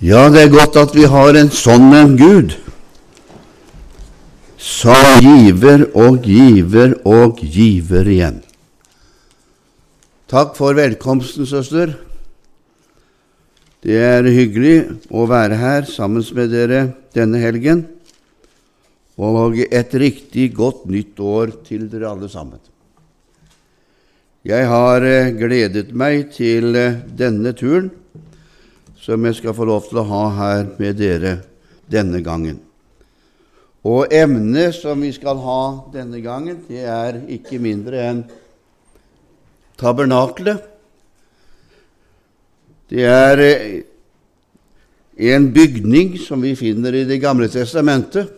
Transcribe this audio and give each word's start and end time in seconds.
Ja, 0.00 0.30
det 0.32 0.46
er 0.46 0.48
godt 0.48 0.78
at 0.80 0.94
vi 0.96 1.02
har 1.04 1.36
en 1.36 1.50
sånn 1.52 1.90
en 1.92 2.14
Gud, 2.16 2.54
som 4.56 4.96
giver 5.20 5.84
og 5.92 6.24
giver 6.24 6.94
og 7.04 7.42
giver 7.44 8.08
igjen. 8.08 8.38
Takk 10.32 10.56
for 10.56 10.78
velkomsten, 10.78 11.44
søster. 11.44 11.92
Det 13.84 14.00
er 14.00 14.24
hyggelig 14.24 15.04
å 15.12 15.28
være 15.28 15.60
her 15.60 15.84
sammen 15.92 16.24
med 16.32 16.48
dere 16.56 16.82
denne 17.12 17.44
helgen, 17.44 17.84
og 19.20 19.60
et 19.68 20.00
riktig 20.00 20.54
godt 20.56 20.86
nytt 20.88 21.20
år 21.20 21.52
til 21.68 21.90
dere 21.92 22.08
alle 22.08 22.32
sammen. 22.32 22.56
Jeg 24.48 24.64
har 24.64 25.04
eh, 25.04 25.34
gledet 25.36 25.90
meg 25.92 26.30
til 26.32 26.72
eh, 26.72 27.02
denne 27.12 27.52
turen 27.52 27.90
som 29.10 29.24
jeg 29.26 29.40
skal 29.40 29.56
få 29.58 29.66
lov 29.66 29.88
til 29.90 29.98
å 29.98 30.06
ha 30.06 30.24
her 30.36 30.68
med 30.78 31.00
dere 31.00 31.32
denne 31.90 32.20
gangen. 32.22 32.60
Og 33.82 34.12
emnet 34.14 34.76
som 34.76 35.00
vi 35.02 35.10
skal 35.16 35.40
ha 35.42 35.62
denne 35.90 36.20
gangen, 36.22 36.60
det 36.68 36.84
er 36.86 37.18
ikke 37.34 37.58
mindre 37.58 38.04
enn 38.06 38.20
tabernaklet. 39.80 40.62
Det 42.90 43.02
er 43.08 43.44
eh, 43.48 43.66
en 45.34 45.50
bygning 45.58 46.14
som 46.22 46.46
vi 46.46 46.54
finner 46.58 46.94
i 46.94 47.04
Det 47.08 47.18
gamle 47.22 47.50
testamentet, 47.50 48.30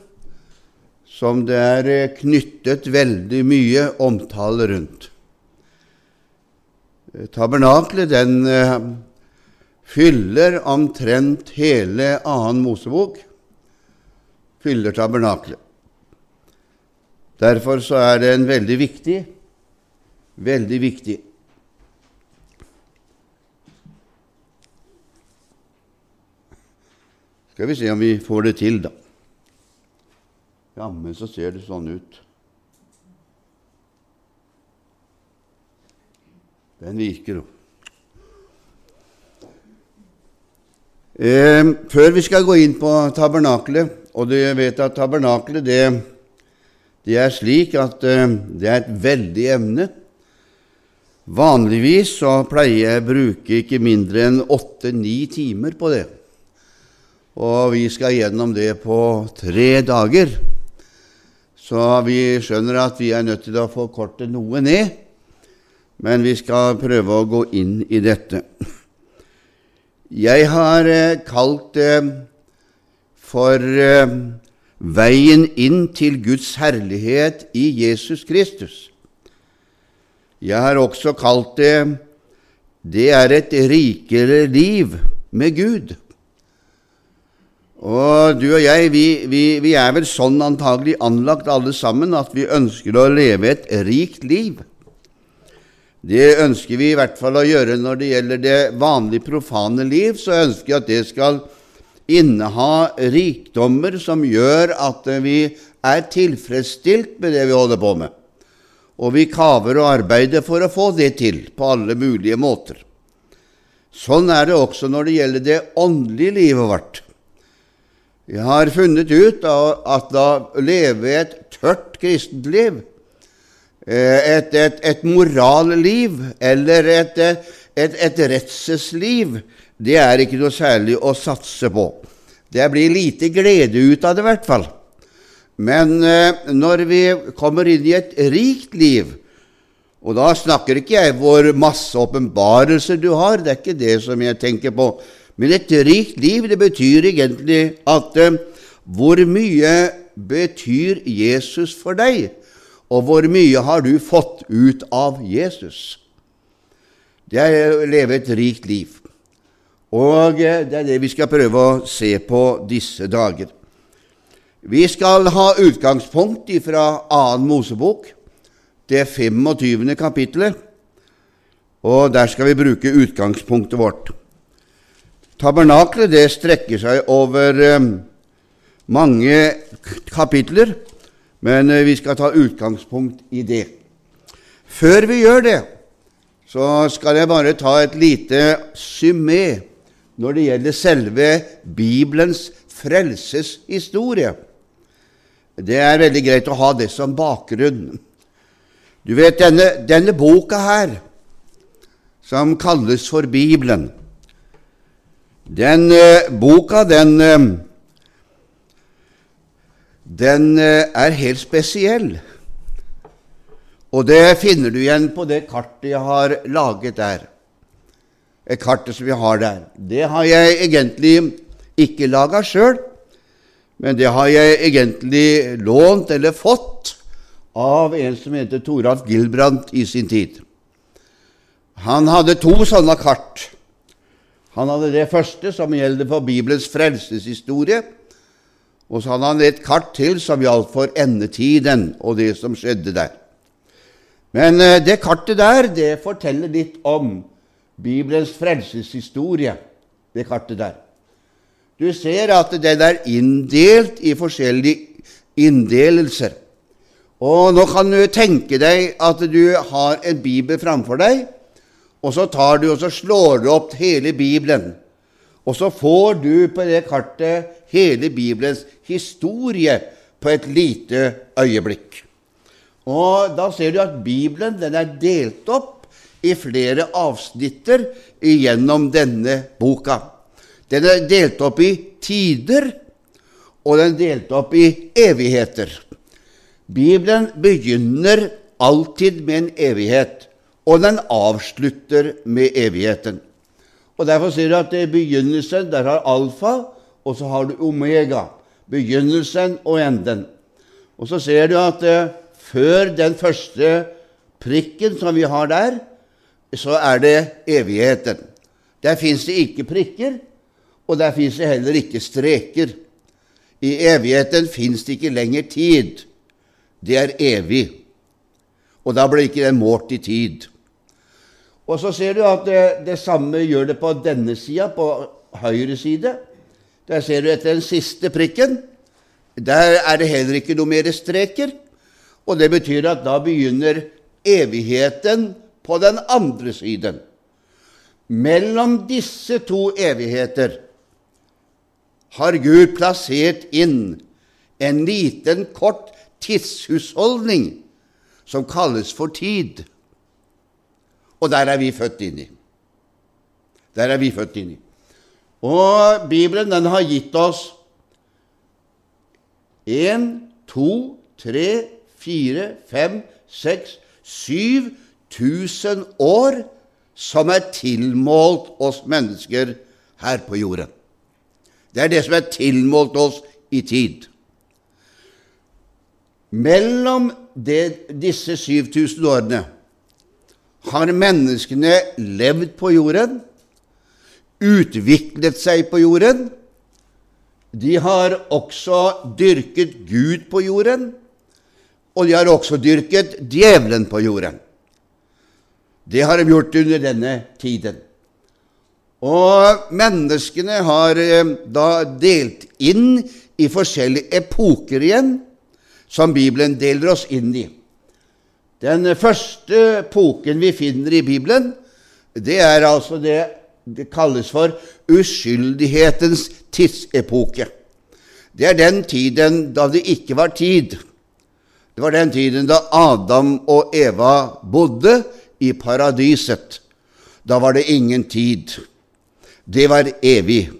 som 1.04 1.44
det 1.44 1.60
er 1.60 1.94
eh, 1.98 2.10
knyttet 2.16 2.88
veldig 2.88 3.44
mye 3.44 3.88
omtale 4.00 4.72
rundt. 4.72 5.08
Eh, 7.12 7.28
tabernaklet, 7.28 8.08
den 8.08 9.02
fyller 9.82 10.60
omtrent 10.68 11.50
hele 11.56 12.14
annen 12.28 12.62
Mosebok, 12.64 13.18
fyller 14.62 14.94
tabernaklet. 14.96 15.58
Derfor 17.42 17.82
så 17.82 17.98
er 17.98 18.22
det 18.22 18.32
en 18.36 18.46
veldig 18.46 18.78
viktig, 18.78 19.18
veldig 20.46 20.78
viktig 20.82 21.20
Skal 27.52 27.68
vi 27.68 27.76
se 27.76 27.90
om 27.92 28.00
vi 28.00 28.14
får 28.18 28.42
det 28.42 28.52
til, 28.58 28.78
da. 28.82 28.90
Jammen 30.80 31.12
så 31.14 31.28
ser 31.28 31.52
det 31.52 31.60
sånn 31.66 31.90
ut. 31.92 32.16
Den 36.80 36.96
virker, 36.98 37.42
jo. 37.42 37.51
Eh, 41.12 41.66
før 41.92 42.14
vi 42.16 42.22
skal 42.24 42.46
gå 42.48 42.54
inn 42.62 42.78
på 42.80 42.88
tabernakelet, 43.12 44.08
og 44.16 44.30
du 44.30 44.36
vet 44.56 44.78
at 44.80 44.94
tabernakelet 44.96 45.66
det, 45.66 45.82
det 47.04 47.18
er 47.20 47.34
slik 47.34 47.76
at 47.76 48.00
eh, 48.08 48.24
det 48.32 48.70
er 48.70 48.80
et 48.80 48.88
veldig 49.04 49.44
emne. 49.58 49.88
Vanligvis 51.28 52.16
så 52.22 52.38
pleier 52.48 52.80
jeg 52.80 53.04
å 53.04 53.06
bruke 53.10 53.60
ikke 53.60 53.82
mindre 53.84 54.24
enn 54.30 54.40
åtte-ni 54.40 55.18
timer 55.28 55.76
på 55.76 55.92
det. 55.92 56.06
Og 57.36 57.76
vi 57.76 57.86
skal 57.92 58.16
gjennom 58.16 58.56
det 58.56 58.72
på 58.80 58.98
tre 59.36 59.70
dager. 59.84 60.32
Så 61.60 61.92
vi 62.08 62.40
skjønner 62.40 62.86
at 62.88 63.00
vi 63.00 63.12
er 63.12 63.24
nødt 63.24 63.44
til 63.44 63.60
å 63.60 63.68
forkorte 63.70 64.24
noe 64.28 64.64
ned, 64.64 64.96
men 66.02 66.24
vi 66.24 66.32
skal 66.40 66.80
prøve 66.80 67.20
å 67.20 67.28
gå 67.28 67.50
inn 67.60 67.82
i 67.92 68.00
dette. 68.00 68.48
Jeg 70.12 70.44
har 70.52 70.84
eh, 70.84 71.22
kalt 71.24 71.72
det 71.72 71.96
for 73.16 73.56
eh, 73.56 74.10
veien 74.76 75.46
inn 75.56 75.86
til 75.96 76.18
Guds 76.20 76.50
herlighet 76.60 77.46
i 77.56 77.70
Jesus 77.80 78.26
Kristus. 78.28 78.90
Jeg 80.42 80.60
har 80.60 80.76
også 80.76 81.14
kalt 81.16 81.56
det 81.56 81.76
det 82.82 83.12
er 83.14 83.30
et 83.30 83.52
rikere 83.70 84.46
liv 84.50 84.96
med 85.30 85.54
Gud. 85.56 85.94
Og 87.78 88.40
du 88.40 88.48
og 88.54 88.62
jeg, 88.62 88.90
vi, 88.92 89.06
vi, 89.30 89.44
vi 89.62 89.72
er 89.78 89.94
vel 89.94 90.06
sånn 90.06 90.42
antagelig 90.42 90.96
anlagt 91.02 91.48
alle 91.50 91.72
sammen 91.74 92.12
at 92.18 92.34
vi 92.34 92.44
ønsker 92.46 92.98
å 92.98 93.08
leve 93.10 93.54
et 93.54 93.70
rikt 93.86 94.26
liv. 94.26 94.60
Det 96.02 96.32
ønsker 96.42 96.80
vi 96.80 96.88
i 96.90 96.96
hvert 96.98 97.18
fall 97.18 97.38
å 97.38 97.44
gjøre 97.46 97.76
når 97.78 97.98
det 98.00 98.08
gjelder 98.10 98.40
det 98.42 98.60
vanlige 98.74 99.26
profane 99.28 99.84
liv. 99.86 100.16
Så 100.18 100.34
ønsker 100.34 100.66
vi 100.66 100.78
at 100.80 100.88
det 100.88 101.02
skal 101.12 101.38
inneha 102.10 102.96
rikdommer 103.14 103.94
som 104.02 104.24
gjør 104.26 104.74
at 104.74 105.06
vi 105.22 105.36
er 105.86 106.02
tilfredsstilt 106.10 107.20
med 107.22 107.36
det 107.36 107.46
vi 107.46 107.54
holder 107.54 107.78
på 107.78 107.94
med. 108.02 108.10
Og 109.02 109.14
vi 109.14 109.28
kaver 109.30 109.78
og 109.78 109.90
arbeider 109.92 110.42
for 110.46 110.62
å 110.62 110.70
få 110.70 110.90
det 110.98 111.14
til 111.22 111.44
på 111.54 111.70
alle 111.74 111.94
mulige 111.98 112.38
måter. 112.38 112.82
Sånn 113.92 114.30
er 114.32 114.48
det 114.48 114.58
også 114.58 114.90
når 114.90 115.06
det 115.06 115.16
gjelder 115.20 115.46
det 115.46 115.60
åndelige 115.78 116.36
livet 116.38 116.70
vårt. 116.70 117.02
Jeg 118.32 118.46
har 118.46 118.70
funnet 118.74 119.10
ut 119.10 119.42
at 119.44 120.10
da 120.14 120.28
å 120.50 120.62
leve 120.62 121.14
et 121.14 121.36
tørt 121.54 121.98
kristent 122.02 122.46
liv 122.50 122.82
et, 123.86 124.54
et, 124.54 124.78
et 124.82 125.00
moralliv 125.02 126.20
eller 126.38 126.86
et, 126.92 127.18
et, 127.74 127.96
et 127.98 128.20
redselsliv, 128.30 129.40
det 129.82 129.96
er 129.98 130.22
ikke 130.22 130.38
noe 130.38 130.52
særlig 130.54 130.94
å 131.00 131.14
satse 131.18 131.70
på. 131.72 131.88
Det 132.52 132.68
blir 132.70 132.92
lite 132.92 133.32
glede 133.32 133.80
ut 133.80 134.04
av 134.04 134.14
det, 134.14 134.22
i 134.22 134.28
hvert 134.28 134.46
fall. 134.46 134.68
Men 135.62 135.96
eh, 136.04 136.52
når 136.52 136.84
vi 136.88 137.02
kommer 137.38 137.68
inn 137.68 137.84
i 137.86 137.96
et 137.96 138.14
rikt 138.32 138.76
liv, 138.78 139.10
og 140.02 140.16
da 140.18 140.32
snakker 140.34 140.80
ikke 140.80 140.96
jeg 140.96 141.16
hvor 141.20 141.46
masse 141.54 141.98
åpenbarelser 141.98 142.98
du 142.98 143.12
har, 143.14 143.38
det 143.38 143.52
er 143.52 143.60
ikke 143.60 143.78
det 143.78 143.96
som 144.04 144.22
jeg 144.22 144.40
tenker 144.42 144.74
på, 144.74 144.88
men 145.40 145.54
et 145.54 145.70
rikt 145.86 146.18
liv, 146.20 146.48
det 146.50 146.58
betyr 146.60 147.08
egentlig 147.12 147.62
at 147.88 148.18
eh, 148.20 148.38
hvor 148.82 149.20
mye 149.26 149.74
betyr 150.14 151.04
Jesus 151.08 151.72
for 151.78 151.96
deg? 151.96 152.32
Og 152.92 153.06
hvor 153.08 153.24
mye 153.32 153.62
har 153.64 153.84
du 153.84 153.94
fått 154.02 154.44
ut 154.52 154.84
av 154.92 155.22
Jesus? 155.24 155.96
Det 157.24 157.40
er 157.40 157.72
å 157.72 157.88
leve 157.88 158.18
et 158.18 158.28
rikt 158.36 158.68
liv. 158.68 158.98
Og 159.92 160.36
det 160.36 160.72
er 160.72 160.84
det 160.88 160.98
vi 161.00 161.10
skal 161.12 161.30
prøve 161.32 161.62
å 161.62 161.80
se 161.88 162.14
på 162.24 162.42
disse 162.68 163.08
dager. 163.12 163.48
Vi 164.62 164.84
skal 164.88 165.26
ha 165.32 165.46
utgangspunkt 165.58 166.52
fra 166.64 166.84
2. 167.10 167.40
Mosebok, 167.42 168.12
det 168.88 169.06
25. 169.08 169.96
kapittelet, 169.96 170.54
og 171.82 172.12
der 172.14 172.28
skal 172.30 172.46
vi 172.46 172.58
bruke 172.60 172.92
utgangspunktet 172.92 173.80
vårt. 173.80 174.12
Tabernaklet 175.40 176.14
strekker 176.30 176.78
seg 176.78 177.08
over 177.10 177.58
eh, 177.58 177.88
mange 178.86 179.38
kapitler, 180.12 180.76
men 181.42 181.70
eh, 181.70 181.84
vi 181.86 181.96
skal 181.98 182.18
ta 182.18 182.30
utgangspunkt 182.32 183.24
i 183.34 183.42
det. 183.46 183.66
Før 184.72 185.06
vi 185.10 185.22
gjør 185.22 185.44
det, 185.44 185.58
så 186.48 186.86
skal 186.92 187.18
jeg 187.18 187.30
bare 187.30 187.56
ta 187.58 187.78
et 187.82 187.94
lite 187.98 188.40
symé 188.78 189.62
når 190.20 190.36
det 190.36 190.46
gjelder 190.46 190.76
selve 190.76 191.28
Bibelens 191.64 192.46
frelseshistorie. 192.72 194.34
Det 195.56 195.78
er 195.80 196.00
veldig 196.00 196.22
greit 196.24 196.48
å 196.48 196.58
ha 196.58 196.72
det 196.76 196.88
som 196.92 197.16
bakgrunn. 197.16 197.98
Du 199.02 199.16
vet, 199.18 199.40
denne, 199.40 199.82
denne 199.88 200.14
boka 200.16 200.60
her, 200.62 200.94
som 202.22 202.54
kalles 202.56 203.04
for 203.10 203.26
Bibelen, 203.28 203.88
den 205.42 205.90
eh, 205.92 206.30
boka, 206.30 206.84
den 206.86 207.16
uh, 207.18 207.48
den 210.18 210.58
eh, 210.60 210.90
er 210.92 211.16
helt 211.16 211.40
spesiell. 211.40 212.16
Og 213.92 214.06
det 214.08 214.38
finner 214.40 214.72
du 214.72 214.80
igjen 214.80 215.10
på 215.14 215.26
det 215.28 215.44
kartet 215.50 215.92
jeg 215.92 216.00
har 216.00 216.38
laget 216.48 216.96
der. 216.96 217.26
Det 218.48 218.58
kartet 218.60 218.96
som 218.96 219.06
vi 219.06 219.16
har 219.16 219.40
der. 219.40 219.60
Det 219.76 220.08
har 220.08 220.24
jeg 220.26 220.56
egentlig 220.66 221.16
ikke 221.80 222.10
laga 222.10 222.42
sjøl, 222.44 222.80
men 223.82 223.96
det 223.98 224.10
har 224.12 224.28
jeg 224.28 224.58
egentlig 224.68 225.58
lånt 225.62 226.10
eller 226.14 226.34
fått 226.36 226.96
av 227.56 227.94
en 227.96 228.16
som 228.16 228.34
heter 228.36 228.62
Toralf 228.64 229.04
Gilbrandt 229.08 229.72
i 229.76 229.84
sin 229.88 230.08
tid. 230.08 230.40
Han 231.84 232.08
hadde 232.08 232.38
to 232.40 232.54
sånne 232.68 232.96
kart. 233.00 233.48
Han 234.56 234.68
hadde 234.68 234.92
det 234.92 235.08
første, 235.10 235.52
som 235.52 235.72
gjelder 235.72 236.08
for 236.08 236.24
Bibelens 236.24 236.68
frelseshistorie, 236.70 237.80
og 238.92 239.00
så 239.00 239.14
hadde 239.14 239.30
han 239.30 239.40
et 239.40 239.62
kart 239.64 239.94
til 239.96 240.20
som 240.20 240.42
gjaldt 240.44 240.68
for 240.74 240.92
endetiden 241.00 241.94
og 242.04 242.18
det 242.20 242.34
som 242.36 242.56
skjedde 242.56 242.92
der. 242.92 243.14
Men 244.36 244.60
eh, 244.60 244.80
det 244.84 245.00
kartet 245.00 245.40
der 245.40 245.68
det 245.72 245.92
forteller 246.04 246.52
litt 246.52 246.78
om 246.84 247.22
Bibelens 247.82 248.34
frelseshistorie, 248.36 249.56
det 250.12 250.26
kartet 250.28 250.60
der. 250.60 250.76
Du 251.80 251.88
ser 251.96 252.30
at 252.36 252.52
den 252.62 252.84
er 252.84 253.00
inndelt 253.08 254.00
i 254.04 254.12
forskjellige 254.14 254.92
inndelelser. 255.40 256.36
Og 257.22 257.54
nå 257.54 257.64
kan 257.70 257.88
du 257.90 258.02
tenke 258.12 258.58
deg 258.60 258.98
at 259.00 259.24
du 259.30 259.54
har 259.56 260.02
en 260.04 260.22
bibel 260.22 260.60
framfor 260.60 261.00
deg, 261.00 261.24
og 262.02 262.12
så 262.14 262.26
tar 262.30 262.60
du 262.60 262.68
og 262.72 262.80
så 262.82 262.90
slår 262.92 263.44
du 263.44 263.50
opp 263.54 263.76
hele 263.78 264.12
Bibelen. 264.12 264.72
Og 265.46 265.56
så 265.58 265.70
får 265.74 266.20
du 266.22 266.34
på 266.54 266.66
det 266.66 266.84
kartet 266.86 267.61
hele 267.72 268.10
Bibelens 268.12 268.64
historie 268.88 269.78
på 270.22 270.30
et 270.30 270.46
lite 270.46 271.04
øyeblikk. 271.38 272.02
Og 272.86 273.36
da 273.38 273.48
ser 273.54 273.74
du 273.74 273.80
at 273.82 274.00
Bibelen 274.04 274.58
den 274.60 274.74
er 274.78 274.96
delt 275.00 275.48
opp 275.50 275.86
i 276.22 276.34
flere 276.38 276.88
avsnitter 276.94 277.84
gjennom 278.22 278.88
denne 278.94 279.38
boka. 279.58 279.98
Den 280.70 280.86
er 280.88 281.06
delt 281.10 281.42
opp 281.44 281.60
i 281.62 281.72
tider, 282.02 282.70
og 283.62 283.78
den 283.78 283.94
er 283.94 283.98
delt 283.98 284.32
opp 284.34 284.54
i 284.58 284.66
evigheter. 284.98 285.70
Bibelen 286.66 287.28
begynner 287.42 288.28
alltid 288.62 289.20
med 289.26 289.36
en 289.36 289.50
evighet, 289.70 290.28
og 290.66 290.82
den 290.84 291.00
avslutter 291.10 292.14
med 292.24 292.56
evigheten. 292.58 293.18
Og 293.98 294.06
Derfor 294.08 294.32
sier 294.34 294.50
du 294.50 294.56
at 294.56 294.72
i 294.74 294.86
begynnelsen 294.90 295.68
der 295.70 295.86
har 295.86 296.06
alfa, 296.08 296.54
og 297.04 297.16
så 297.18 297.28
har 297.28 297.48
du 297.50 297.56
omega. 297.66 298.26
Begynnelsen 298.70 299.58
og 299.64 299.80
enden. 299.82 300.26
Og 300.98 301.08
så 301.10 301.18
ser 301.20 301.50
du 301.50 301.56
at 301.58 301.82
eh, 301.82 302.12
før 302.38 302.92
den 302.96 303.14
første 303.18 303.72
prikken 304.40 304.98
som 305.00 305.14
vi 305.14 305.26
har 305.28 305.50
der, 305.50 305.80
så 306.54 306.78
er 306.78 307.02
det 307.02 307.18
evigheten. 307.46 308.22
Der 308.82 308.96
fins 308.96 309.24
det 309.24 309.38
ikke 309.40 309.64
prikker, 309.64 310.16
og 310.86 310.98
der 310.98 311.12
fins 311.12 311.36
det 311.40 311.48
heller 311.48 311.76
ikke 311.78 312.00
streker. 312.00 312.72
I 313.62 313.76
evigheten 313.94 314.48
fins 314.50 314.84
det 314.84 314.98
ikke 314.98 315.14
lenger 315.14 315.46
tid 315.50 316.02
det 316.86 316.98
er 316.98 317.14
evig. 317.18 317.66
Og 318.82 318.96
da 318.98 319.06
blir 319.06 319.28
ikke 319.28 319.46
den 319.46 319.60
målt 319.60 319.94
i 319.94 320.00
tid. 320.02 320.48
Og 321.70 321.78
så 321.78 321.92
ser 321.94 322.16
du 322.18 322.24
at 322.26 322.42
det, 322.46 322.62
det 322.86 322.98
samme 322.98 323.44
gjør 323.46 323.70
det 323.70 323.78
på 323.78 323.92
denne 324.02 324.34
sida, 324.36 324.66
på 324.74 324.88
høyre 325.38 325.76
side. 325.78 326.16
Der 326.88 327.00
ser 327.04 327.22
du 327.22 327.30
etter 327.30 327.54
den 327.54 327.64
siste 327.64 328.10
prikken. 328.10 328.58
Der 329.36 329.78
er 329.80 329.96
det 330.00 330.10
heller 330.10 330.40
ikke 330.40 330.56
noe 330.58 330.68
mer 330.68 330.90
streker. 330.92 331.54
Og 332.26 332.38
det 332.38 332.50
betyr 332.52 332.86
at 332.90 333.04
da 333.06 333.18
begynner 333.22 333.84
evigheten 334.24 335.32
på 335.62 335.78
den 335.82 335.98
andre 336.08 336.52
siden. 336.52 337.00
Mellom 338.08 338.82
disse 338.88 339.38
to 339.46 339.70
evigheter 339.78 340.58
har 342.18 342.36
Gud 342.44 342.74
plassert 342.76 343.46
inn 343.56 344.02
en 344.62 344.84
liten, 344.86 345.46
kort 345.56 345.90
tidshusholdning 346.22 347.62
som 348.28 348.44
kalles 348.46 348.92
for 348.94 349.10
tid. 349.14 349.64
Og 351.22 351.30
der 351.30 351.48
er 351.48 351.58
vi 351.58 351.70
født 351.72 352.02
inn 352.04 352.20
i. 352.20 352.28
Der 353.74 353.94
er 353.94 354.00
vi 354.02 354.10
født 354.12 354.36
inn 354.42 354.52
i. 354.54 354.58
Og 355.42 356.08
Bibelen 356.10 356.52
den 356.52 356.68
har 356.70 356.84
gitt 356.86 357.14
oss 357.18 357.50
én, 359.66 360.28
to, 360.46 360.98
tre, 361.18 361.64
fire, 361.98 362.54
fem, 362.70 363.00
seks, 363.26 363.78
syv 364.02 364.70
tusen 365.10 365.84
år 365.98 366.42
som 366.94 367.30
er 367.32 367.50
tilmålt 367.54 368.52
oss 368.62 368.82
mennesker 368.86 369.54
her 370.02 370.22
på 370.26 370.38
jorden. 370.38 370.70
Det 371.74 371.84
er 371.84 371.92
det 371.92 372.02
som 372.04 372.16
er 372.18 372.30
tilmålt 372.32 372.96
oss 373.00 373.20
i 373.50 373.62
tid. 373.64 374.06
Mellom 376.32 377.10
det, 377.34 377.88
disse 378.02 378.36
7000 378.36 379.06
årene 379.08 379.42
har 380.70 380.92
menneskene 380.92 381.74
levd 381.98 382.54
på 382.60 382.72
jorden, 382.76 383.20
utviklet 384.42 385.38
seg 385.38 385.68
på 385.70 385.80
jorden. 385.82 386.26
De 387.52 387.76
har 387.84 388.16
også 388.32 389.14
dyrket 389.18 389.82
Gud 389.88 390.28
på 390.32 390.42
jorden, 390.46 390.90
og 391.92 392.08
de 392.08 392.16
har 392.16 392.28
også 392.32 392.56
dyrket 392.60 393.18
djevelen 393.30 393.84
på 393.90 394.00
jorden. 394.02 394.38
Det 395.84 396.04
har 396.06 396.18
de 396.18 396.30
gjort 396.30 396.54
under 396.56 396.78
denne 396.80 397.14
tiden. 397.42 397.80
Og 399.02 399.72
menneskene 399.74 400.60
har 400.62 400.98
eh, 401.00 401.34
da 401.50 401.82
delt 401.84 402.46
inn 402.62 403.00
i 403.36 403.48
forskjellige 403.50 404.14
epoker 404.22 404.84
igjen 404.84 405.16
som 405.90 406.14
Bibelen 406.14 406.54
deler 406.60 406.94
oss 406.94 407.04
inn 407.10 407.32
i. 407.34 407.48
Den 408.62 408.86
første 408.94 409.82
epoken 409.82 410.38
vi 410.38 410.52
finner 410.54 410.94
i 410.94 411.02
Bibelen, 411.02 411.50
det 412.14 412.38
er 412.44 412.62
altså 412.68 413.00
det 413.02 413.41
det 413.64 413.90
kalles 413.90 414.30
for 414.30 414.54
uskyldighetens 414.90 416.28
tidsepoke. 416.52 417.46
Det 418.32 418.48
er 418.48 418.56
den 418.58 418.82
tiden 418.88 419.52
da 419.54 419.68
det 419.70 419.84
ikke 419.86 420.16
var 420.16 420.32
tid. 420.36 420.76
Det 421.72 421.82
var 421.84 421.94
den 421.94 422.10
tiden 422.12 422.48
da 422.48 422.58
Adam 422.72 423.38
og 423.48 423.72
Eva 423.76 424.42
bodde 424.52 425.02
i 425.40 425.52
paradiset. 425.52 426.60
Da 427.28 427.38
var 427.38 427.52
det 427.52 427.68
ingen 427.70 428.04
tid. 428.04 428.58
Det 429.44 429.68
var 429.70 429.88
evig. 430.02 430.50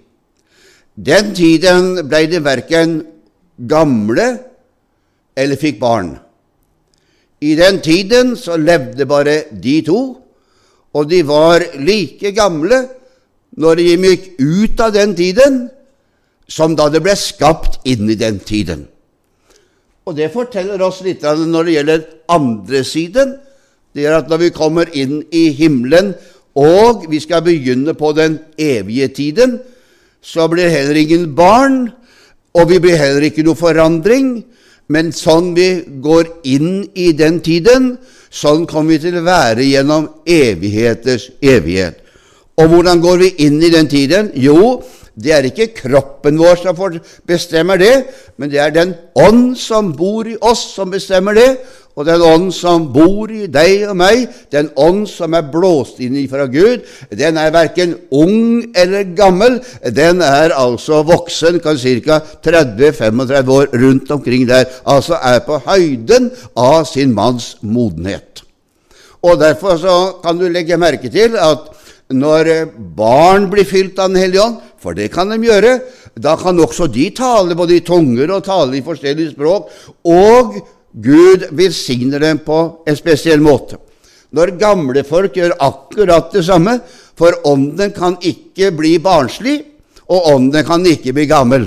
Den 0.97 1.35
tiden 1.35 2.09
ble 2.09 2.27
det 2.29 2.45
verken 2.45 3.01
gamle 3.69 4.27
eller 5.37 5.57
fikk 5.57 5.81
barn. 5.81 6.17
I 7.43 7.55
den 7.59 7.81
tiden 7.83 8.37
så 8.37 8.57
levde 8.57 9.07
bare 9.07 9.43
de 9.51 9.81
to, 9.83 10.22
og 10.93 11.09
de 11.09 11.23
var 11.25 11.65
like 11.81 12.33
gamle 12.37 12.83
når 13.61 13.79
de 13.79 13.87
gikk 13.97 14.27
ut 14.41 14.81
av 14.81 14.93
den 14.94 15.15
tiden, 15.17 15.62
som 16.49 16.77
da 16.77 16.89
det 16.93 17.03
ble 17.05 17.15
skapt 17.17 17.81
inn 17.89 18.11
i 18.11 18.17
den 18.19 18.41
tiden. 18.41 18.87
Og 20.09 20.17
det 20.17 20.33
forteller 20.35 20.81
oss 20.83 21.00
litt 21.05 21.23
når 21.23 21.65
det 21.65 21.75
gjelder 21.77 22.06
andre 22.33 22.83
siden. 22.85 23.37
Det 23.93 24.06
er 24.09 24.19
at 24.19 24.31
når 24.31 24.47
vi 24.47 24.55
kommer 24.56 24.89
inn 24.97 25.21
i 25.31 25.50
himmelen, 25.55 26.15
og 26.59 27.06
vi 27.09 27.21
skal 27.23 27.44
begynne 27.44 27.94
på 27.97 28.12
den 28.17 28.39
evige 28.61 29.09
tiden, 29.09 29.61
så 30.21 30.49
blir 30.49 30.73
heller 30.73 30.99
ingen 31.00 31.31
barn, 31.37 31.87
og 32.53 32.69
vi 32.69 32.81
blir 32.83 32.99
heller 33.01 33.25
ikke 33.29 33.44
noe 33.46 33.58
forandring. 33.58 34.43
Men 34.93 35.13
sånn 35.17 35.53
vi 35.56 35.69
går 36.05 36.29
inn 36.53 36.82
i 36.99 37.13
den 37.17 37.41
tiden, 37.44 37.94
sånn 38.32 38.67
kommer 38.69 38.94
vi 38.96 39.03
til 39.06 39.19
å 39.20 39.25
være 39.25 39.65
gjennom 39.65 40.08
evigheters 40.29 41.31
evighet. 41.41 42.02
Og 42.61 42.69
hvordan 42.69 43.01
går 43.01 43.23
vi 43.23 43.31
inn 43.47 43.63
i 43.63 43.71
den 43.73 43.89
tiden? 43.89 44.31
Jo, 44.35 44.82
det 45.13 45.32
er 45.32 45.47
ikke 45.49 45.73
kroppen 45.77 46.39
vår 46.41 46.63
som 46.63 46.79
bestemmer 47.29 47.81
det, 47.81 47.94
men 48.41 48.51
det 48.53 48.61
er 48.61 48.73
den 48.73 48.94
ånd 49.15 49.56
som 49.61 49.93
bor 49.97 50.29
i 50.29 50.39
oss, 50.41 50.73
som 50.75 50.93
bestemmer 50.93 51.37
det. 51.37 51.51
Og 51.93 52.06
den 52.09 52.23
ånd 52.25 52.47
som 52.56 52.87
bor 52.94 53.29
i 53.29 53.44
deg 53.53 53.82
og 53.91 53.99
meg, 54.01 54.23
den 54.53 54.71
ånd 54.81 55.05
som 55.11 55.35
er 55.37 55.44
blåst 55.53 55.99
inn 56.01 56.17
fra 56.31 56.47
Gud, 56.49 56.87
den 57.13 57.37
er 57.37 57.53
verken 57.53 57.93
ung 58.09 58.73
eller 58.73 59.11
gammel. 59.17 59.59
Den 59.93 60.25
er 60.25 60.56
altså 60.56 61.03
voksen, 61.05 61.61
kan 61.61 61.77
ca. 61.77 62.23
30-35 62.49 63.53
år 63.53 63.77
rundt 63.85 64.11
omkring 64.17 64.49
der. 64.49 64.65
Altså 64.89 65.21
er 65.21 65.44
på 65.44 65.61
høyden 65.67 66.31
av 66.56 66.87
sin 66.89 67.13
manns 67.13 67.59
modenhet. 67.61 68.41
Og 69.23 69.37
Derfor 69.39 69.77
så 69.77 69.97
kan 70.25 70.41
du 70.41 70.49
legge 70.49 70.81
merke 70.81 71.13
til 71.13 71.37
at 71.37 71.69
når 72.13 72.53
barn 72.97 73.49
blir 73.51 73.67
fylt 73.69 73.99
av 73.99 74.13
Den 74.13 74.23
hellige 74.23 74.45
ånd, 74.45 74.61
for 74.83 74.95
det 74.99 75.13
kan 75.15 75.31
de 75.31 75.39
gjøre, 75.47 75.79
da 76.19 76.37
kan 76.37 76.59
også 76.61 76.89
de 76.93 77.09
tale 77.17 77.57
både 77.57 77.79
i 77.79 77.85
tunger 77.87 78.31
og 78.35 78.45
tale 78.45 78.77
i 78.77 78.85
forskjellige 78.85 79.35
språk. 79.35 79.71
og 80.05 80.61
Gud 80.93 81.47
velsigner 81.57 82.21
dem 82.21 82.43
på 82.45 82.85
en 82.87 82.97
spesiell 82.97 83.41
måte. 83.41 83.79
Når 84.33 84.57
gamle 84.61 85.05
folk 85.05 85.37
gjør 85.37 85.57
akkurat 85.61 86.33
det 86.33 86.45
samme, 86.45 86.81
for 87.17 87.33
ånden 87.49 87.93
kan 87.97 88.17
ikke 88.21 88.71
bli 88.77 88.99
barnslig, 89.01 89.63
og 90.09 90.29
ånden 90.35 90.65
kan 90.65 90.85
ikke 90.89 91.15
bli 91.17 91.27
gammel. 91.29 91.67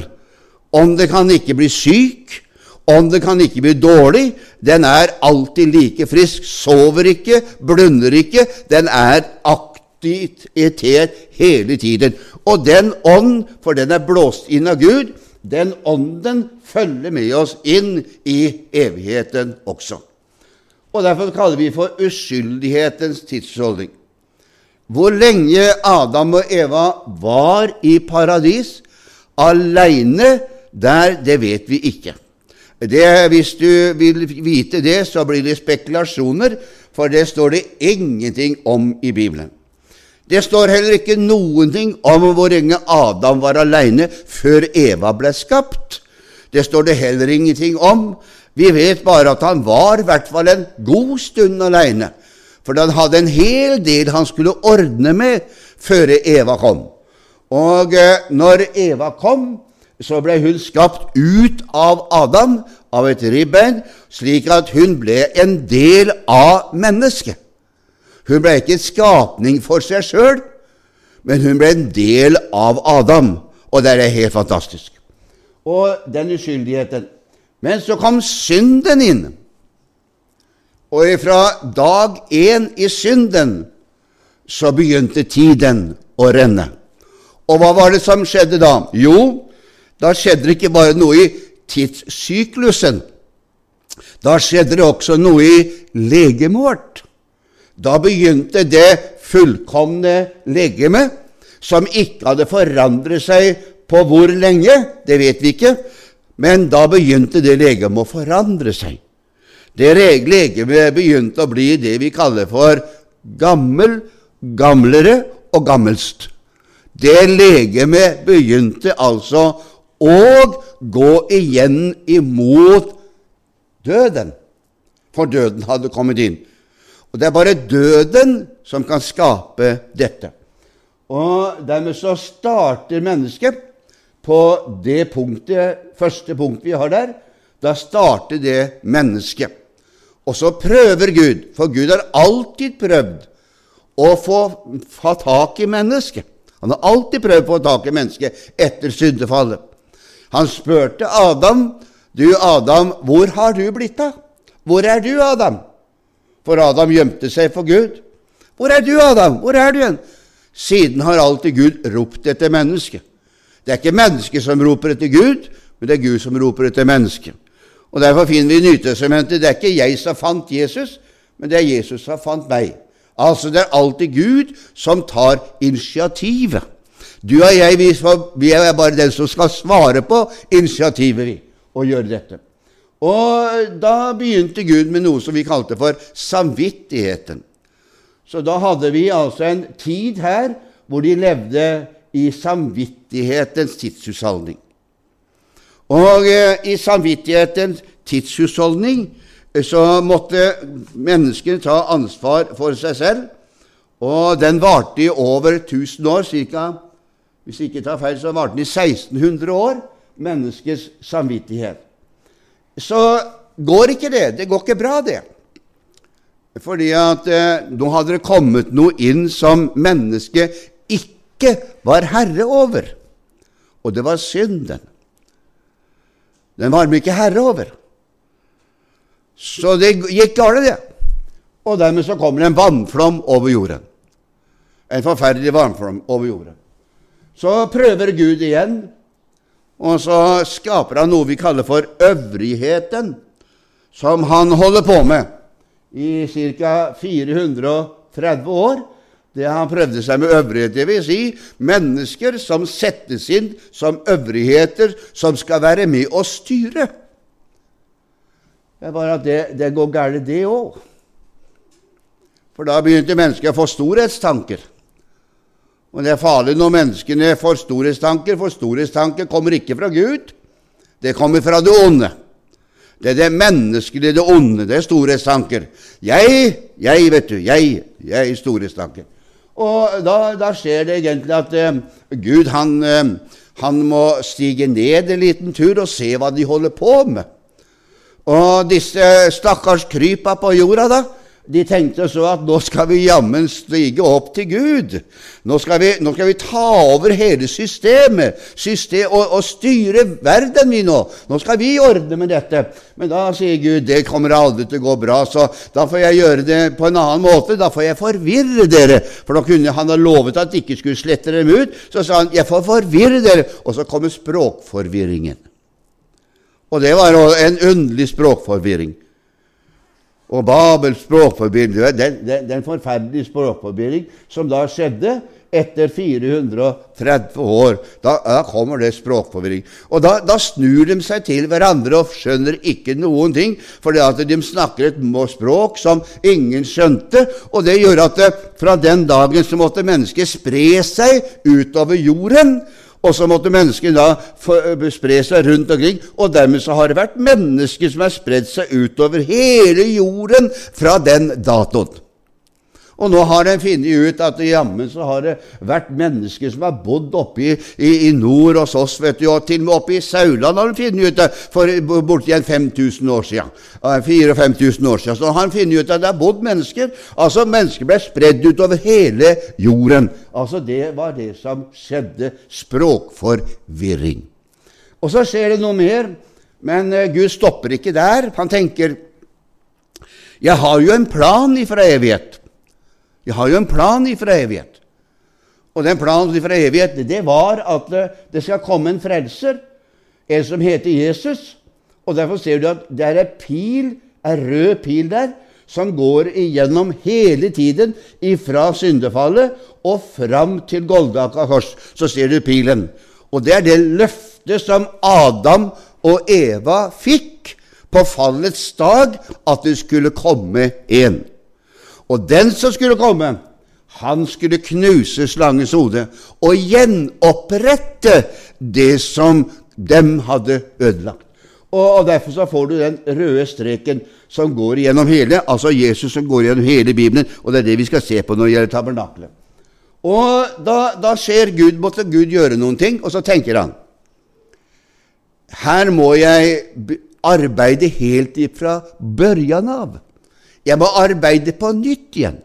Ånden 0.73 1.09
kan 1.09 1.29
ikke 1.31 1.55
bli 1.57 1.69
syk, 1.69 2.41
ånden 2.89 3.21
kan 3.21 3.41
ikke 3.41 3.63
bli 3.65 3.73
dårlig. 3.73 4.25
Den 4.61 4.85
er 4.85 5.15
alltid 5.25 5.73
like 5.73 6.05
frisk, 6.09 6.45
sover 6.45 7.09
ikke, 7.09 7.41
blunder 7.65 8.13
ikke. 8.13 8.45
Den 8.69 8.89
er 8.89 9.23
aktivitet 10.05 11.13
hele 11.31 11.77
tiden. 11.77 12.15
Og 12.45 12.65
den 12.65 12.93
ånd, 13.03 13.45
for 13.63 13.73
den 13.73 13.91
er 13.91 14.03
blåst 14.05 14.49
inn 14.53 14.67
av 14.67 14.79
Gud, 14.81 15.13
den 15.41 15.73
ånden 15.85 16.47
følger 16.65 17.13
med 17.13 17.33
oss 17.37 17.57
inn 17.63 17.99
i 18.25 18.39
evigheten 18.73 19.55
også. 19.65 19.99
Og 20.95 21.03
Derfor 21.03 21.29
kaller 21.35 21.59
vi 21.59 21.69
for 21.75 21.99
uskyldighetens 22.01 23.25
tidsholdning. 23.27 23.91
Hvor 24.87 25.09
lenge 25.09 25.63
Adam 25.83 26.37
og 26.39 26.51
Eva 26.53 26.85
var 27.21 27.73
i 27.83 27.97
paradis, 27.99 28.81
Aleine 29.37 30.39
der, 30.71 31.17
det 31.25 31.41
vet 31.41 31.69
vi 31.69 31.79
ikke. 31.89 32.13
Det, 32.79 33.27
hvis 33.31 33.53
du 33.55 33.93
vil 33.97 34.25
vite 34.43 34.81
det, 34.83 35.07
så 35.07 35.23
blir 35.25 35.43
det 35.43 35.57
spekulasjoner, 35.57 36.57
for 36.95 37.07
det 37.07 37.27
står 37.27 37.49
det 37.49 37.61
ingenting 37.79 38.57
om 38.65 38.93
i 39.03 39.11
Bibelen. 39.11 39.49
Det 40.25 40.41
står 40.41 40.71
heller 40.73 40.95
ikke 40.97 41.19
noen 41.21 41.69
ting 41.73 41.91
om 42.01 42.23
hvor 42.33 42.49
lenge 42.49 42.79
Adam 42.89 43.41
var 43.43 43.59
aleine 43.61 44.07
før 44.09 44.65
Eva 44.73 45.13
ble 45.13 45.29
skapt. 45.37 45.99
Det 46.49 46.63
står 46.65 46.87
det 46.87 46.97
heller 46.97 47.29
ingenting 47.29 47.77
om. 47.77 48.15
Vi 48.57 48.71
vet 48.73 49.03
bare 49.05 49.35
at 49.35 49.43
han 49.45 49.61
var 49.65 50.01
i 50.01 50.07
hvert 50.07 50.29
fall 50.31 50.49
en 50.49 50.65
god 50.85 51.19
stund 51.19 51.61
aleine, 51.61 52.09
for 52.65 52.79
han 52.79 52.95
hadde 52.95 53.21
en 53.21 53.29
hel 53.29 53.77
del 53.85 54.09
han 54.15 54.25
skulle 54.25 54.55
ordne 54.65 55.13
med 55.13 55.45
før 55.77 56.15
Eva 56.17 56.57
kom. 56.57 56.87
Og 57.53 57.93
eh, 57.93 58.25
når 58.33 58.65
Eva 58.73 59.11
kom, 59.19 59.59
så 60.01 60.19
ble 60.23 60.39
hun 60.41 60.57
skapt 60.59 61.13
ut 61.15 61.61
av 61.69 62.07
Adam, 62.11 62.63
av 62.95 63.05
et 63.11 63.21
ribbein, 63.21 63.83
slik 64.09 64.49
at 64.51 64.71
hun 64.73 64.97
ble 64.99 65.27
en 65.37 65.59
del 65.69 66.11
av 66.31 66.73
mennesket. 66.73 67.44
Hun 68.27 68.41
ble 68.41 68.57
ikke 68.59 68.77
skapning 68.81 69.61
for 69.63 69.83
seg 69.85 70.03
sjøl, 70.05 70.41
men 71.25 71.41
hun 71.41 71.59
ble 71.61 71.71
en 71.73 71.87
del 71.93 72.37
av 72.53 72.81
Adam, 72.89 73.35
og 73.71 73.83
det 73.85 73.95
er 73.95 74.13
helt 74.13 74.33
fantastisk. 74.33 74.91
Og 75.65 76.05
den 76.13 76.33
uskyldigheten. 76.35 77.07
Men 77.61 77.81
så 77.81 77.97
kom 77.97 78.21
synden 78.21 79.01
inn, 79.01 79.23
og 80.93 81.19
fra 81.19 81.71
dag 81.75 82.19
én 82.31 82.69
i 82.77 82.89
synden 82.89 83.65
så 84.47 84.71
begynte 84.71 85.25
tiden 85.25 85.95
å 86.21 86.29
renne. 86.31 86.69
Og 87.49 87.59
hva 87.61 87.71
var 87.77 87.93
det 87.93 88.01
som 88.01 88.23
skjedde 88.25 88.59
da? 88.61 88.87
Jo, 88.93 89.49
da 90.01 90.13
skjedde 90.13 90.47
det 90.47 90.57
ikke 90.57 90.73
bare 90.73 90.95
noe 90.97 91.17
i 91.25 91.27
tidssyklusen. 91.69 93.01
Da 94.23 94.37
skjedde 94.41 94.77
det 94.77 94.85
også 94.85 95.17
noe 95.19 95.43
i 95.43 95.57
legemet 95.97 96.61
vårt. 96.61 97.04
Da 97.75 97.97
begynte 97.99 98.63
det 98.63 99.19
fullkomne 99.25 100.15
legeme, 100.47 101.09
som 101.59 101.87
ikke 101.89 102.29
hadde 102.29 102.47
forandret 102.47 103.23
seg 103.25 103.63
på 103.89 104.03
hvor 104.07 104.31
lenge, 104.31 104.75
det 105.05 105.17
vet 105.21 105.41
vi 105.43 105.53
ikke, 105.55 105.75
men 106.41 106.67
da 106.71 106.85
begynte 106.91 107.41
det 107.43 107.57
legemet 107.59 108.03
å 108.03 108.07
forandre 108.07 108.73
seg. 108.75 108.97
Det 109.75 109.91
legemet 109.97 110.93
begynte 110.95 111.43
å 111.43 111.51
bli 111.51 111.73
det 111.79 111.97
vi 111.99 112.11
kaller 112.15 112.47
for 112.47 112.79
gammel, 113.39 113.99
gamlere 114.39 115.17
og 115.55 115.65
gammelst. 115.67 116.29
Det 116.95 117.25
legemet 117.27 118.23
begynte 118.27 118.95
altså 118.95 119.49
å 119.99 120.19
gå 120.79 121.13
igjen 121.33 121.95
imot 122.07 122.93
døden, 123.83 124.31
for 125.11 125.27
døden 125.27 125.65
hadde 125.67 125.91
kommet 125.91 126.19
inn. 126.23 126.37
Og 127.15 127.19
Det 127.19 127.29
er 127.29 127.31
bare 127.31 127.53
døden 127.55 128.31
som 128.67 128.83
kan 128.83 128.99
skape 128.99 129.69
dette. 129.95 130.33
Og 131.07 131.61
Dermed 131.63 131.95
så 131.95 132.11
starter 132.19 132.99
mennesket 132.99 133.61
på 134.25 134.39
det 134.83 135.13
punktet, 135.13 135.93
første 135.95 136.35
punktet 136.35 136.65
vi 136.67 136.73
har 136.75 136.89
der. 136.91 137.13
Da 137.63 137.71
starter 137.71 138.41
det 138.43 138.83
mennesket. 138.83 139.53
Og 140.27 140.35
så 140.35 140.51
prøver 140.59 141.13
Gud, 141.15 141.45
for 141.55 141.71
Gud 141.71 141.93
har 141.93 142.03
alltid 142.11 142.75
prøvd 142.81 143.23
å 143.95 144.09
få, 144.19 144.39
få 144.91 145.13
tak 145.21 145.61
i 145.63 145.69
mennesket. 145.71 146.25
Han 146.59 146.73
har 146.73 146.83
alltid 146.83 147.23
prøvd 147.23 147.45
å 147.45 147.53
få 147.53 147.61
tak 147.63 147.87
i 147.87 147.93
mennesket 147.95 148.49
etter 148.59 148.91
syndefallet. 148.91 149.61
Han 150.35 150.51
spurte 150.51 151.07
Adam, 151.07 151.79
'Du 152.11 152.35
Adam, 152.35 152.91
hvor 153.07 153.27
har 153.27 153.53
du 153.53 153.71
blitt 153.71 153.99
av?' 153.99 154.19
'Hvor 154.65 154.83
er 154.83 154.99
du, 154.99 155.21
Adam?' 155.21 155.74
For 156.45 156.61
Adam 156.61 156.91
gjemte 156.93 157.29
seg 157.29 157.53
for 157.53 157.65
Gud. 157.65 158.01
'Hvor 158.55 158.71
er 158.71 158.81
du, 158.81 158.99
Adam? 159.01 159.39
Hvor 159.43 159.51
er 159.51 159.71
du 159.71 159.79
igjen?' 159.79 159.99
Siden 160.53 161.01
har 161.01 161.19
alltid 161.19 161.55
Gud 161.55 161.95
ropt 161.95 162.27
etter 162.27 162.49
mennesket. 162.49 163.01
Det 163.65 163.73
er 163.73 163.77
ikke 163.77 163.91
mennesket 163.91 164.43
som 164.43 164.61
roper 164.61 164.93
etter 164.93 165.07
Gud, 165.11 165.49
men 165.79 165.89
det 165.89 165.97
er 165.97 166.03
Gud 166.03 166.19
som 166.19 166.37
roper 166.39 166.69
etter 166.69 166.85
mennesket. 166.87 167.33
Og 167.91 168.01
Derfor 168.01 168.25
finner 168.25 168.47
vi 168.61 168.69
i 168.69 168.77
det 168.77 169.43
er 169.43 169.55
ikke 169.55 169.75
jeg 169.75 169.99
som 169.99 170.15
fant 170.15 170.51
Jesus, 170.51 170.99
men 171.37 171.49
det 171.49 171.57
er 171.57 171.75
Jesus 171.75 172.01
som 172.01 172.19
fant 172.19 172.47
meg. 172.49 172.75
Altså 173.17 173.49
det 173.49 173.59
er 173.59 173.73
alltid 173.73 174.07
Gud 174.13 174.55
som 174.75 175.03
tar 175.07 175.39
initiativet. 175.61 176.63
Du 177.29 177.41
og 177.43 177.57
jeg, 177.57 177.77
vi 178.35 178.51
er 178.51 178.73
bare 178.73 178.95
den 178.95 179.11
som 179.11 179.27
skal 179.27 179.49
svare 179.49 180.01
på 180.01 180.31
initiativet, 180.51 181.25
vi, 181.25 181.41
og 181.73 181.85
gjøre 181.85 182.09
dette. 182.09 182.39
Og 183.05 183.75
da 183.81 184.13
begynte 184.17 184.63
Gud 184.65 184.89
med 184.93 185.03
noe 185.05 185.21
som 185.21 185.35
vi 185.35 185.45
kalte 185.45 185.77
for 185.77 185.97
samvittigheten. 186.17 187.43
Så 188.25 188.41
da 188.41 188.57
hadde 188.61 188.89
vi 188.95 189.09
altså 189.13 189.45
en 189.45 189.65
tid 189.77 190.21
her 190.23 190.55
hvor 190.89 191.05
de 191.05 191.13
levde 191.17 191.65
i 192.15 192.31
samvittighetens 192.31 193.75
tidshusholdning. 193.81 194.57
Og 195.93 196.25
eh, 196.27 196.57
i 196.65 196.77
samvittighetens 196.77 197.83
tidshusholdning 198.05 199.05
eh, 199.53 199.63
så 199.63 200.01
måtte 200.01 200.55
menneskene 200.93 201.61
ta 201.61 201.83
ansvar 201.93 202.55
for 202.57 202.77
seg 202.77 202.97
selv, 202.97 203.25
og 204.01 204.39
den 204.41 204.59
varte 204.61 205.05
i 205.05 205.09
over 205.09 205.59
1000 205.61 206.07
år, 206.09 206.25
ca. 206.25 206.65
Hvis 207.45 207.59
jeg 207.59 207.69
ikke 207.69 207.85
tar 207.85 208.01
feil, 208.01 208.17
så 208.19 208.33
varte 208.33 208.55
den 208.55 208.65
i 208.65 208.69
1600 208.69 209.51
år, 209.51 209.81
menneskets 210.17 210.89
samvittighet. 211.01 211.77
Så 212.77 212.99
går 213.55 213.95
ikke 213.95 214.11
det. 214.11 214.25
Det 214.39 214.47
går 214.49 214.63
ikke 214.63 214.79
bra, 214.79 214.99
det. 215.05 215.21
Fordi 216.63 216.91
at 216.95 217.27
eh, 217.27 217.67
nå 217.75 217.89
hadde 217.91 218.15
det 218.15 218.23
kommet 218.23 218.71
noe 218.75 218.95
inn 219.03 219.25
som 219.31 219.69
mennesket 219.75 220.55
ikke 220.91 221.55
var 221.87 222.07
herre 222.13 222.45
over. 222.47 222.87
Og 223.83 223.95
det 223.95 224.05
var 224.05 224.21
synden. 224.21 224.79
Den 226.55 226.71
var 226.71 226.87
vi 226.87 227.01
ikke 227.01 227.15
herre 227.15 227.43
over. 227.43 227.73
Så 229.35 229.75
det 229.79 229.97
gikk 230.07 230.37
galt, 230.37 230.63
det. 230.63 230.77
Og 231.67 231.79
dermed 231.81 232.05
så 232.07 232.15
kommer 232.15 232.43
det 232.43 232.53
en 232.53 232.57
vannflom 232.57 233.19
over 233.27 233.51
jorden. 233.51 233.83
En 234.87 235.03
forferdelig 235.03 235.51
vannflom 235.53 236.03
over 236.07 236.25
jorden. 236.29 236.55
Så 237.35 237.65
prøver 237.73 238.13
Gud 238.15 238.39
igjen, 238.39 238.77
og 239.79 239.99
så 239.99 240.19
skaper 240.47 241.01
han 241.01 241.11
noe 241.11 241.27
vi 241.27 241.37
kaller 241.39 241.65
for 241.67 241.87
øvrigheten, 242.03 243.15
som 243.95 244.23
han 244.27 244.51
holder 244.55 244.83
på 244.85 245.01
med 245.07 245.31
i 245.95 246.27
ca. 246.57 246.93
430 246.99 248.51
år. 248.51 248.83
Det 249.35 249.47
han 249.51 249.67
prøvde 249.67 249.99
seg 250.03 250.19
med 250.21 250.31
øvrighet, 250.31 250.77
vil 250.87 251.01
si 251.03 251.19
mennesker 251.59 252.37
som 252.39 252.63
settes 252.67 253.27
inn 253.35 253.51
som 253.67 253.99
øvrigheter 254.07 254.93
som 255.11 255.35
skal 255.35 255.59
være 255.63 255.87
med 255.91 256.07
å 256.15 256.23
styre. 256.23 256.87
Det 258.79 258.87
er 258.87 258.95
bare 258.95 259.17
at 259.17 259.25
det, 259.25 259.39
det 259.59 259.73
går 259.75 259.91
galt, 259.91 260.21
det 260.27 260.45
òg. 260.47 260.77
For 262.55 262.67
da 262.67 262.79
begynte 262.83 263.17
mennesket 263.17 263.51
å 263.51 263.57
få 263.57 263.67
storhetstanker. 263.67 264.61
Og 265.95 266.03
det 266.03 266.11
er 266.11 266.19
farlig 266.19 266.57
når 266.59 266.73
menneskene 266.75 267.35
får 267.39 267.61
storhetstanker, 267.61 268.35
for 268.35 268.51
storhetstanker 268.51 269.29
kommer 269.31 269.55
ikke 269.55 269.77
fra 269.79 269.87
Gud. 269.87 270.33
Det 270.99 271.15
kommer 271.15 271.43
fra 271.43 271.61
det 271.63 271.71
onde. 271.85 272.09
Det 272.99 273.13
er 273.13 273.19
det 273.19 273.31
menneskelige, 273.31 274.17
det 274.17 274.23
onde. 274.23 274.67
Det 274.67 274.75
er 274.75 274.83
storhetstanker. 274.83 275.69
Jeg, 276.03 276.57
jeg, 276.81 277.11
vet 277.11 277.29
du. 277.29 277.37
Jeg, 277.39 277.81
jeg 278.03 278.37
storhetstanker. 278.37 279.07
Og 279.55 280.03
da, 280.03 280.33
da, 280.35 280.51
skjer 280.51 280.83
det 280.83 280.97
egentlig 280.99 281.35
at 281.35 281.53
eh, 281.55 281.77
Gud 282.11 282.51
han, 282.51 282.75
eh, 282.83 283.37
han 283.63 283.81
må 283.87 284.03
stige 284.23 284.67
ned 284.67 285.13
en 285.13 285.23
liten 285.23 285.55
tur 285.55 285.79
og 285.79 285.87
se 285.87 286.11
hva 286.19 286.27
de 286.35 286.43
holder 286.43 286.75
på 286.75 287.05
med. 287.07 287.23
Og 288.27 288.67
disse 288.67 289.05
stakkars 289.31 289.85
krypa 289.87 290.35
på 290.41 290.51
jorda, 290.57 290.89
da, 290.91 291.03
de 291.45 291.61
tenkte 291.67 292.07
så 292.09 292.23
at 292.25 292.41
nå 292.45 292.57
skal 292.63 292.87
vi 292.89 293.03
jammen 293.03 293.45
stige 293.51 294.01
opp 294.05 294.31
til 294.33 294.47
Gud. 294.49 294.95
Nå 295.45 295.59
skal 295.61 295.77
vi, 295.81 295.91
nå 296.01 296.13
skal 296.15 296.29
vi 296.31 296.37
ta 296.41 296.63
over 296.95 297.13
hele 297.13 297.45
systemet 297.49 298.39
system, 298.57 299.11
og, 299.11 299.35
og, 299.37 299.43
styre 299.45 300.07
verden, 300.25 300.73
vi 300.73 300.81
nå. 300.87 300.97
Nå 301.29 301.39
skal 301.41 301.59
vi 301.61 301.75
ordne 301.81 302.17
med 302.17 302.33
dette. 302.33 302.63
Men 302.97 303.11
da 303.11 303.27
sier 303.37 303.61
Gud 303.61 303.85
det 303.85 304.01
kommer 304.07 304.33
aldri 304.33 304.65
til 304.69 304.81
å 304.81 304.87
gå 304.87 304.97
bra, 305.05 305.21
så 305.29 305.45
da 305.75 305.85
får 305.89 306.01
jeg 306.07 306.19
gjøre 306.21 306.47
det 306.49 306.61
på 306.79 306.89
en 306.89 306.99
annen 307.03 307.25
måte. 307.27 307.59
Da 307.61 307.69
får 307.73 307.89
jeg 307.91 308.01
forvirre 308.01 308.67
dere. 308.71 308.99
For 309.05 309.37
da 309.37 309.45
kunne 309.45 309.77
han 309.77 309.93
ha 309.93 310.01
lovet 310.01 310.41
at 310.41 310.53
de 310.53 310.63
ikke 310.63 310.79
skulle 310.81 310.99
slette 310.99 311.35
dem 311.35 311.53
ut. 311.53 311.77
Så 311.93 312.01
sa 312.01 312.23
han 312.23 312.33
jeg 312.33 312.49
får 312.49 312.65
forvirre 312.65 313.21
dere. 313.25 313.45
Og 313.65 313.77
så 313.77 313.85
kommer 313.85 314.09
språkforvirringen. 314.09 315.37
Og 316.73 316.81
det 316.81 316.97
var 316.97 317.13
en 317.13 317.61
underlig 317.69 318.09
språkforvirring. 318.09 318.95
Og 320.33 320.45
Babels 320.45 321.03
språkforvirring, 321.05 321.75
den, 321.97 322.19
den, 322.25 322.47
den 322.49 322.63
forferdelige 322.65 323.27
språkforbilling 323.27 324.07
som 324.31 324.49
da 324.49 324.63
skjedde 324.69 325.19
etter 325.55 325.87
430 325.87 327.39
år. 327.39 327.77
Da, 328.03 328.17
da 328.25 328.39
kommer 328.47 328.81
det 328.81 328.91
språkforvirring. 328.97 329.63
Og 329.93 330.03
da, 330.03 330.17
da, 330.25 330.37
snur 330.41 330.87
de 330.89 330.97
seg 331.05 331.25
til 331.27 331.47
hverandre 331.51 332.01
og 332.01 332.13
skjønner 332.15 332.57
ikke 332.67 332.97
noen 332.99 333.35
ting, 333.35 333.55
fordi 333.83 334.25
de 334.27 334.39
snakker 334.43 334.89
et 334.91 335.29
språk 335.31 335.79
som 335.81 336.03
ingen 336.23 336.65
skjønte. 336.67 337.25
Og 337.53 337.65
det 337.67 337.79
gjør 337.79 338.05
at 338.07 338.19
det, 338.19 338.31
fra 338.59 338.75
den 338.75 339.05
dagen 339.07 339.45
så 339.45 339.59
måtte 339.59 339.85
mennesket 339.85 340.35
spre 340.35 340.83
seg 340.83 341.21
utover 341.45 341.95
jorden. 341.95 342.59
Og 343.05 343.13
så 343.13 343.27
måtte 343.29 343.51
mennesket 343.53 343.93
da 343.95 344.15
spre 344.93 345.19
seg 345.25 345.45
rundt 345.45 345.71
omkring, 345.75 345.99
og 346.17 346.33
dermed 346.33 346.63
så 346.63 346.77
har 346.77 346.89
det 346.89 346.97
vært 346.97 347.19
mennesker 347.21 347.91
som 347.93 348.05
har 348.05 348.13
spredd 348.13 348.49
seg 348.49 348.73
utover 348.73 349.21
hele 349.27 349.85
jorden 349.93 350.49
fra 350.73 350.97
den 350.97 351.35
datoen. 351.45 352.04
Og 352.95 353.11
nå 353.11 353.21
har 353.27 353.43
de 353.43 353.55
funnet 353.59 354.07
ut 354.07 354.21
at 354.23 354.37
jammen 354.39 354.87
så 354.87 355.03
har 355.09 355.23
det 355.25 355.33
vært 355.67 355.89
mennesker 355.91 356.51
som 356.53 356.63
har 356.63 356.77
bodd 356.83 357.15
oppe 357.19 357.43
i, 357.43 357.55
i, 357.75 357.89
i, 358.07 358.11
nord 358.15 358.55
hos 358.61 358.75
oss, 358.79 358.95
vet 359.03 359.19
du, 359.19 359.25
og 359.33 359.43
til 359.47 359.59
og 359.63 359.65
med 359.67 359.73
oppe 359.75 359.97
i 359.97 360.03
Sauland 360.03 360.61
har 360.61 360.71
de 360.71 360.79
funnet 360.79 361.09
ut 361.09 361.17
det 361.19 361.27
for 361.51 361.71
borti 362.07 362.31
5000 362.35 363.11
år 363.11 363.27
siden. 363.27 363.49
4000-5000 363.83 364.87
år 364.87 365.03
siden. 365.03 365.17
Så 365.19 365.33
har 365.35 365.49
de 365.49 365.57
funnet 365.57 365.79
ut 365.81 365.91
at 365.91 366.03
det 366.03 366.11
har 366.11 366.19
bodd 366.19 366.39
mennesker. 366.45 366.93
Altså, 367.17 367.43
mennesker 367.45 367.89
ble 367.89 367.99
spredd 367.99 368.47
utover 368.47 368.79
hele 368.85 369.33
jorden. 369.59 370.07
Altså, 370.31 370.63
det 370.63 370.93
var 370.95 371.11
det 371.17 371.33
som 371.41 371.67
skjedde. 371.75 372.31
Språkforvirring. 372.47 374.23
Og 375.03 375.11
så 375.11 375.25
skjer 375.27 375.53
det 375.53 375.59
noe 375.61 375.75
mer, 375.77 376.07
men 376.65 376.95
uh, 376.95 377.03
Gud 377.13 377.27
stopper 377.29 377.75
ikke 377.75 377.93
der. 377.95 378.31
Han 378.39 378.49
tenker 378.49 378.95
Jeg 380.41 380.57
har 380.59 380.81
jo 380.83 380.91
en 380.93 381.05
plan 381.07 381.53
ifra 381.57 381.83
evighet. 381.87 382.39
Jeg 383.25 383.35
har 383.35 383.49
jo 383.49 383.57
en 383.57 383.69
plan 383.69 384.05
ifra 384.07 384.37
evighet. 384.37 384.81
Og 385.75 385.83
den 385.83 385.99
planen 385.99 386.35
ifra 386.37 386.55
evighet 386.55 386.95
det 387.07 387.21
var 387.25 387.63
at 387.67 387.89
det 388.31 388.43
skal 388.43 388.63
komme 388.63 388.93
en 388.93 389.01
frelser, 389.03 389.57
en 390.29 390.45
som 390.45 390.61
heter 390.61 390.89
Jesus. 390.89 391.57
Og 392.05 392.15
Derfor 392.15 392.37
ser 392.37 392.61
du 392.61 392.69
at 392.69 392.85
det 392.89 393.05
er 393.05 393.19
en 393.19 393.33
pil, 393.41 393.89
en 394.25 394.45
rød 394.45 394.75
pil 394.83 395.09
der, 395.11 395.33
som 395.67 395.95
går 395.97 396.29
igjennom 396.37 396.93
hele 397.03 397.49
tiden 397.49 397.95
ifra 398.21 398.69
syndefallet 398.77 399.55
og 399.83 400.03
fram 400.15 400.59
til 400.69 400.85
Goldaka 400.87 401.47
kors. 401.49 401.73
Så 401.97 402.07
ser 402.07 402.29
du 402.29 402.39
pilen. 402.45 402.87
Og 403.33 403.43
det 403.43 403.55
er 403.57 403.65
det 403.65 403.79
løftet 403.81 404.61
som 404.61 404.85
Adam 405.03 405.71
og 406.05 406.29
Eva 406.29 406.85
fikk 406.93 407.55
på 407.91 408.03
fallets 408.05 408.73
dag, 408.77 409.17
at 409.47 409.65
det 409.65 409.77
skulle 409.79 410.13
komme 410.13 410.69
en. 410.87 411.23
Og 412.09 412.29
den 412.29 412.51
som 412.53 412.73
skulle 412.73 412.97
komme, 412.99 413.35
han 414.01 414.25
skulle 414.27 414.59
knuse 414.63 415.27
slangens 415.31 415.73
hode 415.75 416.07
og 416.43 416.55
gjenopprette 416.55 418.17
det 418.59 418.97
som 419.01 419.45
dem 419.75 420.19
hadde 420.27 420.61
ødelagt. 420.79 421.23
Og 421.75 422.05
Derfor 422.07 422.31
så 422.31 422.45
får 422.47 422.67
du 422.67 422.75
den 422.79 422.99
røde 423.07 423.45
streken 423.45 424.01
som 424.31 424.53
går 424.55 424.79
gjennom 424.85 425.07
hele, 425.07 425.41
altså 425.47 425.73
Jesus 425.75 426.13
som 426.13 426.27
går 426.27 426.47
gjennom 426.47 426.65
hele 426.65 426.93
Bibelen, 426.93 427.25
og 427.43 427.51
det 427.51 427.59
er 427.59 427.67
det 427.71 427.77
vi 427.81 427.87
skal 427.89 428.03
se 428.03 428.21
på 428.23 428.35
når 428.35 428.45
det 428.45 428.53
gjelder 428.53 428.71
tabernaklet. 428.71 429.33
Og 430.05 430.61
da, 430.65 430.93
da 431.01 431.15
ser 431.17 431.51
Gud, 431.57 431.79
måtte 431.81 432.05
Gud 432.05 432.31
gjøre 432.31 432.59
noen 432.59 432.77
ting, 432.77 433.01
og 433.03 433.11
så 433.11 433.23
tenker 433.25 433.57
han 433.59 433.73
Her 435.65 435.89
må 435.93 436.13
jeg 436.19 436.61
arbeide 437.25 437.89
helt 437.89 438.37
ifra 438.37 438.79
børjan 438.99 439.69
av. 439.71 439.97
Jeg 440.65 440.79
må 440.81 440.89
arbeide 440.97 441.53
på 441.59 441.71
nytt 441.77 442.17
igjen. 442.17 442.39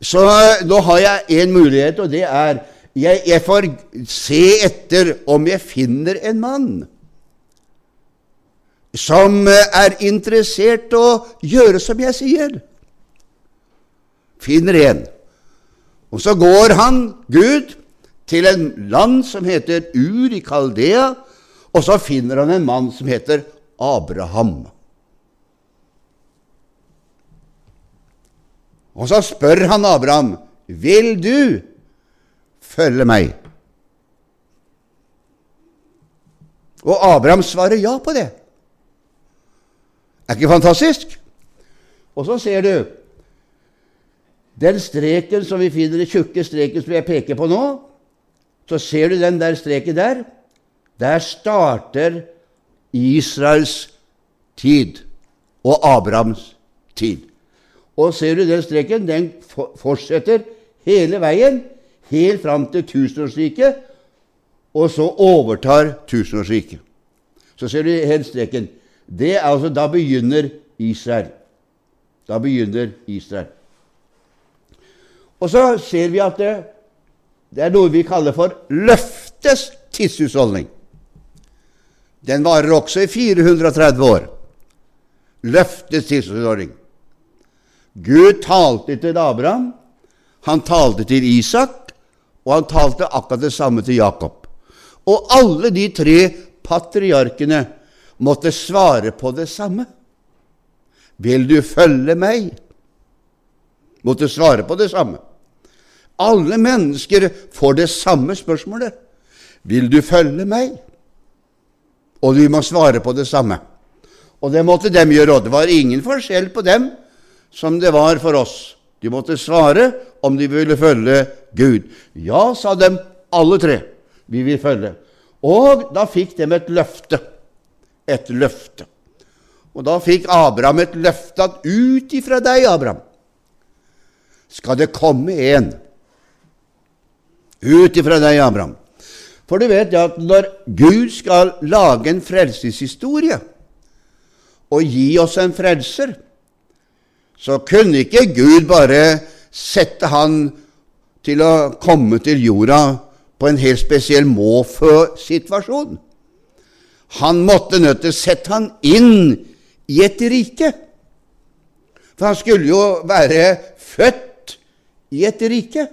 Så 0.00 0.22
nå 0.64 0.78
har 0.86 1.00
jeg 1.02 1.42
én 1.42 1.52
mulighet, 1.52 1.98
og 2.00 2.10
det 2.12 2.22
er 2.24 2.62
jeg, 2.98 3.22
jeg 3.26 3.42
får 3.44 3.66
se 4.10 4.44
etter 4.66 5.12
om 5.30 5.46
jeg 5.46 5.62
finner 5.62 6.18
en 6.26 6.40
mann 6.42 6.70
som 8.98 9.44
er 9.46 9.98
interessert 10.08 10.94
å 10.96 11.20
gjøre 11.44 11.78
som 11.82 12.00
jeg 12.02 12.16
sier. 12.16 12.56
Finner 14.42 14.78
en. 14.80 15.04
Og 16.14 16.22
så 16.24 16.34
går 16.38 16.74
han, 16.78 17.02
Gud, 17.28 17.74
til 18.28 18.48
en 18.48 18.70
land 18.90 19.20
som 19.28 19.46
heter 19.46 19.90
Ur 19.94 20.32
i 20.34 20.40
Kaldea, 20.44 21.12
og 21.68 21.84
så 21.84 21.98
finner 22.00 22.42
han 22.42 22.54
en 22.56 22.66
mann 22.66 22.90
som 22.94 23.10
heter 23.10 23.44
Abraham. 23.78 24.66
Og 28.98 29.08
så 29.08 29.20
spør 29.22 29.68
han 29.70 29.84
Abraham, 29.86 30.36
'Vil 30.66 31.22
du 31.22 31.60
følge 32.60 33.04
meg?' 33.04 33.34
Og 36.82 37.14
Abraham 37.14 37.42
svarer 37.42 37.76
ja 37.76 37.98
på 37.98 38.12
det. 38.12 38.30
Er 40.28 40.34
ikke 40.34 40.48
fantastisk? 40.48 41.20
Og 42.16 42.26
så 42.26 42.38
ser 42.38 42.60
du 42.60 42.86
den 44.60 44.80
streken 44.80 45.44
som 45.44 45.60
vi 45.60 45.70
finner, 45.70 45.98
den 45.98 46.06
tjukke 46.06 46.44
streken 46.44 46.82
som 46.82 46.92
jeg 46.92 47.06
peker 47.06 47.38
på 47.38 47.46
nå. 47.46 47.62
Så 48.68 48.78
ser 48.78 49.08
du 49.08 49.20
den 49.20 49.40
der 49.40 49.54
streken 49.54 49.96
der. 49.96 50.24
Der 51.00 51.18
starter 51.18 52.20
Israels 52.92 53.90
tid 54.56 54.98
og 55.64 55.96
Abrahams 55.96 56.56
tid. 56.96 57.18
Og 57.98 58.14
ser 58.14 58.38
du 58.38 58.44
den 58.46 58.62
streken? 58.62 59.06
Den 59.08 59.32
fortsetter 59.78 60.44
hele 60.86 61.18
veien, 61.22 61.64
helt 62.12 62.42
fram 62.42 62.68
til 62.72 62.86
tusenårsriket, 62.86 63.80
og 64.78 64.90
så 64.94 65.08
overtar 65.18 65.96
tusenårsriket. 66.06 66.78
Så 67.58 67.68
ser 67.68 67.82
du 67.82 67.90
hele 67.90 68.24
streken. 68.24 68.68
Det 69.08 69.34
er 69.36 69.46
altså, 69.48 69.68
Da 69.68 69.88
begynner 69.90 70.50
Israel. 70.78 71.32
Da 72.28 72.38
begynner 72.38 72.90
Israel. 73.06 73.46
Og 75.40 75.50
så 75.50 75.78
ser 75.78 76.08
vi 76.08 76.18
at 76.18 76.38
det, 76.38 76.54
det 77.54 77.64
er 77.64 77.70
noe 77.70 77.90
vi 77.90 78.02
kaller 78.02 78.34
for 78.34 78.54
løftes 78.70 79.70
tidshusholdning. 79.94 80.68
Den 82.26 82.44
varer 82.44 82.74
også 82.74 83.06
i 83.06 83.06
430 83.06 84.04
år. 84.04 84.26
Løftes 85.42 86.04
tidshusholdning. 86.10 86.72
Gud 87.94 88.42
talte 88.42 88.96
til 88.96 89.18
Abraham, 89.18 89.72
han 90.46 90.60
talte 90.64 91.04
til 91.08 91.24
Isak, 91.24 91.92
og 92.46 92.54
han 92.54 92.68
talte 92.68 93.08
akkurat 93.08 93.42
det 93.42 93.52
samme 93.52 93.82
til 93.84 93.98
Jakob. 94.00 94.46
Og 95.08 95.28
alle 95.34 95.70
de 95.74 95.88
tre 95.92 96.18
patriarkene 96.64 97.62
måtte 98.24 98.52
svare 98.52 99.12
på 99.12 99.32
det 99.36 99.48
samme. 99.48 99.86
Vil 101.18 101.46
du 101.48 101.58
følge 101.62 102.14
meg? 102.14 102.52
Måtte 104.06 104.28
svare 104.30 104.64
på 104.64 104.76
det 104.78 104.90
samme. 104.92 105.18
Alle 106.18 106.58
mennesker 106.58 107.28
får 107.54 107.74
det 107.78 107.88
samme 107.90 108.36
spørsmålet. 108.38 108.94
Vil 109.62 109.90
du 109.90 110.00
følge 110.02 110.46
meg? 110.48 110.76
Og 112.22 112.34
de 112.34 112.48
må 112.50 112.62
svare 112.62 113.02
på 113.02 113.12
det 113.14 113.26
samme. 113.28 113.58
Og 114.42 114.52
det 114.54 114.64
måtte 114.66 114.90
dem 114.94 115.12
gjøre, 115.12 115.34
og 115.34 115.44
det 115.44 115.52
var 115.52 115.70
ingen 115.70 116.02
forskjell 116.02 116.50
på 116.54 116.62
dem 116.66 116.90
som 117.50 117.78
det 117.80 117.92
var 117.94 118.20
for 118.22 118.36
oss. 118.38 118.76
De 119.00 119.10
måtte 119.10 119.38
svare 119.38 119.92
om 120.26 120.36
de 120.36 120.48
ville 120.50 120.76
følge 120.76 121.24
Gud. 121.56 121.88
Ja, 122.14 122.54
sa 122.54 122.74
dem 122.74 122.98
alle 123.34 123.58
tre. 123.62 123.78
Vi 124.26 124.42
vil 124.46 124.60
følge. 124.60 124.94
Og 125.46 125.88
da 125.94 126.04
fikk 126.10 126.36
de 126.38 126.48
et 126.54 126.70
løfte. 126.72 127.20
Et 128.08 128.30
løfte. 128.34 128.88
Og 129.76 129.84
da 129.86 129.98
fikk 130.02 130.26
Abraham 130.32 130.82
et 130.82 130.96
løfte 130.98 131.44
at 131.44 131.60
ut 131.62 132.14
ifra 132.18 132.40
deg, 132.42 132.66
Abraham, 132.66 133.04
skal 134.48 134.78
det 134.80 134.90
komme 134.96 135.36
en. 135.52 135.68
Ut 137.62 137.96
ifra 138.00 138.18
deg, 138.22 138.40
Abraham. 138.42 138.74
For 139.48 139.60
du 139.60 139.68
vet 139.70 139.94
at 139.96 140.18
når 140.20 140.48
Gud 140.66 141.12
skal 141.14 141.54
lage 141.64 142.10
en 142.10 142.20
frelseshistorie 142.24 143.38
og 144.68 144.82
gi 144.84 145.14
oss 145.20 145.38
en 145.40 145.54
frelser, 145.56 146.12
så 147.38 147.60
kunne 147.62 148.02
ikke 148.02 148.26
Gud 148.34 148.66
bare 148.68 149.20
sette 149.54 150.10
han 150.10 150.40
til 151.24 151.42
å 151.44 151.70
komme 151.80 152.18
til 152.24 152.42
jorda 152.42 152.80
på 153.38 153.48
en 153.50 153.60
helt 153.60 153.80
spesiell 153.80 154.26
måfø-situasjon. 154.26 155.96
Han 157.22 157.44
måtte 157.46 157.80
nødt 157.80 158.02
til 158.02 158.12
å 158.12 158.16
sette 158.16 158.52
han 158.52 158.68
inn 158.84 159.36
i 159.88 160.02
et 160.04 160.20
rike. 160.28 160.72
For 162.18 162.30
han 162.30 162.38
skulle 162.38 162.68
jo 162.68 162.82
være 163.08 163.44
født 163.78 164.58
i 165.14 165.24
et 165.28 165.42
rike. 165.48 165.86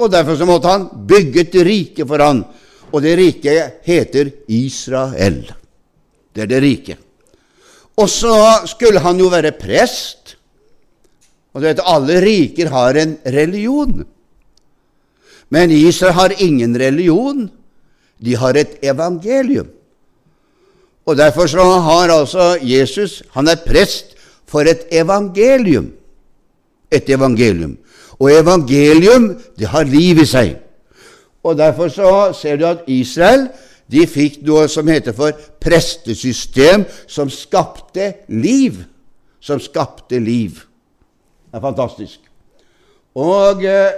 Og 0.00 0.08
derfor 0.12 0.38
så 0.38 0.46
måtte 0.48 0.70
han 0.70 0.86
bygge 1.10 1.42
et 1.42 1.56
rike 1.66 2.06
for 2.08 2.22
han, 2.24 2.44
og 2.90 3.02
det 3.04 3.18
riket 3.18 3.82
heter 3.86 4.30
Israel. 4.48 5.42
Det 6.32 6.46
er 6.46 6.50
det 6.50 6.60
rike. 6.62 6.96
Og 8.00 8.08
så 8.08 8.34
skulle 8.70 9.02
han 9.04 9.18
jo 9.20 9.28
være 9.28 9.52
prest. 9.58 10.19
Og 11.54 11.62
du 11.62 11.66
vet, 11.66 11.82
alle 11.82 12.20
riker 12.22 12.70
har 12.70 12.96
en 13.00 13.16
religion. 13.26 14.04
Men 15.50 15.70
Israel 15.74 16.14
har 16.14 16.34
ingen 16.38 16.76
religion. 16.78 17.48
De 18.22 18.36
har 18.36 18.54
et 18.54 18.78
evangelium. 18.82 19.68
Og 21.06 21.16
Derfor 21.16 21.46
så 21.46 21.64
har 21.80 22.12
altså 22.12 22.58
Jesus 22.62 23.22
Han 23.30 23.48
er 23.48 23.56
prest 23.66 24.14
for 24.46 24.60
et 24.60 24.86
evangelium. 24.92 25.90
Et 26.90 27.10
evangelium. 27.10 27.78
Og 28.20 28.32
evangelium, 28.32 29.40
det 29.58 29.66
har 29.66 29.84
liv 29.84 30.22
i 30.22 30.26
seg. 30.26 30.56
Og 31.42 31.58
Derfor 31.58 31.88
så 31.88 32.32
ser 32.40 32.56
du 32.56 32.66
at 32.66 32.86
Israel 32.86 33.48
de 33.90 34.06
fikk 34.06 34.42
noe 34.46 34.68
som 34.70 34.86
heter 34.86 35.14
for 35.16 35.34
prestesystem, 35.60 36.84
som 37.10 37.30
skapte 37.30 38.12
liv. 38.28 38.84
Som 39.40 39.58
skapte 39.60 40.20
liv. 40.22 40.60
Det 41.50 41.58
er 41.58 41.64
fantastisk. 41.64 42.20
Og 43.14 43.64
eh, 43.64 43.90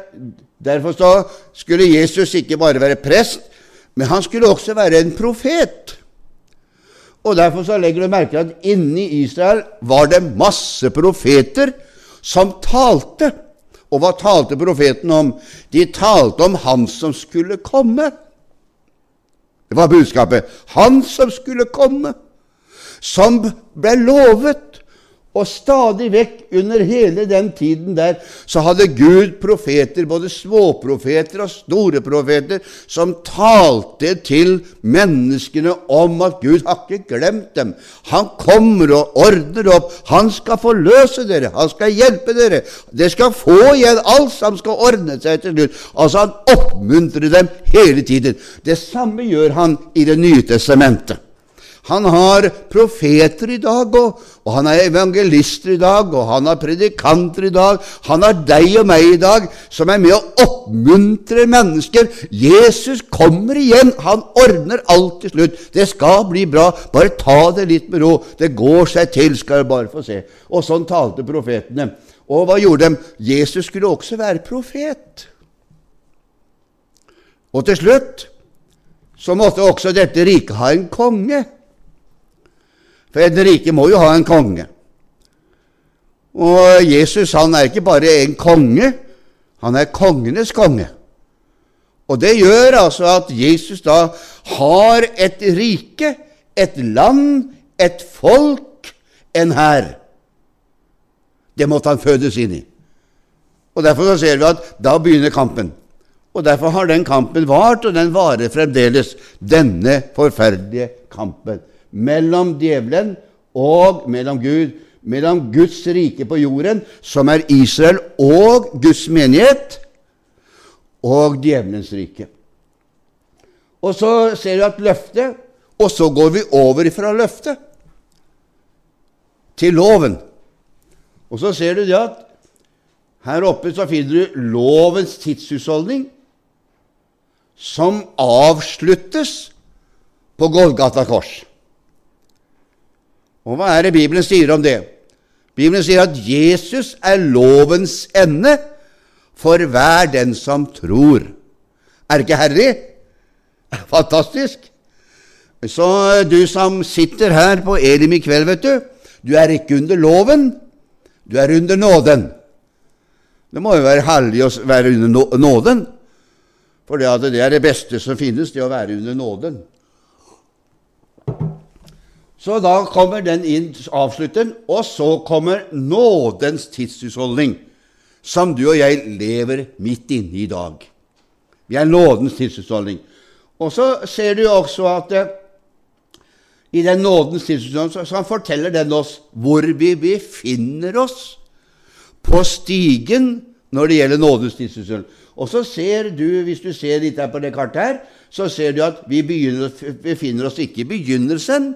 Derfor 0.62 0.92
så 0.94 1.22
skulle 1.52 1.88
Jesus 1.90 2.34
ikke 2.38 2.56
bare 2.56 2.80
være 2.80 2.96
prest, 3.02 3.40
men 3.94 4.06
han 4.06 4.22
skulle 4.22 4.48
også 4.48 4.74
være 4.74 5.00
en 5.00 5.10
profet. 5.16 5.98
Og 7.24 7.36
Derfor 7.36 7.62
så 7.62 7.78
legger 7.78 8.02
du 8.02 8.08
merke 8.08 8.30
til 8.30 8.36
at 8.36 8.54
inni 8.62 9.06
Israel 9.22 9.62
var 9.82 10.06
det 10.06 10.22
masse 10.38 10.90
profeter 10.90 11.72
som 12.22 12.54
talte. 12.62 13.32
Og 13.90 14.00
hva 14.00 14.14
talte 14.16 14.56
profeten 14.56 15.10
om? 15.10 15.34
De 15.72 15.84
talte 15.92 16.46
om 16.46 16.54
Han 16.54 16.86
som 16.86 17.12
skulle 17.12 17.56
komme. 17.56 18.10
Det 19.68 19.76
var 19.76 19.88
budskapet. 19.88 20.44
Han 20.66 21.02
som 21.02 21.30
skulle 21.30 21.64
komme, 21.64 22.14
som 23.00 23.40
ble 23.74 23.94
lovet. 23.96 24.71
Og 25.32 25.46
stadig 25.48 26.10
vekk 26.12 26.58
under 26.60 26.82
hele 26.84 27.24
den 27.24 27.46
tiden 27.56 27.94
der 27.96 28.18
så 28.44 28.60
hadde 28.66 28.84
Gud 28.92 29.38
profeter, 29.40 30.04
både 30.04 30.28
småprofeter 30.28 31.40
og 31.40 31.48
store 31.50 32.02
profeter, 32.04 32.60
som 32.84 33.14
talte 33.24 34.12
til 34.28 34.58
menneskene 34.84 35.72
om 35.88 36.20
at 36.26 36.36
Gud 36.42 36.66
har 36.68 36.84
ikke 36.84 37.16
glemt 37.16 37.56
dem. 37.56 37.72
Han 38.12 38.28
kommer 38.36 38.92
og 38.98 39.16
ordner 39.24 39.72
opp. 39.72 39.88
Han 40.12 40.28
skal 40.30 40.60
forløse 40.60 41.24
dere. 41.28 41.54
Han 41.56 41.72
skal 41.72 41.96
hjelpe 41.96 42.36
dere. 42.36 42.60
Dere 42.92 43.16
skal 43.16 43.32
få 43.32 43.72
igjen 43.72 44.04
alt 44.04 44.36
som 44.36 44.60
skal 44.60 44.84
ordne 44.84 45.16
seg 45.16 45.40
til 45.40 45.56
slutt. 45.56 45.82
Altså, 45.96 46.26
han 46.26 46.58
oppmuntrer 46.58 47.32
dem 47.32 47.52
hele 47.72 48.04
tiden. 48.04 48.36
Det 48.60 48.76
samme 48.78 49.24
gjør 49.24 49.56
han 49.56 49.80
i 49.96 50.04
Det 50.04 50.18
nye 50.18 50.42
testamentet. 50.44 51.31
Han 51.90 52.04
har 52.06 52.46
profeter 52.70 53.50
i 53.50 53.58
dag, 53.58 53.90
og, 53.98 54.20
og, 54.44 54.50
han 54.54 54.68
har 54.70 54.84
evangelister 54.84 55.72
i 55.74 55.80
dag, 55.82 56.12
og 56.14 56.28
han 56.28 56.46
har 56.46 56.60
predikanter 56.62 57.48
i 57.48 57.50
dag. 57.54 57.80
Han 58.06 58.22
har 58.22 58.36
deg 58.46 58.76
og 58.78 58.86
meg 58.86 59.06
i 59.08 59.16
dag, 59.18 59.48
som 59.66 59.90
er 59.90 59.98
med 59.98 60.14
å 60.14 60.20
oppmuntre 60.44 61.48
mennesker. 61.50 62.06
Jesus 62.30 63.02
kommer 63.10 63.58
igjen. 63.58 63.90
Han 64.04 64.22
ordner 64.38 64.84
alt 64.94 65.24
til 65.24 65.34
slutt. 65.34 65.56
Det 65.74 65.88
skal 65.90 66.28
bli 66.30 66.44
bra. 66.46 66.68
Bare 66.94 67.16
ta 67.18 67.50
det 67.56 67.66
litt 67.72 67.88
med 67.90 68.04
ro. 68.04 68.12
Det 68.38 68.52
går 68.54 68.92
seg 68.92 69.10
til, 69.16 69.34
skal 69.40 69.64
du 69.64 69.72
bare 69.72 69.90
få 69.90 70.04
se. 70.06 70.20
Og 70.54 70.62
sånn 70.62 70.86
talte 70.86 71.26
profetene. 71.26 71.88
Og 72.30 72.46
hva 72.46 72.60
gjorde 72.62 72.92
de? 72.92 73.00
Jesus 73.26 73.66
skulle 73.66 73.90
også 73.90 74.20
være 74.20 74.44
profet. 74.46 75.26
Og 77.52 77.66
til 77.66 77.80
slutt 77.82 78.28
så 79.18 79.34
måtte 79.38 79.66
også 79.66 79.90
dette 79.94 80.22
riket 80.26 80.56
ha 80.58 80.70
en 80.74 80.86
konge. 80.92 81.42
For 83.12 83.24
et 83.24 83.36
rike 83.44 83.74
må 83.76 83.88
jo 83.92 84.00
ha 84.00 84.14
en 84.16 84.24
konge. 84.26 84.66
Og 86.32 86.84
Jesus 86.88 87.34
han 87.36 87.54
er 87.54 87.68
ikke 87.68 87.84
bare 87.84 88.22
en 88.22 88.34
konge, 88.40 88.92
han 89.62 89.76
er 89.76 89.92
kongenes 89.92 90.52
konge. 90.56 90.88
Og 92.08 92.20
det 92.20 92.34
gjør 92.40 92.78
altså 92.80 93.08
at 93.12 93.30
Jesus 93.36 93.82
da 93.84 94.06
har 94.56 95.06
et 95.16 95.44
rike, 95.56 96.14
et 96.56 96.76
land, 96.76 97.52
et 97.80 98.02
folk, 98.14 98.90
en 99.36 99.52
hær. 99.56 99.94
Det 101.56 101.68
måtte 101.68 101.92
han 101.92 102.00
fødes 102.00 102.36
inn 102.40 102.56
i. 102.58 102.62
Og 103.76 103.84
Derfor 103.84 104.12
så 104.12 104.18
ser 104.20 104.40
vi 104.40 104.48
at 104.48 104.74
da 104.82 104.96
begynner 105.00 105.32
kampen. 105.32 105.70
Og 106.32 106.44
Derfor 106.44 106.72
har 106.72 106.88
den 106.88 107.04
kampen 107.04 107.44
vart, 107.48 107.84
og 107.84 107.94
den 107.94 108.12
varer 108.12 108.52
fremdeles, 108.52 109.14
denne 109.40 110.00
forferdelige 110.16 110.88
kampen 111.12 111.60
mellom 111.92 112.56
djevelen 112.60 113.14
og 113.54 114.08
mellom 114.10 114.40
Gud, 114.42 114.72
mellom 115.02 115.46
Guds 115.52 115.82
rike 115.86 116.26
på 116.28 116.38
jorden, 116.40 116.82
som 117.02 117.28
er 117.28 117.44
Israel, 117.52 118.00
og 118.18 118.72
Guds 118.82 119.08
menighet, 119.12 119.78
og 121.02 121.40
djevelens 121.42 121.90
rike. 121.92 122.28
Og 123.82 123.94
så 123.98 124.12
ser 124.38 124.60
du 124.60 124.68
at 124.68 124.78
løftet 124.82 125.40
Og 125.82 125.90
så 125.90 126.06
går 126.14 126.28
vi 126.30 126.42
over 126.54 126.86
fra 126.94 127.10
løftet 127.16 127.58
til 129.58 129.74
loven. 129.74 130.14
Og 131.30 131.40
så 131.40 131.52
ser 131.56 131.74
du 131.74 131.80
det 131.88 131.96
at 131.96 132.20
her 133.26 133.46
oppe 133.46 133.72
så 133.74 133.86
finner 133.90 134.12
du 134.12 134.40
lovens 134.52 135.16
tidshusholdning, 135.22 136.04
som 137.56 138.02
avsluttes 138.18 139.52
på 140.38 140.48
Golgata 140.54 141.04
kors. 141.06 141.42
Og 143.44 143.58
hva 143.58 143.72
er 143.74 143.88
det 143.88 143.96
Bibelen 143.96 144.24
sier 144.24 144.52
om 144.54 144.62
det? 144.62 144.78
Bibelen 145.58 145.82
sier 145.84 146.04
at 146.04 146.16
Jesus 146.16 146.94
er 147.04 147.20
lovens 147.20 148.06
ende 148.16 148.54
for 149.36 149.58
hver 149.58 150.10
den 150.12 150.34
som 150.38 150.68
tror. 150.70 151.26
Er 152.08 152.20
det 152.20 152.26
ikke 152.26 152.40
herlig? 152.40 152.68
Fantastisk! 153.90 154.68
Så 155.62 155.86
du 156.26 156.40
som 156.50 156.80
sitter 156.82 157.30
her 157.30 157.60
på 157.62 157.76
Elim 157.78 158.16
i 158.16 158.22
kveld, 158.22 158.48
vet 158.48 158.64
du, 158.64 158.80
du 159.22 159.36
er 159.38 159.52
ikke 159.54 159.76
under 159.78 159.98
loven, 159.98 160.48
du 161.22 161.36
er 161.38 161.54
under 161.54 161.78
nåden. 161.78 162.24
Det 163.52 163.62
må 163.62 163.76
jo 163.76 163.84
være 163.84 164.06
herlig 164.06 164.42
å 164.42 164.50
være 164.66 164.90
under 164.96 165.38
nåden, 165.38 165.84
for 166.88 166.98
det, 166.98 167.38
er 167.38 167.54
det 167.54 167.62
beste 167.62 168.00
som 168.02 168.18
finnes, 168.18 168.50
det 168.50 168.64
å 168.64 168.72
være 168.72 168.96
under 168.98 169.14
nåden. 169.14 169.60
Så 172.42 172.58
da 172.58 172.80
kommer 172.90 173.22
den 173.22 173.44
inn, 173.46 173.68
avslutter 173.94 174.48
og 174.66 174.82
så 174.86 175.20
kommer 175.26 175.68
nådens 175.70 176.66
tidshusholdning, 176.74 177.54
som 178.22 178.56
du 178.58 178.64
og 178.72 178.80
jeg 178.80 179.18
lever 179.20 179.68
midt 179.78 180.10
inne 180.10 180.40
i 180.42 180.48
dag. 180.50 180.82
Vi 181.70 181.78
er 181.78 181.86
nådens 181.86 182.34
tidshusholdning. 182.34 182.98
Og 183.62 183.70
så 183.72 183.86
ser 184.10 184.34
du 184.34 184.42
også 184.48 184.88
at 184.90 185.14
eh, 185.14 185.30
i 186.72 186.82
den 186.82 187.04
nådens 187.04 187.46
tidshusholdning 187.46 187.94
så, 187.94 188.04
så 188.04 188.24
forteller 188.26 188.74
den 188.74 188.92
oss 188.92 189.20
hvor 189.32 189.62
vi 189.78 189.94
befinner 189.94 190.98
oss 190.98 191.36
på 192.22 192.42
stigen 192.46 193.30
når 193.70 193.86
det 193.86 194.00
gjelder 194.00 194.18
nådens 194.18 194.58
tidshusholdning. 194.58 195.06
Og 195.36 195.48
så 195.48 195.62
ser 195.64 196.10
du, 196.10 196.42
hvis 196.42 196.60
du 196.60 196.72
ser 196.74 197.00
litt 197.00 197.22
her 197.22 197.30
på 197.30 197.40
det 197.40 197.54
kartet 197.54 197.82
her, 197.82 198.02
så 198.30 198.48
ser 198.50 198.74
du 198.74 198.82
at 198.84 199.04
vi 199.08 199.22
begynner, 199.22 199.70
befinner 200.02 200.50
oss 200.50 200.58
ikke 200.60 200.82
i 200.82 200.90
begynnelsen, 200.90 201.72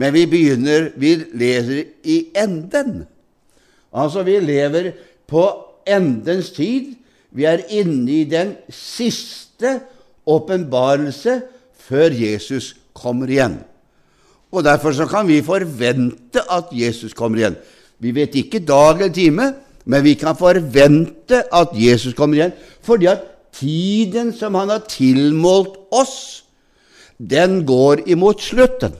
men 0.00 0.14
vi 0.16 0.24
begynner 0.26 0.90
Vi 0.96 1.14
leser 1.36 1.84
i 2.08 2.18
enden. 2.36 3.04
Altså, 3.92 4.22
vi 4.24 4.38
lever 4.40 4.92
på 5.28 5.44
endens 5.86 6.50
tid. 6.56 6.94
Vi 7.30 7.44
er 7.44 7.66
inne 7.68 8.22
i 8.22 8.24
den 8.24 8.54
siste 8.72 9.80
åpenbarelse 10.26 11.40
før 11.86 12.14
Jesus 12.14 12.72
kommer 12.94 13.30
igjen. 13.30 13.58
Og 14.50 14.64
Derfor 14.64 14.92
så 14.92 15.06
kan 15.06 15.28
vi 15.28 15.42
forvente 15.42 16.42
at 16.50 16.72
Jesus 16.72 17.14
kommer 17.14 17.38
igjen. 17.38 17.58
Vi 18.00 18.14
vet 18.14 18.34
ikke 18.34 18.64
dag 18.66 18.98
eller 18.98 19.14
time, 19.14 19.52
men 19.84 20.04
vi 20.04 20.14
kan 20.14 20.36
forvente 20.36 21.42
at 21.54 21.74
Jesus 21.74 22.14
kommer 22.14 22.38
igjen, 22.38 22.56
fordi 22.82 23.06
at 23.06 23.22
tiden 23.52 24.32
som 24.32 24.54
han 24.54 24.70
har 24.72 24.82
tilmålt 24.88 25.76
oss, 25.92 26.44
den 27.18 27.62
går 27.66 28.06
imot 28.10 28.42
slutten. 28.42 28.96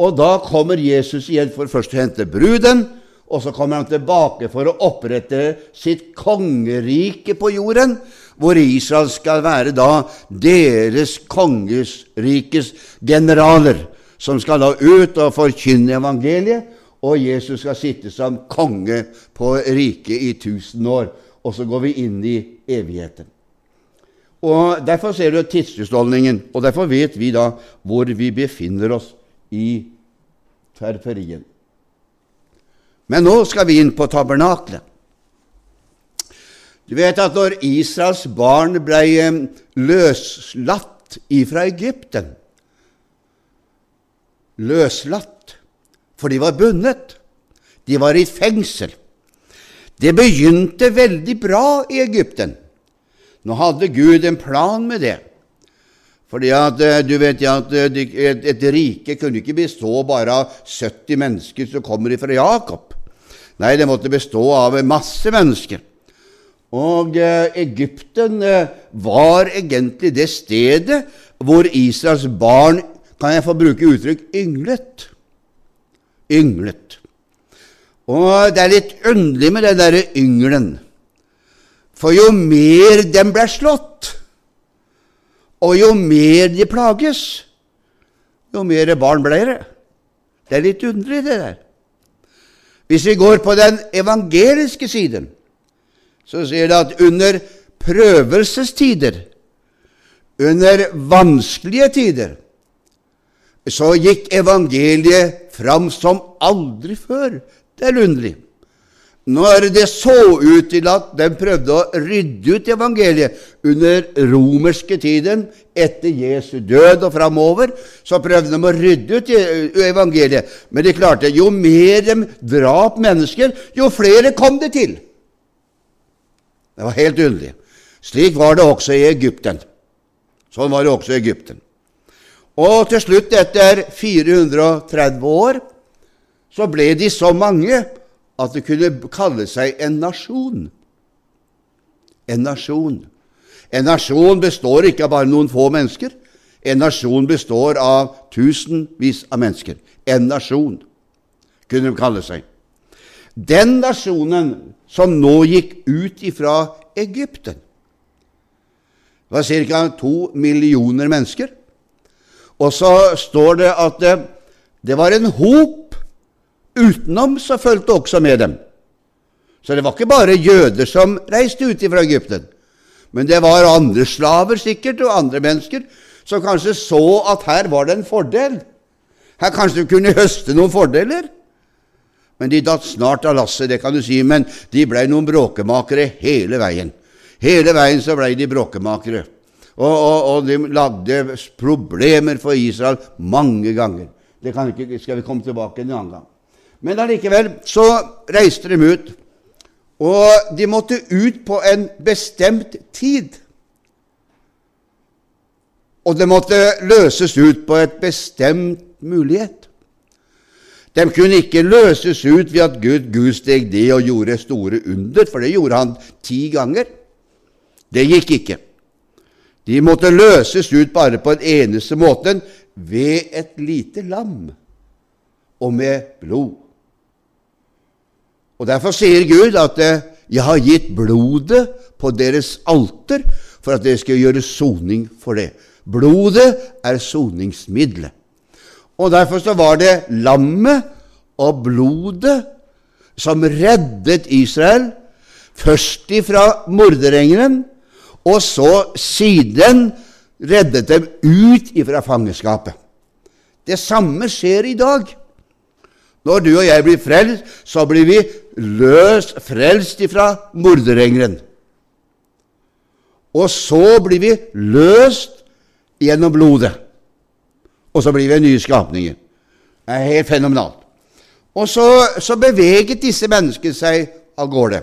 Og 0.00 0.16
da 0.18 0.36
kommer 0.42 0.80
Jesus 0.80 1.28
igjen 1.30 1.52
for 1.54 1.70
først 1.70 1.94
å 1.94 2.00
hente 2.00 2.26
bruden, 2.26 2.82
og 3.30 3.40
så 3.42 3.54
kommer 3.54 3.80
han 3.80 3.88
tilbake 3.88 4.50
for 4.52 4.68
å 4.68 4.76
opprette 4.84 5.70
sitt 5.74 6.10
kongerike 6.18 7.36
på 7.38 7.54
jorden, 7.54 7.96
hvor 8.36 8.58
Israel 8.58 9.08
skal 9.12 9.42
være 9.44 9.72
da 9.74 10.04
deres 10.28 11.16
kongesrikes 11.30 12.72
generaler, 13.00 13.86
som 14.18 14.40
skal 14.42 14.62
da 14.62 14.72
ut 14.74 15.18
og 15.22 15.34
forkynne 15.34 15.96
evangeliet, 15.96 16.66
og 17.04 17.20
Jesus 17.20 17.60
skal 17.62 17.76
sitte 17.76 18.10
som 18.10 18.44
konge 18.48 19.02
på 19.36 19.54
riket 19.76 20.22
i 20.24 20.32
tusen 20.40 20.86
år. 20.88 21.10
Og 21.44 21.52
så 21.52 21.66
går 21.68 21.82
vi 21.84 21.90
inn 22.00 22.22
i 22.24 22.38
evigheten. 22.64 23.26
Og 24.44 24.80
Derfor 24.84 25.12
ser 25.12 25.32
du 25.32 25.42
tidsutholdningen, 25.44 26.54
og 26.56 26.64
derfor 26.64 26.88
vet 26.88 27.18
vi 27.20 27.30
da 27.32 27.50
hvor 27.84 28.08
vi 28.08 28.30
befinner 28.32 28.96
oss 28.96 29.12
i 29.54 29.68
ferferien. 30.74 31.44
Men 33.06 33.26
nå 33.26 33.36
skal 33.46 33.68
vi 33.68 33.78
inn 33.80 33.92
på 33.96 34.08
tabernaklet. 34.10 34.82
Du 36.84 36.96
vet 36.98 37.18
at 37.20 37.36
når 37.36 37.58
Israels 37.64 38.26
barn 38.36 38.76
ble 38.84 39.02
eh, 39.22 39.36
løslatt 39.80 41.20
ifra 41.32 41.68
Egypten 41.70 42.34
Løslatt, 44.54 45.56
for 46.14 46.30
de 46.30 46.38
var 46.38 46.54
bundet. 46.54 47.16
De 47.90 47.98
var 47.98 48.14
i 48.14 48.22
fengsel. 48.22 48.92
Det 49.98 50.12
begynte 50.14 50.92
veldig 50.94 51.34
bra 51.42 51.66
i 51.90 51.98
Egypten. 52.04 52.54
Nå 53.44 53.56
hadde 53.58 53.90
Gud 53.92 54.24
en 54.24 54.38
plan 54.38 54.86
med 54.86 55.02
det. 55.04 55.18
Fordi 56.34 56.50
at 56.50 56.80
eh, 56.82 57.00
du 57.06 57.14
vet 57.22 57.42
ja, 57.44 57.60
at 57.62 57.70
eh, 57.78 57.86
et, 58.02 58.46
et 58.50 58.64
rike 58.74 59.14
kunne 59.20 59.38
ikke 59.38 59.54
bestå 59.54 60.00
bare 60.08 60.34
av 60.34 60.56
70 60.66 61.20
mennesker 61.20 61.68
som 61.70 61.84
kommer 61.86 62.16
fra 62.18 62.34
Jakob. 62.34 62.90
Nei, 63.62 63.76
det 63.78 63.86
måtte 63.86 64.10
bestå 64.10 64.42
av 64.56 64.80
masse 64.82 65.30
mennesker. 65.30 65.78
Og 66.74 67.14
eh, 67.22 67.54
Egypten 67.62 68.42
eh, 68.42 68.72
var 68.98 69.52
egentlig 69.54 70.10
det 70.16 70.26
stedet 70.32 71.04
hvor 71.38 71.68
Israels 71.70 72.26
barn, 72.26 72.82
kan 73.20 73.36
jeg 73.36 73.44
få 73.46 73.54
bruke 73.54 73.86
uttrykk, 73.94 74.26
ynglet. 74.34 75.06
Ynglet. 76.34 76.98
Og 78.10 78.50
det 78.56 78.64
er 78.64 78.74
litt 78.74 79.06
underlig 79.06 79.52
med 79.54 79.68
den 79.68 79.78
derre 79.78 80.02
yngelen. 80.18 80.68
For 81.94 82.10
jo 82.10 82.26
mer 82.34 83.06
den 83.14 83.30
ble 83.32 83.46
slått, 83.48 84.10
og 85.64 85.76
jo 85.78 85.92
mer 85.96 86.50
de 86.52 86.66
plages, 86.68 87.20
jo 88.54 88.64
mer 88.68 88.92
barn 89.00 89.24
ble 89.24 89.40
det. 89.48 89.60
Det 90.44 90.58
er 90.58 90.66
litt 90.66 90.84
underlig, 90.84 91.22
det 91.24 91.38
der. 91.40 91.54
Hvis 92.90 93.06
vi 93.08 93.16
går 93.16 93.40
på 93.44 93.54
den 93.56 93.78
evangeliske 93.96 94.88
siden, 94.88 95.30
så 96.28 96.44
sier 96.48 96.68
det 96.68 96.76
at 96.76 97.00
under 97.04 97.38
prøvelsestider, 97.80 99.22
under 100.44 100.84
vanskelige 100.92 101.88
tider, 101.94 102.34
så 103.70 103.94
gikk 103.96 104.28
evangeliet 104.34 105.54
fram 105.54 105.88
som 105.92 106.20
aldri 106.44 106.96
før. 106.98 107.38
Det 107.78 107.88
er 107.88 108.02
underlig. 108.02 108.34
Når 109.24 109.70
det 109.72 109.86
så 109.88 110.12
ut 110.36 110.66
til 110.68 110.88
at 110.90 111.14
de 111.16 111.30
prøvde 111.32 111.72
å 111.72 111.96
rydde 111.96 112.58
ut 112.58 112.66
evangeliet 112.74 113.38
under 113.64 114.04
romerske 114.28 114.98
tiden, 115.00 115.46
etter 115.72 116.12
Jesu 116.12 116.58
død 116.60 117.06
og 117.08 117.14
framover, 117.14 117.72
så 118.04 118.20
prøvde 118.20 118.52
de 118.52 118.60
å 118.60 118.74
rydde 118.76 119.22
ut 119.22 119.32
evangeliet. 119.86 120.50
Men 120.68 120.84
de 120.84 120.92
klarte 120.96 121.32
Jo 121.32 121.48
mer 121.50 122.04
de 122.04 122.18
drap 122.44 123.00
mennesker, 123.00 123.56
jo 123.72 123.88
flere 123.88 124.34
kom 124.36 124.60
det 124.60 124.74
til. 124.76 124.98
Det 126.76 126.84
var 126.84 127.00
helt 127.00 127.18
underlig. 127.18 127.54
Slik 128.04 128.36
var 128.36 128.58
det 128.58 128.68
også 128.68 128.92
i 128.92 129.06
Egypten. 129.08 129.62
Sånn 130.52 130.70
var 130.70 130.84
det 130.84 130.92
også 130.92 131.14
i 131.14 131.20
Egypten. 131.22 131.62
Og 132.60 132.90
til 132.92 133.00
slutt, 133.02 133.32
etter 133.32 133.86
430 133.88 135.24
år, 135.24 135.62
så 136.54 136.68
ble 136.70 136.92
de 136.98 137.08
så 137.10 137.32
mange 137.34 137.80
at 138.38 138.54
det 138.54 138.64
kunne 138.66 138.90
kalle 139.12 139.46
seg 139.50 139.78
en 139.82 140.00
nasjon. 140.02 140.68
En 142.26 142.42
nasjon. 142.42 143.04
En 143.72 143.86
nasjon 143.86 144.40
består 144.42 144.88
ikke 144.90 145.06
av 145.06 145.12
bare 145.12 145.30
noen 145.30 145.50
få 145.50 145.68
mennesker. 145.74 146.12
En 146.64 146.80
nasjon 146.80 147.26
består 147.28 147.78
av 147.80 148.14
tusenvis 148.32 149.24
av 149.30 149.42
mennesker. 149.42 149.76
En 150.08 150.28
nasjon 150.30 150.78
kunne 151.70 151.90
de 151.90 151.98
kalle 151.98 152.22
seg. 152.24 152.44
Den 153.34 153.80
nasjonen 153.82 154.54
som 154.86 155.16
nå 155.18 155.42
gikk 155.50 155.82
ut 155.90 156.22
ifra 156.22 156.56
Egypten. 156.96 157.58
Det 159.28 159.34
var 159.34 159.66
ca. 159.66 159.88
to 159.98 160.30
millioner 160.34 161.08
mennesker. 161.08 161.48
Og 162.58 162.72
så 162.72 163.16
står 163.18 163.54
det 163.54 163.72
at 163.74 163.96
det, 164.00 164.14
det 164.86 164.96
var 164.96 165.10
en 165.10 165.26
hop 165.26 165.83
utenom 166.78 167.38
som 167.38 167.60
fulgte 167.60 167.94
også 167.94 168.20
med 168.20 168.38
dem. 168.42 168.56
Så 169.64 169.74
det 169.74 169.84
var 169.84 169.94
ikke 169.94 170.10
bare 170.10 170.36
jøder 170.36 170.88
som 170.88 171.16
reiste 171.30 171.64
ut 171.64 171.80
fra 171.80 172.02
Egypten, 172.02 172.44
men 173.14 173.26
det 173.26 173.40
var 173.42 173.64
andre 173.68 174.04
slaver 174.04 174.58
sikkert, 174.60 175.00
og 175.00 175.14
andre 175.16 175.40
mennesker 175.40 175.84
som 176.24 176.42
kanskje 176.42 176.74
så 176.76 177.04
at 177.32 177.44
her 177.46 177.68
var 177.72 177.86
det 177.86 177.98
en 177.98 178.06
fordel. 178.06 178.58
Her 179.40 179.52
kanskje 179.54 179.84
du 179.84 179.90
kunne 179.94 180.14
høste 180.16 180.54
noen 180.56 180.72
fordeler. 180.72 181.28
Men 182.40 182.50
de 182.50 182.60
datt 182.66 182.84
snart 182.84 183.26
av 183.30 183.36
lasset, 183.38 183.68
det 183.70 183.78
kan 183.82 183.94
du 183.94 184.02
si, 184.02 184.18
men 184.26 184.46
de 184.74 184.86
blei 184.90 185.06
noen 185.06 185.26
bråkemakere 185.28 186.08
hele 186.18 186.58
veien. 186.58 186.90
Hele 187.44 187.74
veien 187.76 188.02
så 188.02 188.16
blei 188.18 188.32
de 188.38 188.48
bråkemakere. 188.50 189.22
Og, 189.74 189.90
og, 189.90 190.18
og, 190.30 190.46
de 190.46 190.58
lagde 190.70 191.36
problemer 191.58 192.38
for 192.42 192.54
Israel 192.54 192.98
mange 193.18 193.72
ganger. 193.74 194.06
Det 194.42 194.52
ikke, 194.54 195.00
skal 195.02 195.18
vi 195.18 195.26
komme 195.26 195.42
tilbake 195.42 195.82
en 195.82 195.90
annen 195.90 196.12
gang. 196.14 196.26
Men 196.84 197.00
allikevel 197.00 197.48
så 197.64 197.84
reiste 198.28 198.68
de 198.68 198.76
ut, 198.76 199.12
og 200.04 200.56
de 200.58 200.66
måtte 200.68 200.98
ut 201.10 201.40
på 201.46 201.60
en 201.64 201.86
bestemt 202.04 202.76
tid. 202.92 203.38
Og 206.04 206.18
det 206.18 206.26
måtte 206.28 206.58
løses 206.84 207.36
ut 207.38 207.62
på 207.66 207.78
et 207.80 207.94
bestemt 208.02 208.82
mulighet. 209.00 209.70
De 210.94 211.06
kunne 211.10 211.40
ikke 211.40 211.64
løses 211.64 212.20
ut 212.24 212.52
ved 212.52 212.60
at 212.60 212.76
Gud, 212.82 213.08
Gud 213.12 213.32
steg 213.34 213.70
ned 213.72 213.94
og 213.96 214.04
gjorde 214.06 214.36
store 214.38 214.82
under, 214.86 215.24
for 215.30 215.42
det 215.42 215.54
gjorde 215.54 215.80
han 215.80 215.94
ti 216.22 216.50
ganger. 216.52 216.84
Det 217.88 218.04
gikk 218.06 218.34
ikke. 218.36 218.58
De 219.66 219.80
måtte 219.80 220.12
løses 220.12 220.68
ut 220.72 220.92
bare 220.92 221.18
på 221.18 221.32
en 221.32 221.48
eneste 221.54 221.96
måte, 221.96 222.36
ved 222.74 223.30
et 223.32 223.56
lite 223.62 224.02
lam 224.02 224.50
og 225.60 225.74
med 225.74 226.20
blod. 226.20 226.63
Og 228.58 228.66
Derfor 228.66 228.94
sier 228.94 229.26
Gud 229.28 229.56
at 229.58 229.78
eh, 229.78 230.02
'jeg 230.30 230.42
har 230.42 230.58
gitt 230.58 230.94
blodet 230.96 231.68
på 231.98 232.10
deres 232.10 232.60
alter 232.66 233.22
for 233.62 233.74
at 233.74 233.84
dere 233.84 233.98
skal 233.98 234.18
gjøre 234.18 234.42
soning 234.42 235.08
for 235.20 235.34
det'. 235.34 235.52
Blodet 235.84 236.56
er 236.84 236.98
soningsmiddelet. 236.98 238.10
Og 238.98 239.10
Derfor 239.10 239.38
så 239.38 239.54
var 239.54 239.76
det 239.76 240.04
lammet 240.08 240.82
og 241.38 241.62
blodet 241.64 242.46
som 243.16 243.42
reddet 243.42 244.26
Israel, 244.26 244.92
først 245.54 246.10
ifra 246.10 246.64
morderengelen, 246.68 247.64
og 248.24 248.42
så 248.42 248.92
siden 248.96 249.92
reddet 250.40 250.88
dem 250.88 251.08
ut 251.22 251.70
ifra 251.74 252.00
fangenskapet. 252.00 252.72
Det 253.66 253.78
samme 253.78 254.28
skjer 254.28 254.64
i 254.72 254.74
dag. 254.74 255.04
Når 256.24 256.40
du 256.40 256.50
og 256.56 256.66
jeg 256.66 256.84
blir 256.84 257.00
frelst, 257.00 257.44
så 257.64 257.84
blir 257.88 258.06
vi 258.08 258.18
løst, 258.56 259.36
frelst 259.42 260.00
ifra 260.04 260.28
morderengelen. 260.54 261.38
Og 263.34 263.50
så 263.50 263.98
blir 264.04 264.22
vi 264.22 264.32
løst 264.54 265.42
gjennom 266.02 266.32
blodet. 266.32 266.72
Og 267.94 268.02
så 268.02 268.12
blir 268.14 268.30
vi 268.30 268.40
nye 268.42 268.60
skapninger. 268.60 269.14
Det 269.84 269.94
er 269.94 270.08
helt 270.10 270.28
fenomenalt. 270.28 270.80
Og 271.54 271.68
så, 271.68 271.86
så 272.18 272.36
beveget 272.36 273.02
disse 273.02 273.28
menneskene 273.30 273.74
seg 273.74 274.08
av 274.38 274.50
gårde. 274.50 274.80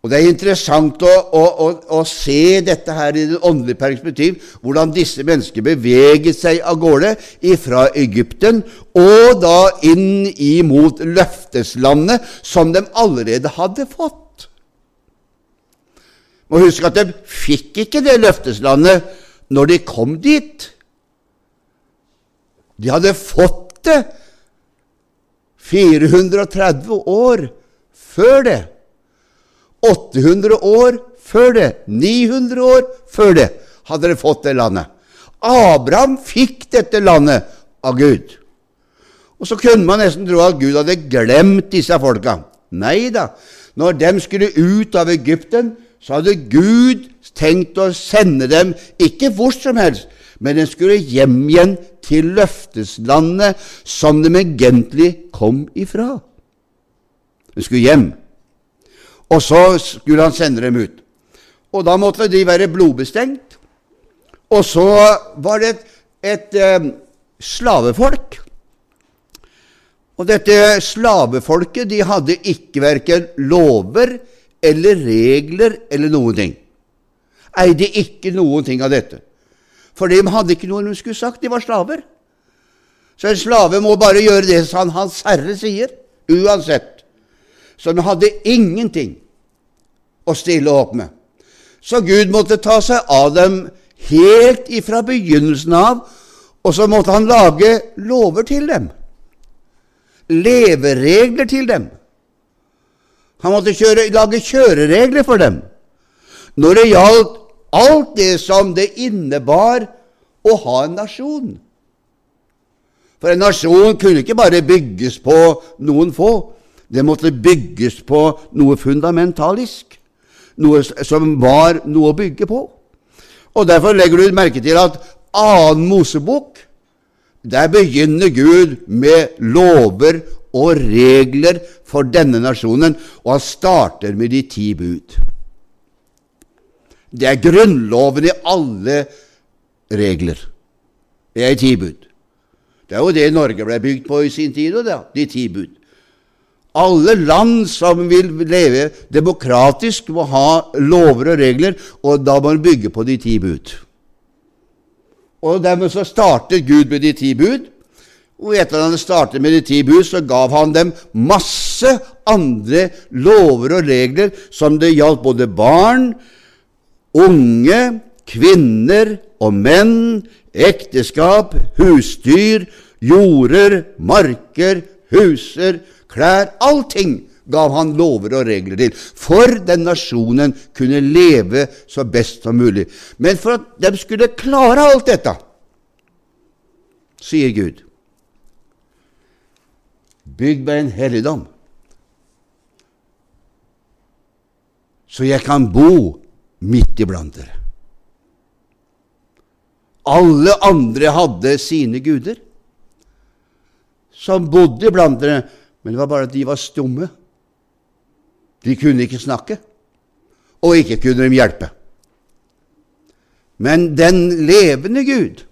Og 0.00 0.08
Det 0.08 0.16
er 0.16 0.30
interessant 0.30 1.02
å, 1.04 1.10
å, 1.36 1.40
å, 1.60 1.66
å, 1.98 1.98
se 2.08 2.62
dette 2.64 2.94
her 2.96 3.16
i 3.20 3.26
det 3.34 3.40
åndelige 3.44 3.80
perspektiv, 3.82 4.38
hvordan 4.64 4.94
disse 4.96 5.24
menneskene 5.28 5.74
beveget 5.74 6.38
seg 6.38 6.62
av 6.64 6.78
gårde 6.80 7.12
fra 7.60 7.84
Egypten 7.92 8.62
og 8.96 9.42
da 9.42 9.58
inn 9.84 10.24
imot 10.32 11.02
løfteslandet 11.04 12.24
som 12.40 12.72
de 12.72 12.86
allerede 12.96 13.52
hadde 13.58 13.84
fått. 13.92 14.48
Må 16.48 16.64
huske 16.64 16.88
at 16.88 16.96
de 16.96 17.12
fikk 17.28 17.84
ikke 17.84 18.00
det 18.02 18.16
løfteslandet 18.22 19.04
når 19.52 19.74
de 19.74 19.80
kom 19.84 20.16
dit. 20.24 20.70
De 22.80 22.88
hadde 22.88 23.12
fått 23.14 23.82
det 23.84 24.00
430 25.70 27.04
år 27.04 27.50
før 27.92 28.46
det. 28.48 28.60
800 29.86 30.58
år 30.60 30.98
før 31.30 31.54
det, 31.56 31.68
900 31.86 32.64
år 32.64 32.86
før 33.10 33.36
det, 33.38 33.48
hadde 33.88 34.08
dere 34.08 34.18
fått 34.20 34.44
det 34.48 34.56
landet. 34.58 34.90
Abraham 35.40 36.18
fikk 36.20 36.66
dette 36.72 37.00
landet 37.00 37.48
av 37.84 37.96
Gud. 37.96 38.36
Og 39.40 39.48
så 39.48 39.56
kunne 39.56 39.86
man 39.88 40.02
nesten 40.02 40.26
tro 40.28 40.42
at 40.44 40.58
Gud 40.60 40.76
hadde 40.76 40.98
glemt 41.08 41.70
disse 41.72 41.96
folka. 42.00 42.42
Nei 42.76 43.08
da. 43.14 43.30
Når 43.80 43.96
de 43.96 44.10
skulle 44.20 44.50
ut 44.52 44.96
av 45.00 45.08
Egypten, 45.12 45.72
så 46.00 46.18
hadde 46.18 46.36
Gud 46.52 47.08
tenkt 47.36 47.78
å 47.80 47.90
sende 47.96 48.48
dem 48.50 48.74
ikke 49.00 49.30
hvor 49.36 49.54
som 49.54 49.80
helst, 49.80 50.08
men 50.40 50.56
de 50.56 50.64
skulle 50.68 50.96
hjem 50.96 51.42
igjen 51.48 51.74
til 52.04 52.32
løfteslandet 52.36 53.60
som 53.84 54.22
de 54.24 54.32
egentlig 54.40 55.10
kom 55.36 55.66
ifra. 55.76 56.18
De 57.54 57.64
skulle 57.64 57.84
hjem. 57.84 58.06
Og 59.30 59.42
så 59.42 59.62
skulle 59.78 60.22
han 60.22 60.34
sende 60.34 60.64
dem 60.64 60.76
ut. 60.80 61.00
Og 61.72 61.86
da 61.86 61.94
måtte 62.00 62.28
de 62.30 62.42
være 62.46 62.70
blodbestengt. 62.72 63.58
Og 64.50 64.64
så 64.66 64.86
var 65.38 65.62
det 65.62 65.70
et, 65.70 65.84
et 66.26 66.56
eh, 66.58 66.88
slavefolk. 67.38 68.40
Og 70.18 70.26
dette 70.28 70.80
slavefolket 70.84 71.88
de 71.88 72.02
hadde 72.04 72.36
ikke 72.50 72.82
verken 72.82 73.30
lover 73.38 74.18
eller 74.60 74.98
regler 75.06 75.78
eller 75.88 76.12
noen 76.12 76.36
ting. 76.36 76.56
Eide 77.60 77.86
ikke 78.02 78.34
noen 78.34 78.66
ting 78.66 78.82
av 78.84 78.92
dette. 78.92 79.22
For 79.96 80.10
de 80.10 80.20
hadde 80.26 80.56
ikke 80.56 80.68
noe 80.70 80.84
de 80.84 80.96
skulle 80.98 81.18
sagt. 81.18 81.40
De 81.40 81.50
var 81.52 81.62
slaver. 81.64 82.02
Så 83.20 83.30
en 83.30 83.38
slave 83.38 83.80
må 83.84 83.94
bare 84.00 84.22
gjøre 84.24 84.48
det 84.48 84.60
som 84.68 84.92
hans 84.94 85.20
herre 85.26 85.54
sier, 85.58 85.92
uansett. 86.30 87.02
Så 87.80 87.92
de 87.92 88.04
hadde 88.04 88.30
ingenting 88.48 89.16
å 90.26 90.34
stille 90.36 90.70
opp 90.72 90.94
med. 90.98 91.08
Så 91.80 92.02
Gud 92.04 92.32
måtte 92.32 92.60
ta 92.60 92.80
seg 92.84 93.08
av 93.08 93.32
dem 93.34 93.62
helt 94.10 94.68
ifra 94.68 95.02
begynnelsen 95.06 95.76
av, 95.76 96.02
og 96.60 96.74
så 96.76 96.86
måtte 96.90 97.14
han 97.14 97.28
lage 97.28 97.78
lover 97.96 98.44
til 98.48 98.66
dem. 98.68 98.90
Leveregler 100.28 101.48
til 101.48 101.66
dem. 101.68 101.88
Han 103.40 103.54
måtte 103.56 103.72
kjøre, 103.74 104.10
lage 104.12 104.42
kjøreregler 104.44 105.24
for 105.24 105.40
dem 105.40 105.62
når 106.60 106.76
det 106.76 106.86
gjaldt 106.90 107.36
alt 107.72 108.14
det 108.18 108.32
som 108.42 108.72
det 108.74 108.90
innebar 109.00 109.86
å 110.42 110.56
ha 110.64 110.84
en 110.84 110.96
nasjon. 110.98 111.52
For 113.20 113.32
en 113.32 113.42
nasjon 113.44 113.98
kunne 114.00 114.24
ikke 114.24 114.36
bare 114.36 114.62
bygges 114.64 115.20
på 115.22 115.36
noen 115.86 116.12
få. 116.16 116.32
Det 116.90 117.04
måtte 117.06 117.30
bygges 117.30 118.00
på 118.02 118.22
noe 118.58 118.76
fundamentalisk, 118.80 119.89
noe 120.56 120.82
som 120.84 121.36
var 121.40 121.82
noe 121.86 122.12
å 122.12 122.16
bygge 122.16 122.48
på. 122.50 122.60
Og 123.54 123.66
Derfor 123.66 123.96
legger 123.96 124.20
du 124.20 124.34
merke 124.36 124.62
til 124.62 124.78
at 124.78 124.98
annen 125.36 125.86
Mosebok, 125.88 126.58
der 127.42 127.70
begynner 127.72 128.28
Gud 128.28 128.76
med 128.86 129.38
lover 129.40 130.20
og 130.52 130.76
regler 130.76 131.60
for 131.86 132.06
denne 132.06 132.40
nasjonen, 132.42 132.96
og 133.24 133.32
han 133.36 133.42
starter 133.42 134.14
med 134.18 134.34
de 134.34 134.42
ti 134.50 134.72
bud. 134.74 135.16
Det 137.10 137.26
er 137.26 137.42
grunnloven 137.42 138.28
i 138.28 138.36
alle 138.46 139.00
regler. 139.90 140.38
Det 141.34 141.46
er 141.46 141.58
ti 141.58 141.74
bud. 141.76 142.06
Det 142.86 142.98
er 142.98 143.02
jo 143.02 143.14
det 143.14 143.32
Norge 143.34 143.66
ble 143.66 143.78
bygd 143.82 144.06
på 144.06 144.22
i 144.26 144.30
sin 144.34 144.52
tid, 144.54 144.76
da, 144.86 145.02
de 145.14 145.26
ti 145.30 145.48
bud. 145.48 145.79
Alle 146.78 147.16
land 147.18 147.64
som 147.70 148.04
vil 148.10 148.30
leve 148.46 148.90
demokratisk, 149.10 150.12
må 150.14 150.26
ha 150.30 150.70
lover 150.78 151.32
og 151.34 151.40
regler, 151.40 151.74
og 152.06 152.22
da 152.22 152.38
må 152.38 152.52
man 152.52 152.62
bygge 152.62 152.92
på 152.94 153.04
de 153.06 153.16
ti 153.18 153.38
bud. 153.42 153.72
Og 155.42 155.62
Dermed 155.64 155.90
så 155.90 156.04
startet 156.04 156.66
Gud 156.68 156.90
med 156.90 157.02
de 157.02 157.12
ti 157.16 157.32
bud, 157.34 157.66
og 158.40 158.54
etter 158.56 158.78
at 158.78 158.88
han 158.88 159.00
startet 159.00 159.42
med 159.42 159.52
de 159.52 159.60
ti 159.64 159.82
bud, 159.84 160.04
så 160.06 160.22
gav 160.24 160.52
han 160.54 160.72
dem 160.72 160.92
masse 161.12 161.90
andre 162.28 162.88
lover 163.10 163.80
og 163.80 163.88
regler 163.88 164.30
som 164.52 164.78
det 164.80 164.94
gjaldt 164.94 165.24
både 165.24 165.48
barn, 165.48 166.12
unge, 167.16 167.80
kvinner 168.30 169.16
og 169.42 169.56
menn, 169.56 170.22
ekteskap, 170.54 171.56
husdyr, 171.80 172.64
jorder, 173.00 173.82
marker, 173.98 174.84
huser, 175.12 175.80
klær 176.10 176.54
Allting 176.64 177.18
gav 177.50 177.72
han 177.74 177.94
lover 177.98 178.36
og 178.38 178.48
regler 178.48 178.78
til, 178.78 178.94
for 178.94 179.60
den 179.66 179.84
nasjonen 179.88 180.54
kunne 180.76 181.02
leve 181.02 181.66
så 181.90 182.04
best 182.06 182.46
som 182.46 182.58
mulig. 182.60 182.86
Men 183.18 183.38
for 183.40 183.58
at 183.58 183.78
de 183.82 183.94
skulle 183.98 184.30
klare 184.38 184.86
alt 184.92 185.08
dette, 185.10 185.34
sier 187.20 187.52
Gud, 187.56 187.82
bygg 190.24 190.62
meg 190.66 190.84
en 190.84 190.92
helligdom, 190.94 191.46
så 195.10 195.26
jeg 195.26 195.42
kan 195.42 195.66
bo 195.74 196.20
midt 196.62 197.02
iblant 197.02 197.34
dere. 197.34 197.56
Alle 200.10 200.54
andre 200.64 201.10
hadde 201.12 201.56
sine 201.60 202.00
guder, 202.02 202.38
som 204.20 204.46
bodde 204.52 204.88
iblant 204.88 205.20
dere, 205.20 205.42
men 205.82 205.92
det 205.92 206.00
var 206.00 206.10
bare 206.10 206.28
at 206.28 206.32
de 206.34 206.46
var 206.46 206.60
stumme. 206.60 207.08
De 208.64 208.76
kunne 208.76 209.06
ikke 209.06 209.20
snakke, 209.20 209.56
og 210.60 210.76
ikke 210.76 211.00
kunne 211.00 211.24
de 211.24 211.38
hjelpe. 211.38 211.70
Men 213.60 213.90
den 213.96 214.46
levende 214.46 215.04
Gud, 215.04 215.44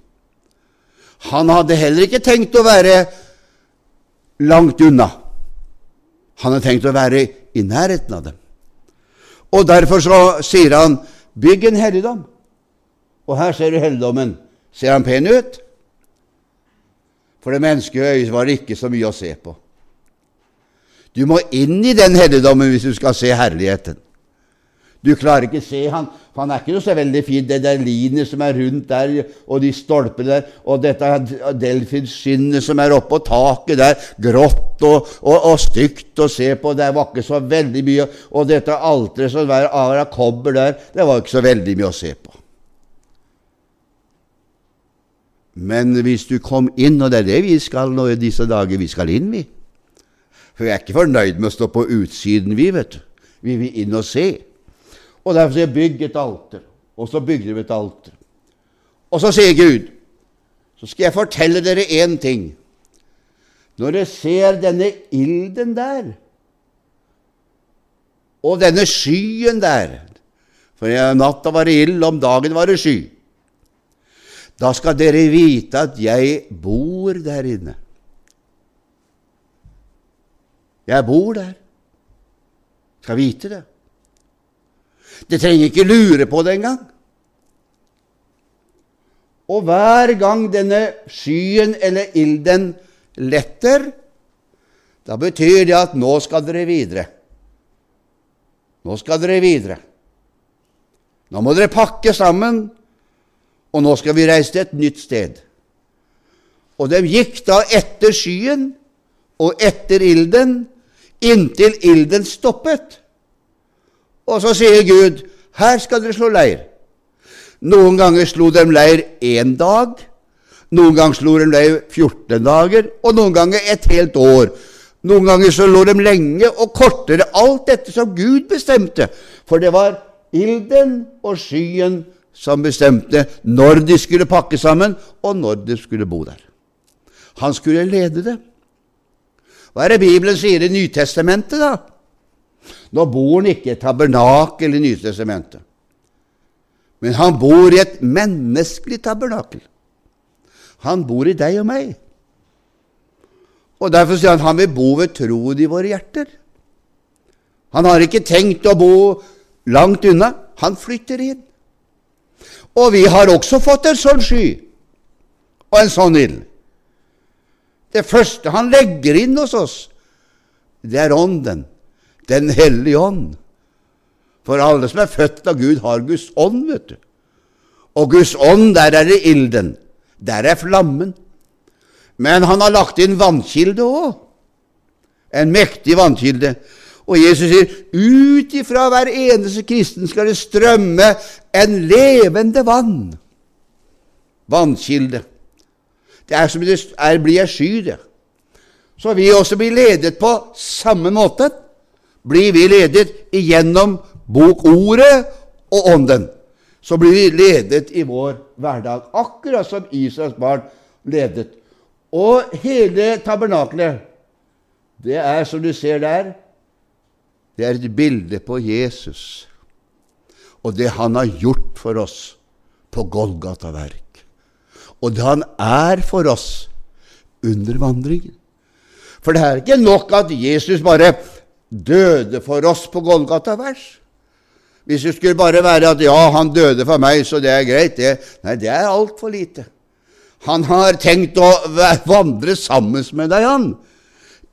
han 1.32 1.48
hadde 1.48 1.76
heller 1.76 2.06
ikke 2.06 2.22
tenkt 2.24 2.56
å 2.56 2.64
være 2.64 2.98
langt 4.44 4.80
unna. 4.84 5.08
Han 6.44 6.54
hadde 6.54 6.64
tenkt 6.64 6.86
å 6.86 6.94
være 6.94 7.24
i 7.58 7.64
nærheten 7.66 8.14
av 8.14 8.26
dem. 8.28 8.36
Og 9.52 9.64
derfor 9.68 10.04
så 10.04 10.18
sier 10.44 10.76
han, 10.76 10.98
bygg 11.34 11.70
en 11.70 11.80
helligdom. 11.80 12.20
Og 13.28 13.36
her 13.40 13.56
ser 13.56 13.72
du 13.72 13.80
helligdommen. 13.80 14.36
Ser 14.72 14.92
han 14.92 15.04
pen 15.04 15.26
ut? 15.26 15.58
For 17.44 17.54
det 17.54 17.64
menneskelige 17.64 18.12
øyet 18.12 18.32
var 18.32 18.46
det 18.46 18.60
ikke 18.60 18.76
så 18.76 18.90
mye 18.92 19.08
å 19.08 19.16
se 19.16 19.32
på. 19.34 19.56
Du 21.16 21.24
må 21.26 21.40
inn 21.54 21.80
i 21.84 21.96
den 21.96 22.16
helligdommen 22.18 22.70
hvis 22.72 22.86
du 22.88 22.94
skal 22.96 23.16
se 23.16 23.32
herligheten. 23.34 23.98
Du 25.04 25.12
klarer 25.14 25.46
ikke 25.46 25.60
se 25.62 25.84
han, 25.92 26.08
for 26.34 26.42
han 26.42 26.50
er 26.50 26.64
ikke 26.64 26.80
så 26.82 26.94
veldig 26.98 27.20
fin, 27.22 27.44
det 27.46 27.60
der 27.62 27.78
linet 27.78 28.26
som 28.26 28.42
er 28.42 28.56
rundt 28.58 28.88
der, 28.90 29.12
og 29.46 29.60
de 29.62 29.70
stolpene 29.72 30.32
der, 30.32 30.48
og 30.66 30.82
dette 30.82 31.10
delfinskinnet 31.54 32.64
som 32.66 32.82
er 32.82 32.96
oppå 32.96 33.20
taket 33.26 33.78
der, 33.78 33.94
grått 34.26 34.82
og, 34.82 35.06
og, 35.22 35.36
og, 35.36 35.54
stygt 35.62 36.18
å 36.18 36.26
se 36.30 36.50
på, 36.58 36.74
det 36.74 36.90
var 36.96 37.12
ikke 37.12 37.26
så 37.26 37.38
veldig 37.38 37.84
mye, 37.86 38.08
og 38.34 38.50
dette 38.50 38.74
alteret 38.74 39.34
som 39.34 39.46
var 39.50 39.70
av 39.70 40.02
kobber 40.10 40.58
der, 40.58 40.74
det 40.94 41.06
var 41.06 41.22
ikke 41.22 41.36
så 41.36 41.44
veldig 41.46 41.76
mye 41.78 41.92
å 41.92 41.94
se 41.94 42.12
på. 42.18 42.34
Men 45.58 45.94
hvis 46.06 46.26
du 46.26 46.36
kom 46.42 46.72
inn, 46.78 46.98
og 47.02 47.14
det 47.14 47.22
er 47.22 47.30
det 47.32 47.38
vi 47.46 47.54
skal 47.62 47.94
nå 47.94 48.10
i 48.10 48.18
disse 48.18 48.46
dager, 48.50 48.78
vi 48.78 48.90
skal 48.90 49.10
inn, 49.14 49.30
vi. 49.34 49.46
For 50.58 50.66
vi 50.66 50.72
er 50.74 50.80
ikke 50.82 50.96
fornøyd 50.96 51.36
med 51.38 51.52
å 51.52 51.54
stå 51.54 51.68
på 51.70 51.84
utsiden, 51.86 52.56
vi, 52.58 52.72
vet 52.74 52.96
du. 52.96 53.02
Vi 53.46 53.54
vil 53.60 53.76
inn 53.78 53.92
og 53.94 54.02
se. 54.02 54.26
Og 55.22 55.36
derfor 55.36 55.54
sier 55.54 55.68
jeg 55.68 55.74
bygg 55.76 56.00
et 56.08 56.16
alter. 56.18 56.64
Og 56.98 57.06
så 57.06 57.20
bygger 57.22 57.54
vi 57.54 57.62
et 57.62 57.70
alter. 57.70 58.16
Og 59.14 59.22
så 59.22 59.30
sier 59.36 59.54
Gud, 59.54 59.86
så 60.82 60.88
skal 60.90 61.06
jeg 61.06 61.14
fortelle 61.14 61.62
dere 61.62 61.86
én 61.86 62.16
ting. 62.18 62.48
Når 63.78 63.94
dere 63.94 64.10
ser 64.10 64.58
denne 64.58 64.90
ilden 65.14 65.76
der, 65.78 66.10
og 68.42 68.58
denne 68.62 68.84
skyen 68.86 69.62
der 69.62 69.96
For 70.78 70.86
natta 71.18 71.50
var 71.50 71.66
det 71.66 71.74
ild, 71.74 72.02
om 72.06 72.20
dagen 72.22 72.54
var 72.54 72.70
det 72.70 72.76
sky. 72.78 73.08
Da 74.62 74.70
skal 74.74 74.94
dere 74.94 75.24
vite 75.30 75.80
at 75.88 75.96
jeg 75.98 76.44
bor 76.54 77.18
der 77.18 77.46
inne. 77.50 77.74
Jeg 80.88 81.04
bor 81.04 81.34
der. 81.36 81.52
Skal 83.04 83.18
vite 83.18 83.50
det. 83.52 83.62
Det 85.28 85.40
trenger 85.40 85.68
ikke 85.68 85.86
lure 85.86 86.26
på 86.30 86.42
det 86.46 86.54
engang. 86.58 86.80
Og 89.48 89.64
hver 89.64 90.12
gang 90.20 90.46
denne 90.52 90.80
skyen 91.08 91.74
eller 91.80 92.16
ilden 92.20 92.70
letter, 93.16 93.88
da 95.08 95.16
betyr 95.16 95.64
det 95.68 95.76
at 95.76 95.94
nå 95.96 96.18
skal 96.20 96.44
dere 96.44 96.66
videre. 96.68 97.04
Nå 98.84 98.96
skal 99.00 99.20
dere 99.22 99.38
videre. 99.40 99.78
Nå 101.32 101.40
må 101.44 101.54
dere 101.56 101.72
pakke 101.72 102.12
sammen, 102.16 102.66
og 103.72 103.84
nå 103.84 103.94
skal 104.00 104.16
vi 104.16 104.26
reise 104.28 104.52
til 104.52 104.64
et 104.64 104.76
nytt 104.76 105.00
sted. 105.00 105.40
Og 106.78 106.88
de 106.92 107.00
gikk 107.08 107.40
da 107.48 107.62
etter 107.74 108.14
skyen 108.16 108.68
og 109.42 109.60
etter 109.64 110.04
ilden 110.04 110.60
inntil 111.20 111.76
ilden 111.82 112.24
stoppet. 112.24 113.00
Og 114.28 114.42
så 114.44 114.54
sier 114.56 114.84
Gud, 114.86 115.24
her 115.58 115.78
skal 115.82 116.02
dere 116.02 116.16
slå 116.16 116.30
leir. 116.32 116.66
Noen 117.60 117.96
ganger 117.98 118.28
slo 118.28 118.52
de 118.54 118.62
leir 118.70 119.02
én 119.24 119.56
dag, 119.58 119.96
noen 120.70 120.94
ganger 120.94 121.16
slo 121.16 121.38
de 121.40 121.48
leir 121.48 121.78
14 121.90 122.42
dager, 122.44 122.90
og 123.02 123.16
noen 123.16 123.34
ganger 123.34 123.70
et 123.72 123.88
helt 123.90 124.18
år. 124.20 124.52
Noen 125.08 125.26
ganger 125.26 125.54
så 125.54 125.66
lå 125.70 125.84
de 125.86 125.94
lenge 126.02 126.48
og 126.50 126.72
kortere, 126.76 127.28
alt 127.34 127.68
dette 127.70 127.94
som 127.94 128.10
Gud 128.16 128.48
bestemte. 128.50 129.08
For 129.48 129.62
det 129.62 129.72
var 129.72 129.96
ilden 130.34 131.00
og 131.22 131.38
skyen 131.40 132.02
som 132.34 132.62
bestemte 132.62 133.24
når 133.42 133.84
de 133.86 133.98
skulle 133.98 134.28
pakke 134.28 134.58
sammen, 134.58 134.96
og 135.22 135.36
når 135.36 135.62
de 135.66 135.78
skulle 135.78 136.06
bo 136.06 136.24
der. 136.26 136.38
Han 137.38 137.54
skulle 137.54 137.86
lede 137.86 138.24
det. 138.24 138.36
Hva 139.72 139.84
er 139.84 139.94
det 139.94 140.02
Bibelen 140.02 140.36
sier 140.38 140.64
i 140.64 140.70
Nytestamentet, 140.72 141.60
da? 141.60 141.76
Nå 142.94 143.04
bor 143.12 143.38
han 143.38 143.50
ikke 143.52 143.70
i 143.70 143.74
et 143.74 143.82
tabernakel 143.82 144.74
i 144.74 144.82
Nytestamentet, 144.82 145.62
men 147.04 147.14
han 147.14 147.36
bor 147.38 147.72
i 147.74 147.80
et 147.82 148.00
menneskelig 148.02 148.98
tabernakel. 149.04 149.60
Han 150.86 151.04
bor 151.06 151.28
i 151.28 151.36
deg 151.38 151.60
og 151.60 151.66
meg. 151.68 151.92
Og 153.78 153.92
Derfor 153.94 154.18
sier 154.18 154.34
han 154.34 154.42
han 154.42 154.58
vil 154.58 154.72
bo 154.74 154.88
ved 154.98 155.14
troen 155.14 155.60
i 155.62 155.68
våre 155.70 155.92
hjerter. 155.92 156.26
Han 157.76 157.86
har 157.86 158.02
ikke 158.02 158.24
tenkt 158.26 158.66
å 158.66 158.74
bo 158.78 158.94
langt 159.70 160.06
unna. 160.08 160.32
Han 160.62 160.78
flytter 160.78 161.22
inn. 161.22 161.42
Og 162.78 162.92
vi 162.94 163.04
har 163.10 163.30
også 163.30 163.60
fått 163.62 163.86
en 163.90 163.98
sånn 163.98 164.22
sky 164.22 164.46
og 165.68 165.78
en 165.82 165.90
sånn 165.92 166.18
ild. 166.18 166.42
Det 167.92 168.04
første 168.06 168.52
han 168.52 168.70
legger 168.72 169.16
inn 169.16 169.36
hos 169.38 169.54
oss, 169.56 169.76
det 170.82 171.00
er 171.08 171.14
Ånden, 171.14 171.64
Den 172.28 172.50
hellige 172.52 172.98
ånd. 173.00 173.36
For 174.44 174.60
alle 174.60 174.88
som 174.88 175.00
er 175.00 175.08
født 175.08 175.46
av 175.48 175.56
Gud, 175.56 175.78
har 175.80 176.04
Guds 176.04 176.26
ånd, 176.36 176.66
vet 176.68 176.90
du. 176.92 176.96
Og 177.96 178.10
Guds 178.12 178.34
ånd, 178.36 178.74
der 178.76 178.92
er 179.00 179.08
det 179.08 179.22
ilden. 179.24 179.70
Der 180.20 180.44
er 180.44 180.58
flammen. 180.60 181.14
Men 182.18 182.44
han 182.44 182.60
har 182.60 182.74
lagt 182.74 183.00
inn 183.00 183.16
vannkilde 183.16 183.84
òg. 183.84 184.12
En 185.32 185.52
mektig 185.52 185.96
vannkilde. 185.96 186.54
Og 187.08 187.16
Jesus 187.16 187.48
sier 187.48 187.72
ut 187.96 188.54
ifra 188.60 188.90
hver 188.92 189.08
eneste 189.08 189.64
kristen 189.68 190.08
skal 190.10 190.28
det 190.28 190.36
strømme 190.36 191.14
en 191.56 191.76
levende 191.88 192.64
vann. 192.66 192.98
Vannkilde. 194.52 195.22
Det 196.28 196.36
er 196.36 196.48
som 196.48 196.64
det 196.64 196.76
er, 196.98 197.18
blir 197.22 197.40
jeg 197.40 197.48
sky, 197.48 197.70
det. 197.86 197.98
Så 198.98 199.14
vi 199.14 199.30
også 199.32 199.56
blir 199.56 199.72
ledet 199.72 200.18
på 200.18 200.32
samme 200.58 201.10
måte. 201.14 201.50
Blir 202.28 202.52
vi 202.52 202.66
ledet 202.68 203.32
igjennom 203.32 203.98
bokordet 204.28 205.24
og 205.72 205.86
Ånden, 205.94 206.26
så 206.80 206.96
blir 206.96 207.12
vi 207.12 207.24
ledet 207.36 207.90
i 207.96 208.02
vår 208.08 208.36
hverdag, 208.56 209.08
akkurat 209.12 209.68
som 209.68 209.88
Israels 209.92 210.36
barn 210.40 210.64
ledet. 211.04 211.50
Og 212.12 212.52
hele 212.62 213.18
tabernakelet, 213.24 214.00
det 215.04 215.20
er 215.20 215.44
som 215.44 215.62
du 215.62 215.72
ser 215.76 216.00
der, 216.02 216.32
det 217.56 217.66
er 217.66 217.76
et 217.76 217.96
bilde 217.96 218.40
på 218.40 218.58
Jesus 218.62 219.48
og 220.62 220.76
det 220.76 220.90
han 220.96 221.16
har 221.18 221.28
gjort 221.40 221.78
for 221.78 221.98
oss 222.02 222.18
på 222.92 223.04
Golgata-verk, 223.12 224.07
og 225.02 225.14
det 225.14 225.24
han 225.24 225.44
er 225.58 226.02
for 226.06 226.26
oss 226.30 226.68
under 227.44 227.78
vandringen. 227.78 228.34
For 229.22 229.34
det 229.34 229.42
er 229.44 229.62
ikke 229.62 229.78
nok 229.80 230.12
at 230.16 230.30
Jesus 230.32 230.82
bare 230.84 231.12
døde 231.68 232.40
for 232.42 232.64
oss 232.66 232.86
på 232.90 233.02
Golgata-vers. 233.04 233.82
Hvis 234.88 235.04
det 235.04 235.16
skulle 235.16 235.36
bare 235.36 235.62
være 235.62 235.90
at 235.90 236.00
'ja, 236.00 236.30
han 236.30 236.52
døde 236.54 236.86
for 236.86 236.96
meg, 236.96 237.26
så 237.26 237.40
det 237.40 237.50
er 237.50 237.64
greit', 237.64 237.96
det, 237.96 238.18
nei, 238.44 238.56
det 238.56 238.68
er 238.68 238.88
altfor 238.88 239.28
lite. 239.28 239.66
Han 240.46 240.64
har 240.64 240.92
tenkt 240.92 241.36
å 241.36 241.50
vandre 242.06 242.56
sammen 242.56 243.04
med 243.12 243.30
deg, 243.30 243.42
han 243.42 243.76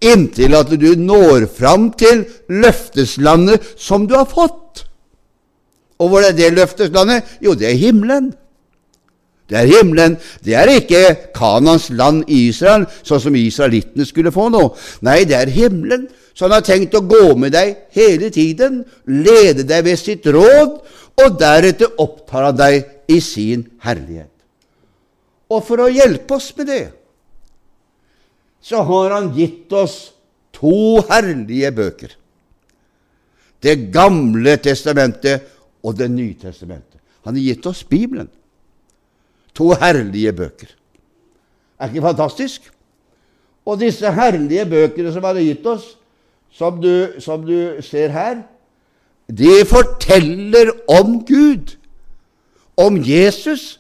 inntil 0.04 0.56
at 0.58 0.72
du 0.80 0.90
når 1.00 1.48
fram 1.56 1.90
til 1.98 2.26
løfteslandet 2.52 3.76
som 3.80 4.08
du 4.08 4.16
har 4.18 4.28
fått. 4.30 4.86
Og 6.00 6.12
hvor 6.12 6.26
er 6.26 6.36
det 6.36 6.54
løfteslandet? 6.54 7.38
Jo, 7.44 7.56
det 7.56 7.70
er 7.72 7.80
himmelen. 7.80 8.34
Det 9.50 9.58
er 9.60 9.70
himmelen. 9.70 10.18
Det 10.42 10.56
er 10.58 10.72
ikke 10.74 11.04
Kanans 11.36 11.90
land 11.94 12.24
Israel, 12.34 12.88
sånn 13.06 13.22
som 13.22 13.38
israelittene 13.38 14.08
skulle 14.08 14.34
få 14.34 14.48
nå. 14.54 14.64
Nei, 15.06 15.24
det 15.30 15.38
er 15.38 15.54
himmelen. 15.54 16.08
Så 16.36 16.48
han 16.48 16.58
har 16.58 16.66
tenkt 16.68 16.98
å 16.98 17.06
gå 17.06 17.30
med 17.40 17.54
deg 17.56 17.76
hele 17.96 18.32
tiden, 18.34 18.82
lede 19.08 19.64
deg 19.64 19.86
ved 19.88 20.02
sitt 20.02 20.26
råd, 20.28 20.82
og 21.16 21.38
deretter 21.40 21.94
opptar 22.02 22.50
han 22.50 22.58
deg 22.60 22.82
i 23.08 23.22
sin 23.24 23.64
herlighet. 23.86 24.32
Og 25.54 25.62
for 25.64 25.86
å 25.86 25.94
hjelpe 25.94 26.36
oss 26.36 26.50
med 26.58 26.68
det, 26.68 26.84
så 28.66 28.82
har 28.84 29.14
han 29.14 29.30
gitt 29.38 29.72
oss 29.78 29.98
to 30.56 31.04
herlige 31.08 31.70
bøker. 31.76 32.16
Det 33.62 33.78
gamle 33.94 34.58
testamentet 34.62 35.52
og 35.86 35.94
Det 35.98 36.10
nye 36.10 36.34
testamentet. 36.34 36.98
Han 37.24 37.38
har 37.38 37.42
gitt 37.46 37.66
oss 37.70 37.84
Bibelen. 37.86 38.28
To 39.56 39.72
herlige 39.80 40.34
bøker. 40.36 40.72
Er 41.80 41.92
ikke 41.92 42.02
fantastisk? 42.02 42.72
Og 43.66 43.80
disse 43.80 44.12
herlige 44.12 44.66
bøkene 44.70 45.14
som 45.14 45.24
han 45.24 45.40
har 45.40 45.48
gitt 45.48 45.66
oss, 45.68 45.96
som 46.54 46.78
du, 46.82 47.16
som 47.20 47.44
du 47.46 47.82
ser 47.84 48.14
her, 48.14 48.44
de 49.26 49.66
forteller 49.66 50.70
om 50.92 51.18
Gud, 51.26 51.76
om 52.78 53.00
Jesus, 53.02 53.80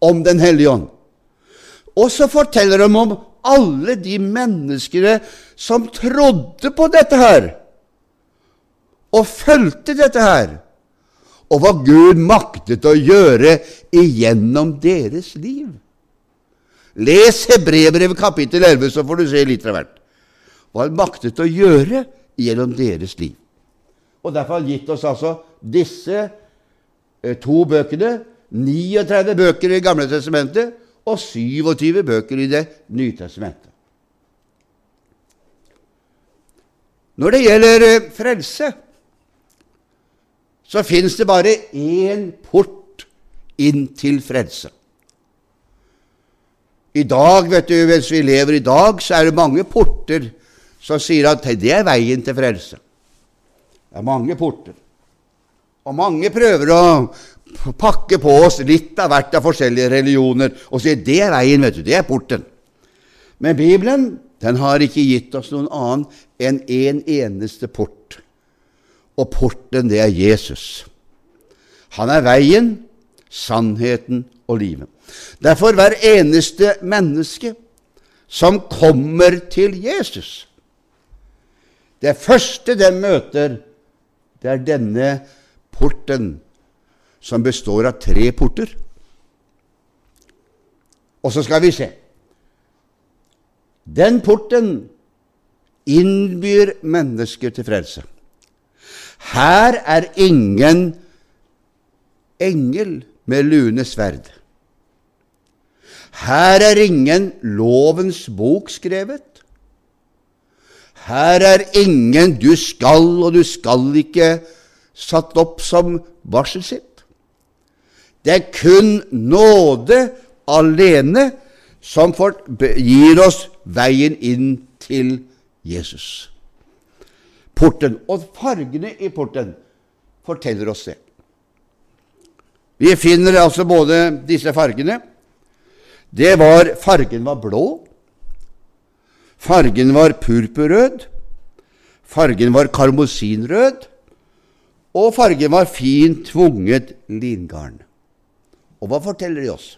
om 0.00 0.22
Den 0.24 0.38
hellige 0.40 0.70
ånd. 0.70 0.86
Og 1.98 2.10
så 2.14 2.28
forteller 2.30 2.78
de 2.78 2.86
om 2.86 3.16
alle 3.42 3.96
de 3.98 4.18
menneskene 4.22 5.18
som 5.56 5.88
trodde 5.90 6.70
på 6.76 6.86
dette 6.92 7.18
her, 7.18 7.48
og 9.12 9.26
fulgte 9.26 9.96
dette 9.98 10.22
her, 10.22 10.58
og 11.48 11.62
hva 11.62 11.72
Gud 11.84 12.20
maktet 12.20 12.84
å 12.84 12.94
gjøre 12.94 13.58
igjennom 13.94 14.74
deres 14.82 15.32
liv. 15.38 15.70
Les 16.98 17.44
Hebrebrevet 17.48 18.18
kapittel 18.18 18.64
11, 18.66 18.90
så 18.92 19.04
får 19.06 19.20
du 19.20 19.28
se 19.30 19.44
litt 19.46 19.66
av 19.68 19.76
hvert. 19.76 19.94
Hva 20.74 20.84
han 20.84 20.98
maktet 20.98 21.38
å 21.40 21.46
gjøre 21.46 22.04
gjennom 22.38 22.74
deres 22.76 23.14
liv. 23.20 23.36
Og 24.22 24.34
Derfor 24.34 24.58
har 24.58 24.64
han 24.64 24.70
gitt 24.70 24.90
oss 24.92 25.06
altså 25.08 25.38
disse 25.62 26.18
eh, 26.18 27.38
to 27.40 27.62
bøkene, 27.70 28.18
39 28.50 29.36
bøker 29.38 29.72
i 29.76 29.80
Gamle 29.84 30.08
testamentet 30.10 30.74
og 31.08 31.18
27 31.20 32.02
bøker 32.02 32.40
i 32.40 32.48
Det 32.50 32.64
nye 32.96 33.14
testamentet. 33.16 33.70
Når 37.18 37.34
det 37.34 37.42
gjelder 37.42 37.86
eh, 37.86 38.10
frelse, 38.14 38.72
så 40.68 40.84
fins 40.84 41.16
det 41.16 41.26
bare 41.28 41.54
én 41.72 42.28
port 42.44 43.06
inn 43.58 43.88
til 43.96 44.20
frelse. 44.22 44.70
I 46.98 47.04
dag, 47.08 47.48
vet 47.50 47.70
du, 47.70 47.78
hvis 47.88 48.10
vi 48.12 48.20
lever 48.24 48.58
i 48.58 48.64
dag, 48.64 49.00
så 49.02 49.18
er 49.18 49.28
det 49.28 49.38
mange 49.38 49.64
porter 49.68 50.28
som 50.82 51.00
sier 51.02 51.28
at 51.30 51.44
det 51.60 51.72
er 51.74 51.86
veien 51.86 52.22
til 52.24 52.36
frelse. 52.36 52.78
Det 53.88 53.98
er 54.00 54.06
mange 54.06 54.36
porter. 54.38 54.76
Og 55.88 55.96
mange 55.96 56.30
prøver 56.32 56.72
å 56.74 56.84
pakke 57.80 58.18
på 58.20 58.32
oss 58.44 58.60
litt 58.66 58.98
av 59.00 59.12
hvert 59.12 59.36
av 59.38 59.44
forskjellige 59.46 59.92
religioner 59.94 60.52
og 60.68 60.82
sier 60.84 61.00
det 61.00 61.20
er 61.24 61.32
veien, 61.32 61.64
vet 61.64 61.78
du, 61.78 61.84
det 61.86 61.96
er 61.96 62.08
porten. 62.08 62.44
Men 63.40 63.56
Bibelen 63.56 64.08
den 64.42 64.58
har 64.60 64.82
ikke 64.84 65.02
gitt 65.02 65.34
oss 65.38 65.50
noen 65.54 65.70
annen 65.72 66.04
enn 66.38 66.60
en 66.62 67.00
eneste 67.08 67.70
port. 67.72 68.20
Og 69.18 69.30
porten, 69.34 69.90
det 69.90 70.00
er 70.00 70.12
Jesus. 70.12 70.86
Han 71.98 72.10
er 72.12 72.22
veien, 72.22 72.68
sannheten 73.28 74.24
og 74.48 74.60
livet. 74.62 74.88
Derfor 75.42 75.74
hver 75.76 75.96
eneste 76.04 76.76
menneske 76.82 77.54
som 78.28 78.60
kommer 78.68 79.38
til 79.50 79.72
Jesus 79.80 80.44
Det 81.98 82.12
første 82.16 82.76
de 82.78 82.90
møter, 82.94 83.56
det 84.42 84.50
er 84.50 84.60
denne 84.62 85.06
porten 85.74 86.36
som 87.18 87.42
består 87.42 87.88
av 87.90 87.96
tre 87.98 88.28
porter. 88.30 88.70
Og 91.26 91.34
så 91.34 91.42
skal 91.42 91.64
vi 91.64 91.72
se. 91.74 91.88
Den 93.82 94.20
porten 94.22 94.70
innbyr 95.90 96.76
mennesker 96.86 97.50
til 97.50 97.66
frelse. 97.66 98.04
Her 99.18 99.78
er 99.86 100.08
ingen 100.16 100.94
engel 102.40 103.04
med 103.26 103.42
lune 103.42 103.84
sverd. 103.84 104.30
Her 106.18 106.62
er 106.64 106.80
ingen 106.82 107.32
lovens 107.42 108.28
bok 108.36 108.70
skrevet. 108.70 109.42
Her 111.06 111.40
er 111.40 111.64
ingen 111.74 112.38
'du 112.40 112.56
skal' 112.56 113.24
og 113.24 113.32
'du 113.32 113.42
skal 113.42 113.96
ikke' 113.96 114.40
satt 114.94 115.36
opp 115.36 115.60
som 115.60 116.00
varselsitt. 116.24 117.04
Det 118.24 118.34
er 118.34 118.50
kun 118.52 119.02
nåde 119.12 120.10
alene 120.48 121.32
som 121.80 122.12
gir 122.12 123.20
oss 123.22 123.48
veien 123.64 124.16
inn 124.20 124.66
til 124.80 125.22
Jesus. 125.64 126.30
Porten. 127.58 127.98
Og 128.08 128.28
fargene 128.36 128.94
i 128.98 129.10
porten 129.14 129.52
forteller 130.26 130.70
oss 130.70 130.86
det. 130.88 130.98
Vi 132.78 132.94
finner 132.94 133.40
altså 133.42 133.66
både 133.66 133.98
disse 134.26 134.52
fargene. 134.54 135.00
Det 136.14 136.36
var 136.38 136.74
Fargen 136.78 137.24
var 137.26 137.40
blå. 137.42 137.64
Fargen 139.38 139.92
var 139.94 140.14
purpurrød. 140.22 141.04
Fargen 142.08 142.54
var 142.54 142.70
karmosinrød. 142.72 143.88
Og 144.94 145.10
fargen 145.14 145.52
var 145.52 145.68
fint 145.70 146.24
tvunget 146.30 146.94
lingarn. 147.10 147.82
Og 148.80 148.90
hva 148.90 149.02
forteller 149.02 149.42
de 149.42 149.52
oss? 149.52 149.74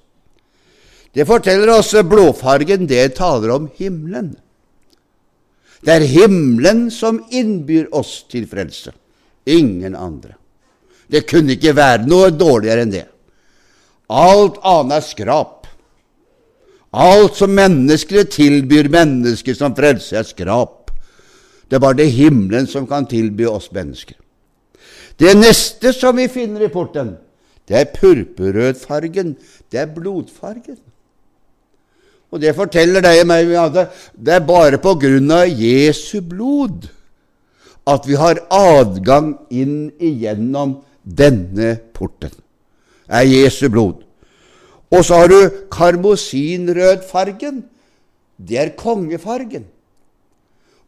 Det 1.10 1.26
forteller 1.26 1.72
oss 1.74 1.90
blåfargen, 2.06 2.86
det 2.86 3.16
taler 3.18 3.50
om 3.56 3.66
himmelen. 3.74 4.36
Det 5.80 5.94
er 5.94 6.04
himmelen 6.04 6.88
som 6.92 7.22
innbyr 7.32 7.88
oss 7.96 8.24
til 8.28 8.44
frelse, 8.48 8.92
ingen 9.48 9.96
andre. 9.96 10.36
Det 11.10 11.24
kunne 11.28 11.56
ikke 11.56 11.74
være 11.76 12.06
noe 12.06 12.28
dårligere 12.30 12.84
enn 12.84 12.92
det. 12.92 13.06
Alt 14.10 14.60
annet 14.66 14.98
er 14.98 15.06
skrap. 15.06 15.56
Alt 16.90 17.38
som 17.38 17.54
menneskene 17.54 18.26
tilbyr 18.26 18.90
mennesker 18.90 19.54
som 19.54 19.74
frelse, 19.78 20.18
er 20.18 20.26
skrap. 20.26 20.90
Det 21.70 21.78
er 21.78 21.82
bare 21.82 22.00
det 22.02 22.10
himmelen 22.12 22.66
som 22.66 22.86
kan 22.90 23.06
tilby 23.06 23.46
oss 23.46 23.70
mennesker. 23.72 24.18
Det 25.20 25.36
neste 25.38 25.92
som 25.94 26.16
vi 26.18 26.26
finner 26.32 26.66
i 26.66 26.72
porten, 26.72 27.14
det 27.68 27.76
er 27.78 27.92
purpurrødfargen. 27.94 29.36
Det 29.70 29.78
er 29.78 29.92
blodfargen. 29.94 30.80
Og 32.30 32.40
det 32.42 32.54
forteller 32.54 33.02
deg 33.02 33.24
og 33.24 33.28
meg 33.30 33.52
at 33.58 33.78
det 34.14 34.36
er 34.36 34.46
bare 34.46 34.78
på 34.82 34.94
grunn 35.02 35.30
av 35.34 35.50
Jesu 35.50 36.20
blod 36.22 36.86
at 37.90 38.06
vi 38.06 38.14
har 38.20 38.42
adgang 38.54 39.34
inn 39.50 39.90
igjennom 39.98 40.78
denne 41.02 41.74
porten. 41.96 42.32
Det 43.10 43.18
er 43.22 43.26
Jesu 43.26 43.66
blod. 43.72 44.04
Og 44.90 45.04
så 45.06 45.22
har 45.22 45.30
du 45.30 45.50
karmosinrødfargen. 45.72 47.64
Det 48.38 48.58
er 48.58 48.74
kongefargen. 48.78 49.66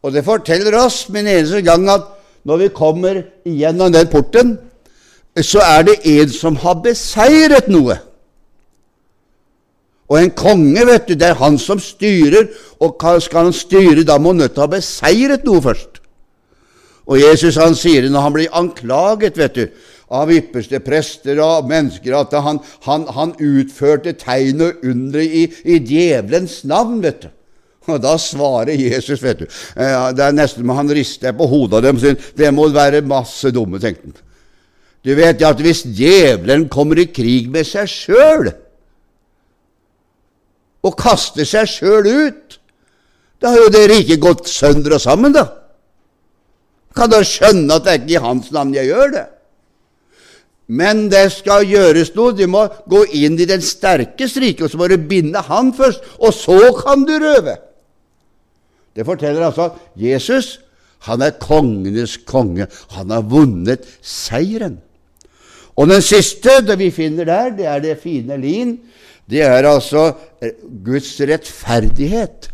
Og 0.03 0.12
det 0.14 0.24
forteller 0.26 0.74
oss 0.78 1.07
en 1.11 1.26
eneste 1.26 1.62
gang 1.62 1.88
at 1.90 2.07
når 2.47 2.64
vi 2.64 2.68
kommer 2.74 3.22
igjennom 3.47 3.93
den 3.95 4.09
porten, 4.11 4.57
så 5.38 5.62
er 5.62 5.86
det 5.86 6.01
en 6.05 6.32
som 6.34 6.57
har 6.59 6.80
beseiret 6.84 7.70
noe. 7.70 7.97
Og 10.12 10.18
en 10.20 10.32
konge, 10.36 10.84
vet 10.84 11.08
du, 11.08 11.14
det 11.16 11.30
er 11.30 11.40
han 11.40 11.56
som 11.60 11.80
styrer, 11.80 12.50
og 12.84 13.00
skal 13.24 13.48
han 13.48 13.56
styre, 13.56 14.04
da 14.04 14.18
må 14.20 14.34
han 14.34 14.42
nødt 14.42 14.52
til 14.52 14.60
å 14.60 14.66
ha 14.66 14.74
beseiret 14.74 15.46
noe 15.48 15.62
først. 15.64 16.02
Og 17.08 17.18
Jesus 17.18 17.56
han 17.58 17.74
sier 17.74 18.04
det 18.04 18.12
når 18.12 18.26
han 18.26 18.34
blir 18.36 18.56
anklaget, 18.60 19.38
vet 19.40 19.56
du, 19.56 19.62
av 20.12 20.28
ypperste 20.28 20.82
prester 20.84 21.40
og 21.40 21.70
mennesker, 21.70 22.12
at 22.18 22.34
han, 22.44 22.60
han, 22.84 23.06
han 23.16 23.32
utførte 23.40 24.12
tegn 24.20 24.60
og 24.66 24.84
undre 24.84 25.24
i, 25.24 25.46
i 25.64 25.78
djevelens 25.80 26.60
navn, 26.68 27.00
vet 27.04 27.24
du. 27.24 27.30
Og 27.88 27.96
da 27.98 28.12
svarer 28.20 28.78
Jesus, 28.78 29.18
vet 29.24 29.40
du 29.40 29.46
Det 29.74 30.22
er 30.22 30.34
nesten 30.36 30.62
som 30.62 30.76
han 30.76 30.92
rister 30.94 31.32
på 31.34 31.48
hodet 31.50 31.80
av 31.80 31.88
dem. 31.88 32.18
Det 32.38 32.50
må 32.54 32.68
være 32.70 33.00
masse 33.02 33.50
dumme, 33.50 33.80
tenkte 33.82 34.12
han. 34.12 34.20
Du 35.02 35.16
vet 35.18 35.40
at 35.42 35.58
hvis 35.58 35.80
djevelen 35.82 36.68
kommer 36.70 37.00
i 37.02 37.08
krig 37.10 37.48
med 37.50 37.66
seg 37.66 37.88
sjøl 37.90 38.52
og 40.83 40.97
kaster 40.99 41.47
seg 41.47 41.68
sjøl 41.70 42.09
ut, 42.09 42.59
da 43.43 43.53
har 43.53 43.64
jo 43.64 43.72
det 43.74 43.87
riket 43.91 44.22
gått 44.22 44.51
sønder 44.51 44.97
og 44.97 45.03
sammen, 45.03 45.35
da. 45.35 45.47
Kan 46.95 47.11
da 47.11 47.22
skjønne 47.24 47.78
at 47.78 47.87
det 47.87 47.93
er 47.93 48.03
ikke 48.03 48.14
i 48.14 48.24
hans 48.26 48.51
navn 48.55 48.74
jeg 48.76 48.91
gjør 48.91 49.14
det? 49.14 49.26
Men 50.72 51.07
det 51.12 51.24
skal 51.35 51.66
gjøres 51.66 52.12
noe. 52.14 52.35
Du 52.37 52.45
må 52.49 52.64
gå 52.89 53.03
inn 53.18 53.35
i 53.41 53.49
den 53.49 53.64
sterkes 53.64 54.37
rike, 54.41 54.64
og 54.64 54.72
så 54.72 54.78
må 54.80 54.89
du 54.89 54.97
binde 54.97 55.41
han 55.49 55.72
først, 55.76 56.05
og 56.20 56.35
så 56.37 56.59
kan 56.78 57.07
du 57.09 57.16
røve. 57.20 57.57
Det 58.93 59.07
forteller 59.09 59.49
altså 59.49 59.70
at 59.70 59.80
Jesus 59.97 60.59
han 61.09 61.22
er 61.24 61.35
kongenes 61.43 62.16
konge. 62.28 62.68
Han 62.95 63.11
har 63.11 63.24
vunnet 63.26 63.87
seieren. 64.07 64.78
Og 65.74 65.89
den 65.89 66.03
siste 66.05 66.61
det 66.62 66.76
vi 66.78 66.93
finner 66.95 67.26
der, 67.26 67.49
det 67.57 67.66
er 67.66 67.80
det 67.83 67.97
fine 68.03 68.37
lin. 68.39 68.76
Det 69.33 69.41
er 69.41 69.64
altså 69.64 70.11
Guds 70.85 71.14
rettferdighet. 71.20 72.51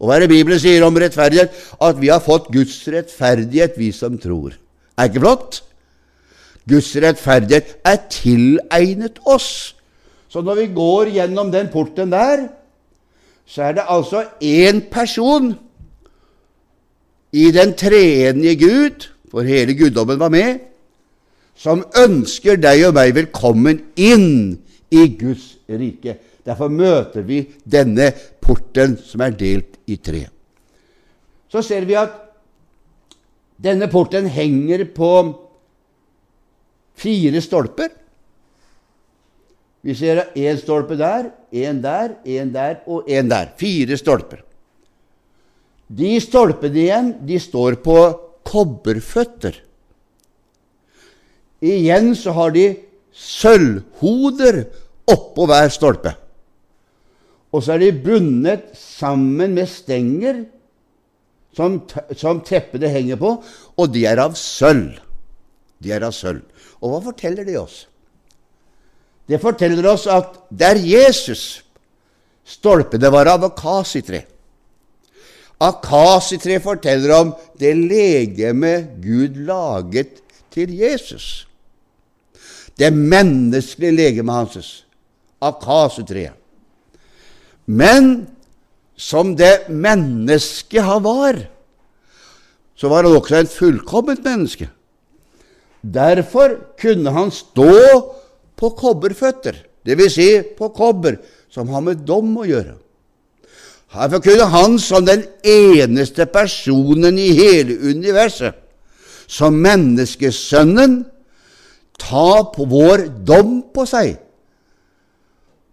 Og 0.00 0.08
hva 0.08 0.16
er 0.16 0.24
det 0.24 0.32
Bibelen 0.32 0.60
sier 0.60 0.84
om 0.86 0.96
rettferdighet? 0.96 1.52
At 1.84 2.00
vi 2.00 2.10
har 2.12 2.24
fått 2.24 2.50
Guds 2.52 2.78
rettferdighet, 2.88 3.76
vi 3.76 3.92
som 3.92 4.16
tror. 4.20 4.56
Er 4.96 5.10
ikke 5.10 5.22
flott? 5.22 5.60
Guds 6.68 6.90
rettferdighet 6.96 7.76
er 7.84 8.00
tilegnet 8.12 9.20
oss. 9.28 9.74
Så 10.32 10.42
når 10.42 10.62
vi 10.62 10.68
går 10.74 11.12
gjennom 11.14 11.52
den 11.52 11.68
porten 11.72 12.12
der, 12.12 12.48
så 13.46 13.68
er 13.68 13.76
det 13.76 13.88
altså 13.92 14.24
én 14.40 14.80
person 14.90 15.52
i 17.34 17.50
den 17.52 17.74
treenige 17.76 18.56
Gud, 18.56 19.08
for 19.30 19.44
hele 19.44 19.74
guddommen 19.76 20.18
var 20.18 20.32
med, 20.32 20.62
som 21.54 21.84
ønsker 21.98 22.56
deg 22.58 22.86
og 22.88 22.96
meg 22.96 23.12
velkommen 23.14 23.82
inn 24.00 24.56
i 24.94 25.08
Guds 25.18 25.54
rike. 25.68 26.16
Derfor 26.44 26.70
møter 26.72 27.24
vi 27.26 27.40
denne 27.64 28.10
porten 28.42 28.98
som 29.00 29.24
er 29.24 29.36
delt 29.38 29.78
i 29.90 29.96
tre. 29.96 30.26
Så 31.50 31.62
ser 31.64 31.86
vi 31.88 31.96
at 31.98 32.20
denne 33.64 33.88
porten 33.90 34.26
henger 34.28 34.84
på 34.94 35.10
fire 36.98 37.40
stolper. 37.42 37.92
Vi 39.84 39.94
ser 39.96 40.22
én 40.32 40.56
stolpe 40.56 40.96
der, 40.96 41.28
én 41.52 41.82
der, 41.84 42.16
én 42.24 42.52
der 42.52 42.80
og 42.88 43.08
én 43.08 43.28
der. 43.28 43.52
Fire 43.60 43.98
stolper. 44.00 44.40
De 45.88 46.16
stolpene 46.24 46.80
igjen, 46.80 47.10
de 47.28 47.38
står 47.40 47.76
på 47.84 47.98
kobberføtter. 48.48 49.58
Igjen 51.64 52.14
så 52.16 52.32
har 52.36 52.54
de 52.56 52.64
sølvhoder 53.14 54.64
oppå 55.10 55.46
hver 55.48 55.70
stolpe. 55.72 56.14
Og 57.54 57.62
så 57.62 57.76
er 57.76 57.84
de 57.84 58.04
bundet 58.04 58.72
sammen 58.78 59.54
med 59.54 59.70
stenger 59.70 60.42
som, 61.54 61.78
som 62.18 62.42
teppene 62.46 62.90
henger 62.90 63.20
på, 63.20 63.36
og 63.78 63.92
de 63.94 64.06
er 64.10 64.22
av 64.22 64.34
sølv. 64.38 64.98
De 65.78 65.92
er 65.94 66.06
av 66.06 66.14
sølv. 66.16 66.42
Og 66.82 66.90
hva 66.90 67.02
forteller 67.04 67.46
de 67.46 67.56
oss? 67.60 67.84
Det 69.28 69.40
forteller 69.40 69.86
oss 69.88 70.08
at 70.10 70.34
der 70.50 70.76
er 70.76 70.84
Jesus 70.84 71.62
stolpene 72.44 73.08
var 73.12 73.30
av 73.30 73.46
akasitre. 73.46 74.24
Akasitre 75.64 76.58
forteller 76.60 77.14
om 77.16 77.32
det 77.56 77.72
legeme 77.78 78.74
Gud 79.00 79.38
laget 79.46 80.20
til 80.52 80.74
Jesus 80.76 81.46
det 82.78 82.90
menneskelige 82.92 83.94
legemet 83.94 84.34
hans, 84.34 84.86
akasitreet. 85.50 86.36
Men 87.64 88.26
som 88.96 89.34
det 89.36 89.68
mennesket 89.72 90.84
han 90.84 91.02
var, 91.04 91.38
så 92.76 92.90
var 92.90 93.06
han 93.06 93.16
også 93.16 93.38
en 93.40 93.50
fullkomment 93.50 94.24
menneske. 94.24 94.68
Derfor 95.80 96.56
kunne 96.80 97.12
han 97.12 97.30
stå 97.32 97.72
på 98.56 98.70
kobberføtter, 98.78 99.56
dvs. 99.84 100.14
Si 100.14 100.28
på 100.58 100.70
kobber, 100.76 101.18
som 101.52 101.68
har 101.72 101.84
med 101.84 102.04
dom 102.06 102.32
å 102.40 102.46
gjøre. 102.48 102.76
Derfor 103.94 104.22
kunne 104.24 104.50
han 104.50 104.78
som 104.82 105.04
den 105.06 105.22
eneste 105.46 106.26
personen 106.26 107.18
i 107.20 107.30
hele 107.36 107.76
universet, 107.90 108.56
som 109.26 109.56
menneskesønnen, 109.56 111.04
ta 111.98 112.42
på 112.52 112.66
vår 112.68 113.06
dom 113.24 113.60
på 113.74 113.86
seg, 113.86 114.16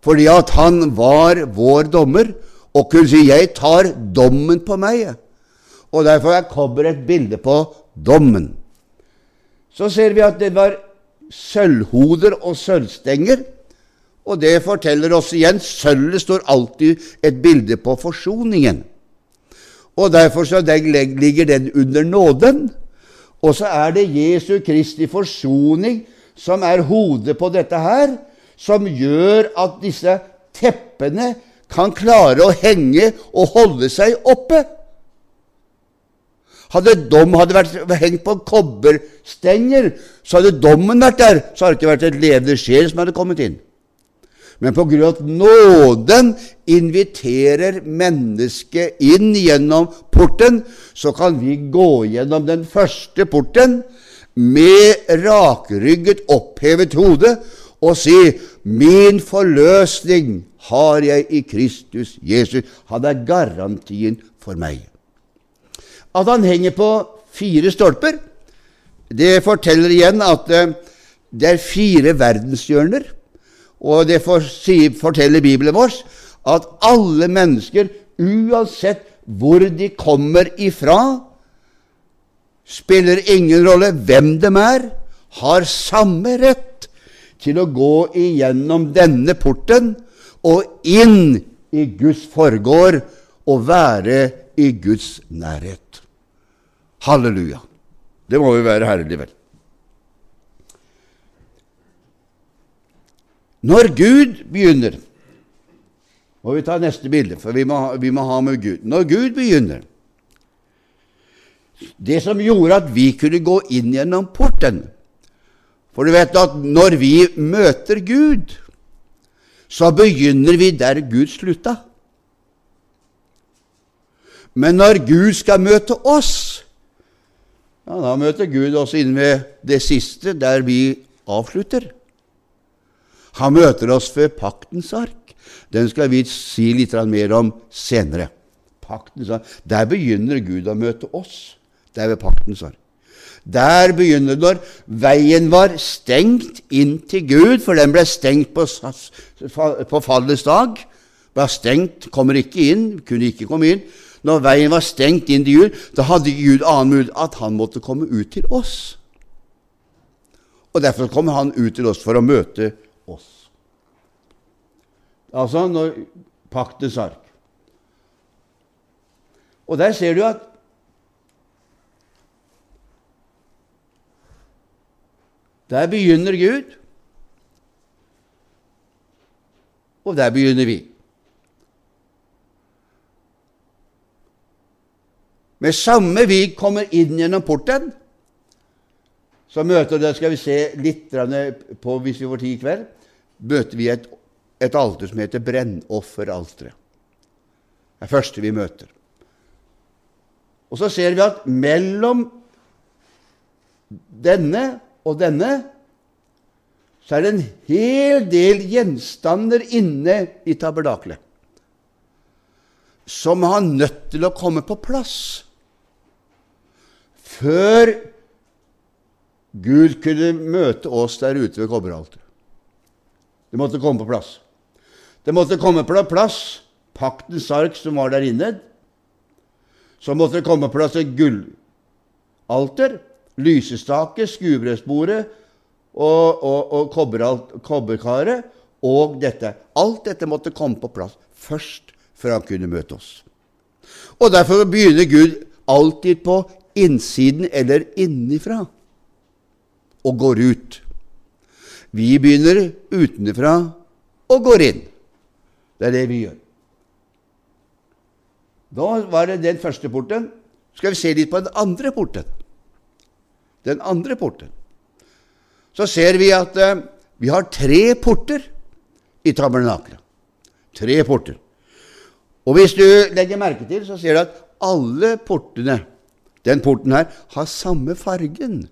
fordi 0.04 0.28
at 0.32 0.50
han 0.58 0.96
var 0.98 1.46
vår 1.54 1.92
dommer 1.94 2.34
og 2.74 2.90
kunne 2.90 3.08
si 3.08 3.28
'jeg 3.28 3.54
tar 3.54 3.94
dommen 4.16 4.60
på 4.60 4.76
meg'. 4.76 5.16
Og 5.92 6.06
derfor 6.06 6.42
kommer 6.50 6.90
et 6.90 7.08
bilde 7.08 7.38
på 7.38 7.76
dommen. 8.06 8.56
Så 9.74 9.90
ser 9.90 10.14
vi 10.14 10.20
at 10.20 10.40
det 10.40 10.56
var 10.56 10.76
sølvhoder 11.32 12.34
og 12.42 12.56
sølvstenger. 12.58 13.44
Og 14.26 14.42
det 14.42 14.62
forteller 14.64 15.14
oss 15.14 15.34
igjen 15.34 15.60
sølvet 15.60 16.22
står 16.22 16.46
alltid 16.48 17.00
et 17.24 17.42
bilde 17.42 17.78
på 17.78 17.96
forsoningen. 17.96 18.84
Og 19.98 20.12
derfor 20.12 20.44
så 20.44 20.62
ligger 20.62 21.46
den 21.46 21.72
under 21.76 22.04
nåden. 22.04 22.70
Og 23.42 23.56
så 23.56 23.66
er 23.66 23.92
det 23.92 24.16
Jesu 24.16 24.60
Kristi 24.66 25.08
forsoning 25.08 26.06
som 26.36 26.64
er 26.64 26.82
hodet 26.82 27.38
på 27.38 27.50
dette 27.50 27.78
her, 27.78 28.16
som 28.62 28.86
gjør 28.86 29.50
at 29.58 29.80
disse 29.82 30.20
teppene 30.58 31.34
kan 31.72 31.94
klare 31.96 32.44
å 32.46 32.54
henge 32.62 33.10
og 33.32 33.56
holde 33.56 33.90
seg 33.90 34.20
oppe. 34.28 34.62
Hadde 36.72 36.96
dom 37.12 37.34
hadde 37.36 37.56
vært 37.58 37.98
hengt 38.00 38.24
på 38.24 38.38
kobberstenger, 38.48 39.92
så 40.24 40.40
hadde 40.40 40.60
dommen 40.64 41.04
vært 41.04 41.20
der. 41.20 41.42
Så 41.56 41.66
hadde 41.66 41.76
det 41.76 41.82
ikke 41.82 41.92
vært 41.92 42.08
et 42.08 42.22
levende 42.22 42.58
sjel 42.60 42.88
som 42.92 43.02
hadde 43.04 43.16
kommet 43.16 43.44
inn. 43.44 43.58
Men 44.62 44.76
på 44.78 44.86
grunn 44.86 45.08
av 45.08 45.16
at 45.16 45.22
nåden 45.26 46.36
inviterer 46.70 47.82
mennesket 47.82 49.02
inn 49.02 49.34
gjennom 49.34 49.90
porten, 50.14 50.62
så 50.94 51.16
kan 51.18 51.40
vi 51.42 51.58
gå 51.74 52.06
gjennom 52.14 52.46
den 52.46 52.68
første 52.70 53.26
porten 53.26 53.80
med 54.38 55.10
rakrygget, 55.26 56.28
opphevet 56.32 56.94
hode 56.96 57.34
og 57.82 57.98
si 57.98 58.16
'Min 58.64 59.20
forløsning 59.20 60.46
har 60.70 61.02
jeg 61.02 61.26
i 61.30 61.42
Kristus 61.42 62.20
Jesus'. 62.22 62.68
Han 62.86 63.06
er 63.06 63.26
garantien 63.26 64.20
for 64.40 64.54
meg. 64.54 64.88
At 66.16 66.26
han 66.28 66.44
henger 66.44 66.72
på 66.72 66.90
fire 67.32 67.72
stolper, 67.72 68.20
det 69.10 69.44
forteller 69.44 69.90
igjen 69.90 70.22
at 70.22 70.50
eh, 70.52 70.74
det 71.32 71.50
er 71.50 71.58
fire 71.58 72.14
verdenshjørner. 72.20 73.04
Og 73.82 74.08
det 74.08 74.22
forteller 74.22 75.42
Bibelen 75.42 75.74
vår 75.74 75.96
at 76.46 76.68
alle 76.86 77.28
mennesker, 77.28 77.90
uansett 78.20 79.02
hvor 79.26 79.60
de 79.60 79.90
kommer 79.98 80.52
ifra, 80.58 81.22
spiller 82.66 83.22
ingen 83.26 83.66
rolle 83.68 83.92
hvem 83.92 84.36
de 84.42 84.52
er, 84.62 84.90
har 85.42 85.66
samme 85.66 86.38
rett 86.42 86.71
til 87.42 87.60
å 87.62 87.68
gå 87.70 87.96
igjennom 88.18 88.92
denne 88.96 89.36
porten 89.40 89.96
og 90.48 90.88
inn 90.88 91.36
i 91.72 91.86
Guds 91.98 92.24
forgård 92.32 93.02
og 93.50 93.68
være 93.68 94.22
i 94.60 94.72
Guds 94.78 95.20
nærhet. 95.30 96.02
Halleluja. 97.08 97.62
Det 98.30 98.40
må 98.40 98.54
jo 98.56 98.66
være 98.66 98.88
herlig, 98.88 99.18
vel. 99.20 99.32
Når 103.62 103.90
Gud 103.98 104.44
begynner 104.50 104.98
må 106.42 106.56
vi 106.58 106.64
ta 106.66 106.80
neste 106.82 107.10
bilde, 107.14 107.38
for 107.38 107.54
vi 107.54 107.66
må, 107.70 107.78
vi 108.02 108.10
må 108.14 108.24
ha 108.26 108.40
med 108.42 108.58
Gud. 108.62 108.82
Når 108.82 109.04
Gud 109.10 109.36
begynner 109.38 109.84
Det 111.98 112.20
som 112.22 112.38
gjorde 112.38 112.78
at 112.78 112.90
vi 112.94 113.08
kunne 113.18 113.40
gå 113.42 113.56
inn 113.74 113.94
gjennom 113.94 114.28
porten 114.34 114.84
For 115.92 116.08
du 116.08 116.14
vet 116.16 116.36
at 116.40 116.56
når 116.56 116.96
vi 117.00 117.16
møter 117.36 118.00
Gud, 118.06 118.56
så 119.72 119.92
begynner 119.96 120.58
vi 120.60 120.72
der 120.76 121.02
Gud 121.08 121.32
slutta. 121.32 121.78
Men 124.54 124.76
når 124.80 125.00
Gud 125.08 125.32
skal 125.36 125.64
møte 125.64 125.96
oss, 126.08 126.64
ja, 127.88 127.96
da 128.04 128.18
møter 128.20 128.50
Gud 128.52 128.76
oss 128.80 128.94
inne 129.00 129.16
ved 129.16 129.48
det 129.68 129.80
siste, 129.84 130.36
der 130.36 130.64
vi 130.68 131.00
avslutter. 131.28 131.88
Han 133.40 133.56
møter 133.56 133.92
oss 133.96 134.12
ved 134.16 134.36
paktens 134.36 134.92
ark. 134.96 135.36
Den 135.72 135.88
skal 135.92 136.12
vi 136.12 136.26
si 136.28 136.72
litt 136.76 136.94
mer 137.08 137.32
om 137.38 137.54
senere. 137.72 138.28
Paktens 138.84 139.32
ark. 139.32 139.48
Der 139.64 139.88
begynner 139.88 140.44
Gud 140.44 140.68
å 140.68 140.76
møte 140.76 141.08
oss. 141.16 141.56
Det 141.96 142.04
er 142.04 142.12
ved 142.14 142.20
paktens 142.20 142.64
ark. 142.68 142.78
Der 143.44 143.94
begynner 143.98 144.38
når 144.38 144.60
veien 144.86 145.50
var 145.52 145.74
stengt 145.82 146.62
inn 146.70 147.00
til 147.10 147.26
Gud, 147.28 147.58
for 147.64 147.78
den 147.78 147.94
ble 147.94 148.06
stengt 148.06 148.54
på, 148.54 148.68
på 149.90 150.02
fallets 150.06 150.46
dag. 150.46 150.78
Ble 151.34 151.48
stengt, 151.50 152.12
kommer 152.14 152.38
ikke 152.38 152.70
inn, 152.70 152.86
kunne 153.08 153.32
ikke 153.32 153.50
komme 153.50 153.74
inn. 153.74 153.84
Når 154.28 154.44
veien 154.46 154.74
var 154.74 154.86
stengt 154.86 155.32
inn 155.34 155.46
til 155.48 155.64
Gud, 155.64 155.80
da 155.98 156.06
hadde 156.06 156.34
Gud 156.38 156.66
annen 156.68 156.94
mulighet 156.94 157.18
at 157.18 157.40
han 157.42 157.58
måtte 157.58 157.82
komme 157.82 158.06
ut 158.06 158.30
til 158.36 158.46
oss. 158.54 159.00
Og 160.74 160.82
Derfor 160.82 161.10
kommer 161.12 161.34
han 161.34 161.54
ut 161.58 161.76
til 161.76 161.90
oss 161.90 162.04
for 162.04 162.16
å 162.16 162.24
møte 162.24 162.72
oss. 163.10 163.50
Altså 165.34 165.66
når 165.68 165.96
paktens 166.52 166.98
ark. 167.00 167.20
Og 169.68 169.80
der 169.80 169.96
ser 169.96 170.16
du 170.16 170.24
at 170.28 170.51
Der 175.72 175.88
begynner 175.88 176.36
Gud, 176.36 176.78
og 180.04 180.18
der 180.18 180.30
begynner 180.36 180.68
vi. 180.68 180.78
Med 185.62 185.78
samme 185.78 186.26
vi 186.28 186.42
kommer 186.58 186.90
inn 186.92 187.16
gjennom 187.22 187.46
porten, 187.46 187.92
så 189.52 189.64
møter 189.68 190.02
det 190.02 190.16
skal 190.18 190.34
vi 190.34 190.40
se 190.40 190.58
litt 190.82 191.14
på 191.84 192.00
hvis 192.04 192.20
vi 192.20 192.28
får 192.28 192.42
tid 192.42 192.56
i 192.56 192.62
kveld, 192.66 192.84
møter 193.52 193.80
vi 193.80 193.88
et 193.94 194.10
et 194.62 194.78
alter 194.78 195.10
som 195.10 195.22
heter 195.22 195.42
brennofferalteret. 195.42 196.76
Det 197.98 198.08
er 198.08 198.12
første 198.12 198.42
vi 198.44 198.54
møter. 198.54 198.90
Og 200.72 200.80
så 200.80 200.90
ser 200.90 201.16
vi 201.18 201.24
at 201.26 201.44
mellom 201.50 202.24
denne 204.24 204.64
og 205.08 205.20
denne 205.20 205.52
så 207.02 207.18
er 207.18 207.26
det 207.26 207.32
en 207.34 207.46
hel 207.68 208.26
del 208.30 208.62
gjenstander 208.70 209.64
inne 209.74 210.18
i 210.46 210.56
tabernakelet 210.60 211.20
som 213.12 213.44
har 213.44 213.64
nødt 213.66 214.06
til 214.14 214.24
å 214.24 214.34
komme 214.36 214.62
på 214.64 214.78
plass 214.80 215.16
før 217.32 217.92
Gud 219.52 219.98
kunne 220.04 220.32
møte 220.38 220.88
oss 220.88 221.18
der 221.20 221.36
ute 221.36 221.60
ved 221.60 221.68
kobberalteret. 221.72 222.24
Det 223.52 223.60
måtte 223.60 223.82
komme 223.84 224.00
på 224.00 224.08
plass. 224.08 224.38
Det 225.28 225.36
måtte 225.36 225.60
komme 225.60 225.84
på 225.84 226.04
plass 226.08 226.62
paktens 226.96 227.50
ark 227.52 227.76
som 227.76 228.00
var 228.00 228.14
der 228.14 228.24
inne. 228.30 228.54
Så 230.00 230.16
måtte 230.16 230.40
det 230.40 230.48
komme 230.48 230.70
på 230.70 230.80
plass 230.80 230.96
et 231.00 231.12
gullalter, 231.18 233.02
lysestake, 233.44 234.28
skuebrødsbordet 234.28 235.22
og, 235.94 236.44
og, 236.44 236.74
og 236.74 237.62
kobberkaret 237.66 238.46
og 238.82 239.18
dette. 239.22 239.54
Alt 239.78 240.06
dette 240.10 240.30
måtte 240.30 240.54
komme 240.56 240.80
på 240.82 240.92
plass 240.94 241.18
først 241.42 241.94
før 242.18 242.38
han 242.38 242.46
kunne 242.48 242.70
møte 242.70 242.98
oss. 242.98 243.22
Og 244.22 244.32
Derfor 244.34 244.66
begynner 244.70 245.10
Gud 245.10 245.40
alltid 245.70 246.22
på 246.26 246.44
innsiden 246.78 247.50
eller 247.52 247.88
innifra 248.00 248.64
og 250.06 250.18
går 250.18 250.42
ut. 250.52 250.82
Vi 251.92 252.16
begynner 252.22 252.70
utenfra 252.94 253.56
og 254.32 254.46
går 254.46 254.64
inn. 254.70 254.86
Det 255.78 255.90
er 255.90 255.96
det 255.98 256.06
vi 256.10 256.22
gjør. 256.26 256.38
Da 258.72 258.92
var 259.12 259.28
det 259.28 259.42
den 259.44 259.60
første 259.60 259.90
porten. 259.92 260.30
Skal 260.78 260.94
vi 260.94 261.02
se 261.02 261.12
litt 261.18 261.32
på 261.32 261.42
den 261.44 261.52
andre 261.60 261.92
porten. 261.92 262.24
Den 263.68 263.82
andre 263.82 264.16
porten. 264.18 264.50
Så 265.74 265.88
ser 265.88 266.18
vi 266.20 266.32
at 266.36 266.58
eh, 266.58 266.82
vi 267.22 267.30
har 267.30 267.48
tre 267.54 267.94
porter 268.02 268.44
i 269.24 269.34
tabernaklet. 269.38 270.00
Tre 270.76 270.98
porter. 271.06 271.38
Og 272.48 272.58
hvis 272.58 272.74
du 272.74 272.86
legger 273.14 273.38
merke 273.38 273.68
til, 273.70 273.84
så 273.86 273.98
ser 274.02 274.18
du 274.18 274.22
at 274.24 274.40
alle 274.62 275.16
portene, 275.22 275.82
den 276.46 276.62
porten 276.64 276.96
her, 276.96 277.10
har 277.36 277.46
samme 277.50 277.96
fargen. 277.96 278.64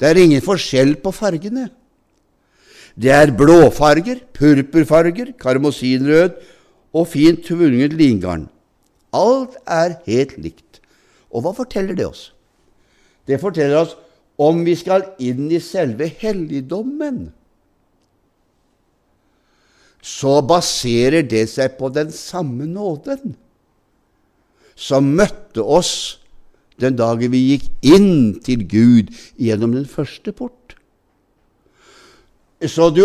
Det 0.00 0.10
er 0.10 0.20
ingen 0.20 0.44
forskjell 0.44 0.96
på 1.00 1.12
fargene. 1.14 1.70
Det 2.94 3.10
er 3.10 3.32
blåfarger, 3.34 4.20
purpurfarger, 4.36 5.32
karmosinrød 5.40 6.36
og 6.94 7.08
fint 7.08 7.42
tvunget 7.46 7.96
lingarn. 7.96 8.48
Alt 9.14 9.56
er 9.66 9.96
helt 10.06 10.36
likt. 10.38 10.82
Og 11.34 11.42
hva 11.42 11.54
forteller 11.56 11.96
det 11.98 12.06
oss? 12.06 12.33
Det 13.28 13.40
forteller 13.40 13.84
oss 13.84 13.94
om 14.40 14.64
vi 14.66 14.74
skal 14.76 15.06
inn 15.22 15.46
i 15.52 15.60
selve 15.62 16.08
helligdommen. 16.20 17.28
Så 20.04 20.40
baserer 20.44 21.24
det 21.24 21.46
seg 21.52 21.78
på 21.78 21.88
den 21.94 22.10
samme 22.12 22.66
nåden 22.68 23.38
som 24.74 25.14
møtte 25.16 25.62
oss 25.62 26.18
den 26.82 26.98
dagen 26.98 27.30
vi 27.32 27.40
gikk 27.52 27.68
inn 27.86 28.34
til 28.44 28.66
Gud 28.68 29.12
gjennom 29.40 29.76
den 29.76 29.86
første 29.88 30.34
port. 30.34 30.74
Så 32.64 32.90
du 32.90 33.04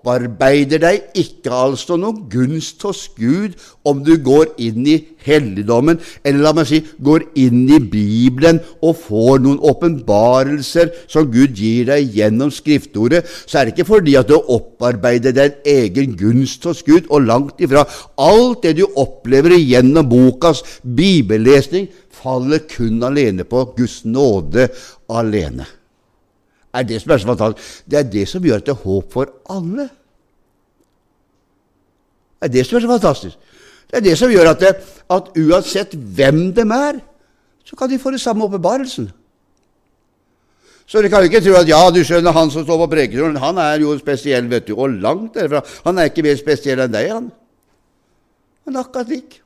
opparbeider 0.00 0.80
deg 0.80 1.16
ikke 1.18 1.52
altså 1.52 1.96
noen 2.00 2.24
gunst 2.32 2.80
hos 2.86 3.08
Gud 3.16 3.56
om 3.84 4.02
du 4.04 4.16
går 4.16 4.54
inn 4.60 4.86
i 4.88 4.96
helligdommen, 5.24 6.00
eller 6.24 6.40
la 6.40 6.52
meg 6.56 6.68
si, 6.68 6.80
går 7.04 7.26
inn 7.40 7.66
i 7.68 7.80
Bibelen 7.80 8.60
og 8.80 8.96
får 9.04 9.42
noen 9.44 9.60
åpenbarelser 9.60 10.92
som 11.10 11.28
Gud 11.32 11.56
gir 11.56 11.90
deg 11.90 12.16
gjennom 12.16 12.52
Skriftordet, 12.52 13.26
så 13.46 13.60
er 13.60 13.68
det 13.68 13.76
ikke 13.76 13.90
fordi 13.92 14.16
at 14.20 14.30
du 14.30 14.38
opparbeider 14.40 15.36
deg 15.36 15.58
en 15.60 15.74
egen 15.74 16.16
gunst 16.16 16.64
hos 16.68 16.84
Gud, 16.86 17.08
og 17.10 17.26
langt 17.26 17.60
ifra. 17.60 17.84
Alt 18.20 18.64
det 18.64 18.78
du 18.80 18.86
opplever 18.98 19.56
gjennom 19.58 20.08
bokas 20.08 20.62
bibellesning, 20.82 21.90
faller 22.20 22.64
kun 22.68 23.02
alene 23.06 23.46
på 23.48 23.64
Guds 23.76 24.02
nåde 24.08 24.68
alene 25.08 25.79
er 26.74 26.86
det 26.86 27.00
som 27.02 27.12
er 27.12 27.18
så 27.18 27.26
fantastisk. 27.26 27.84
Det 27.90 27.98
er 27.98 28.10
det 28.10 28.26
som 28.28 28.44
gjør 28.44 28.60
at 28.62 28.66
det 28.66 28.74
er 28.74 28.84
håp 28.84 29.12
for 29.12 29.30
alle. 29.50 29.88
Det 32.40 32.48
er 32.48 32.52
det 32.54 32.66
som 32.66 32.76
er 32.76 32.84
så 32.84 32.90
fantastisk. 32.90 33.38
Det 33.90 33.98
er 33.98 34.04
det 34.06 34.18
som 34.18 34.30
gjør 34.30 34.52
at, 34.52 34.60
det, 34.60 34.74
at 35.10 35.32
uansett 35.36 35.94
hvem 35.94 36.52
de 36.54 36.66
er, 36.76 37.00
så 37.66 37.76
kan 37.76 37.90
de 37.90 37.98
få 37.98 38.10
det 38.14 38.20
samme 38.20 38.44
åpenbarelsen. 38.44 39.10
Så 40.86 40.98
dere 40.98 41.10
kan 41.10 41.26
ikke 41.26 41.42
tro 41.42 41.54
at 41.54 41.68
ja, 41.70 41.78
du 41.94 42.00
skjønner, 42.02 42.34
han 42.34 42.50
som 42.50 42.64
står 42.64 42.80
på 42.82 42.88
prekestolen, 42.90 43.38
han 43.38 43.58
er 43.62 43.82
jo 43.82 43.92
spesiell, 43.98 44.48
vet 44.50 44.66
du, 44.66 44.74
og 44.74 44.96
langt 45.02 45.36
derfra. 45.38 45.62
Han 45.84 45.98
er 45.98 46.10
ikke 46.10 46.24
mer 46.26 46.38
spesiell 46.38 46.82
enn 46.82 46.94
deg, 46.94 47.10
han. 47.14 47.28
Han 48.66 48.78
er 48.78 48.82
akkurat 48.82 49.10
lik. 49.10 49.36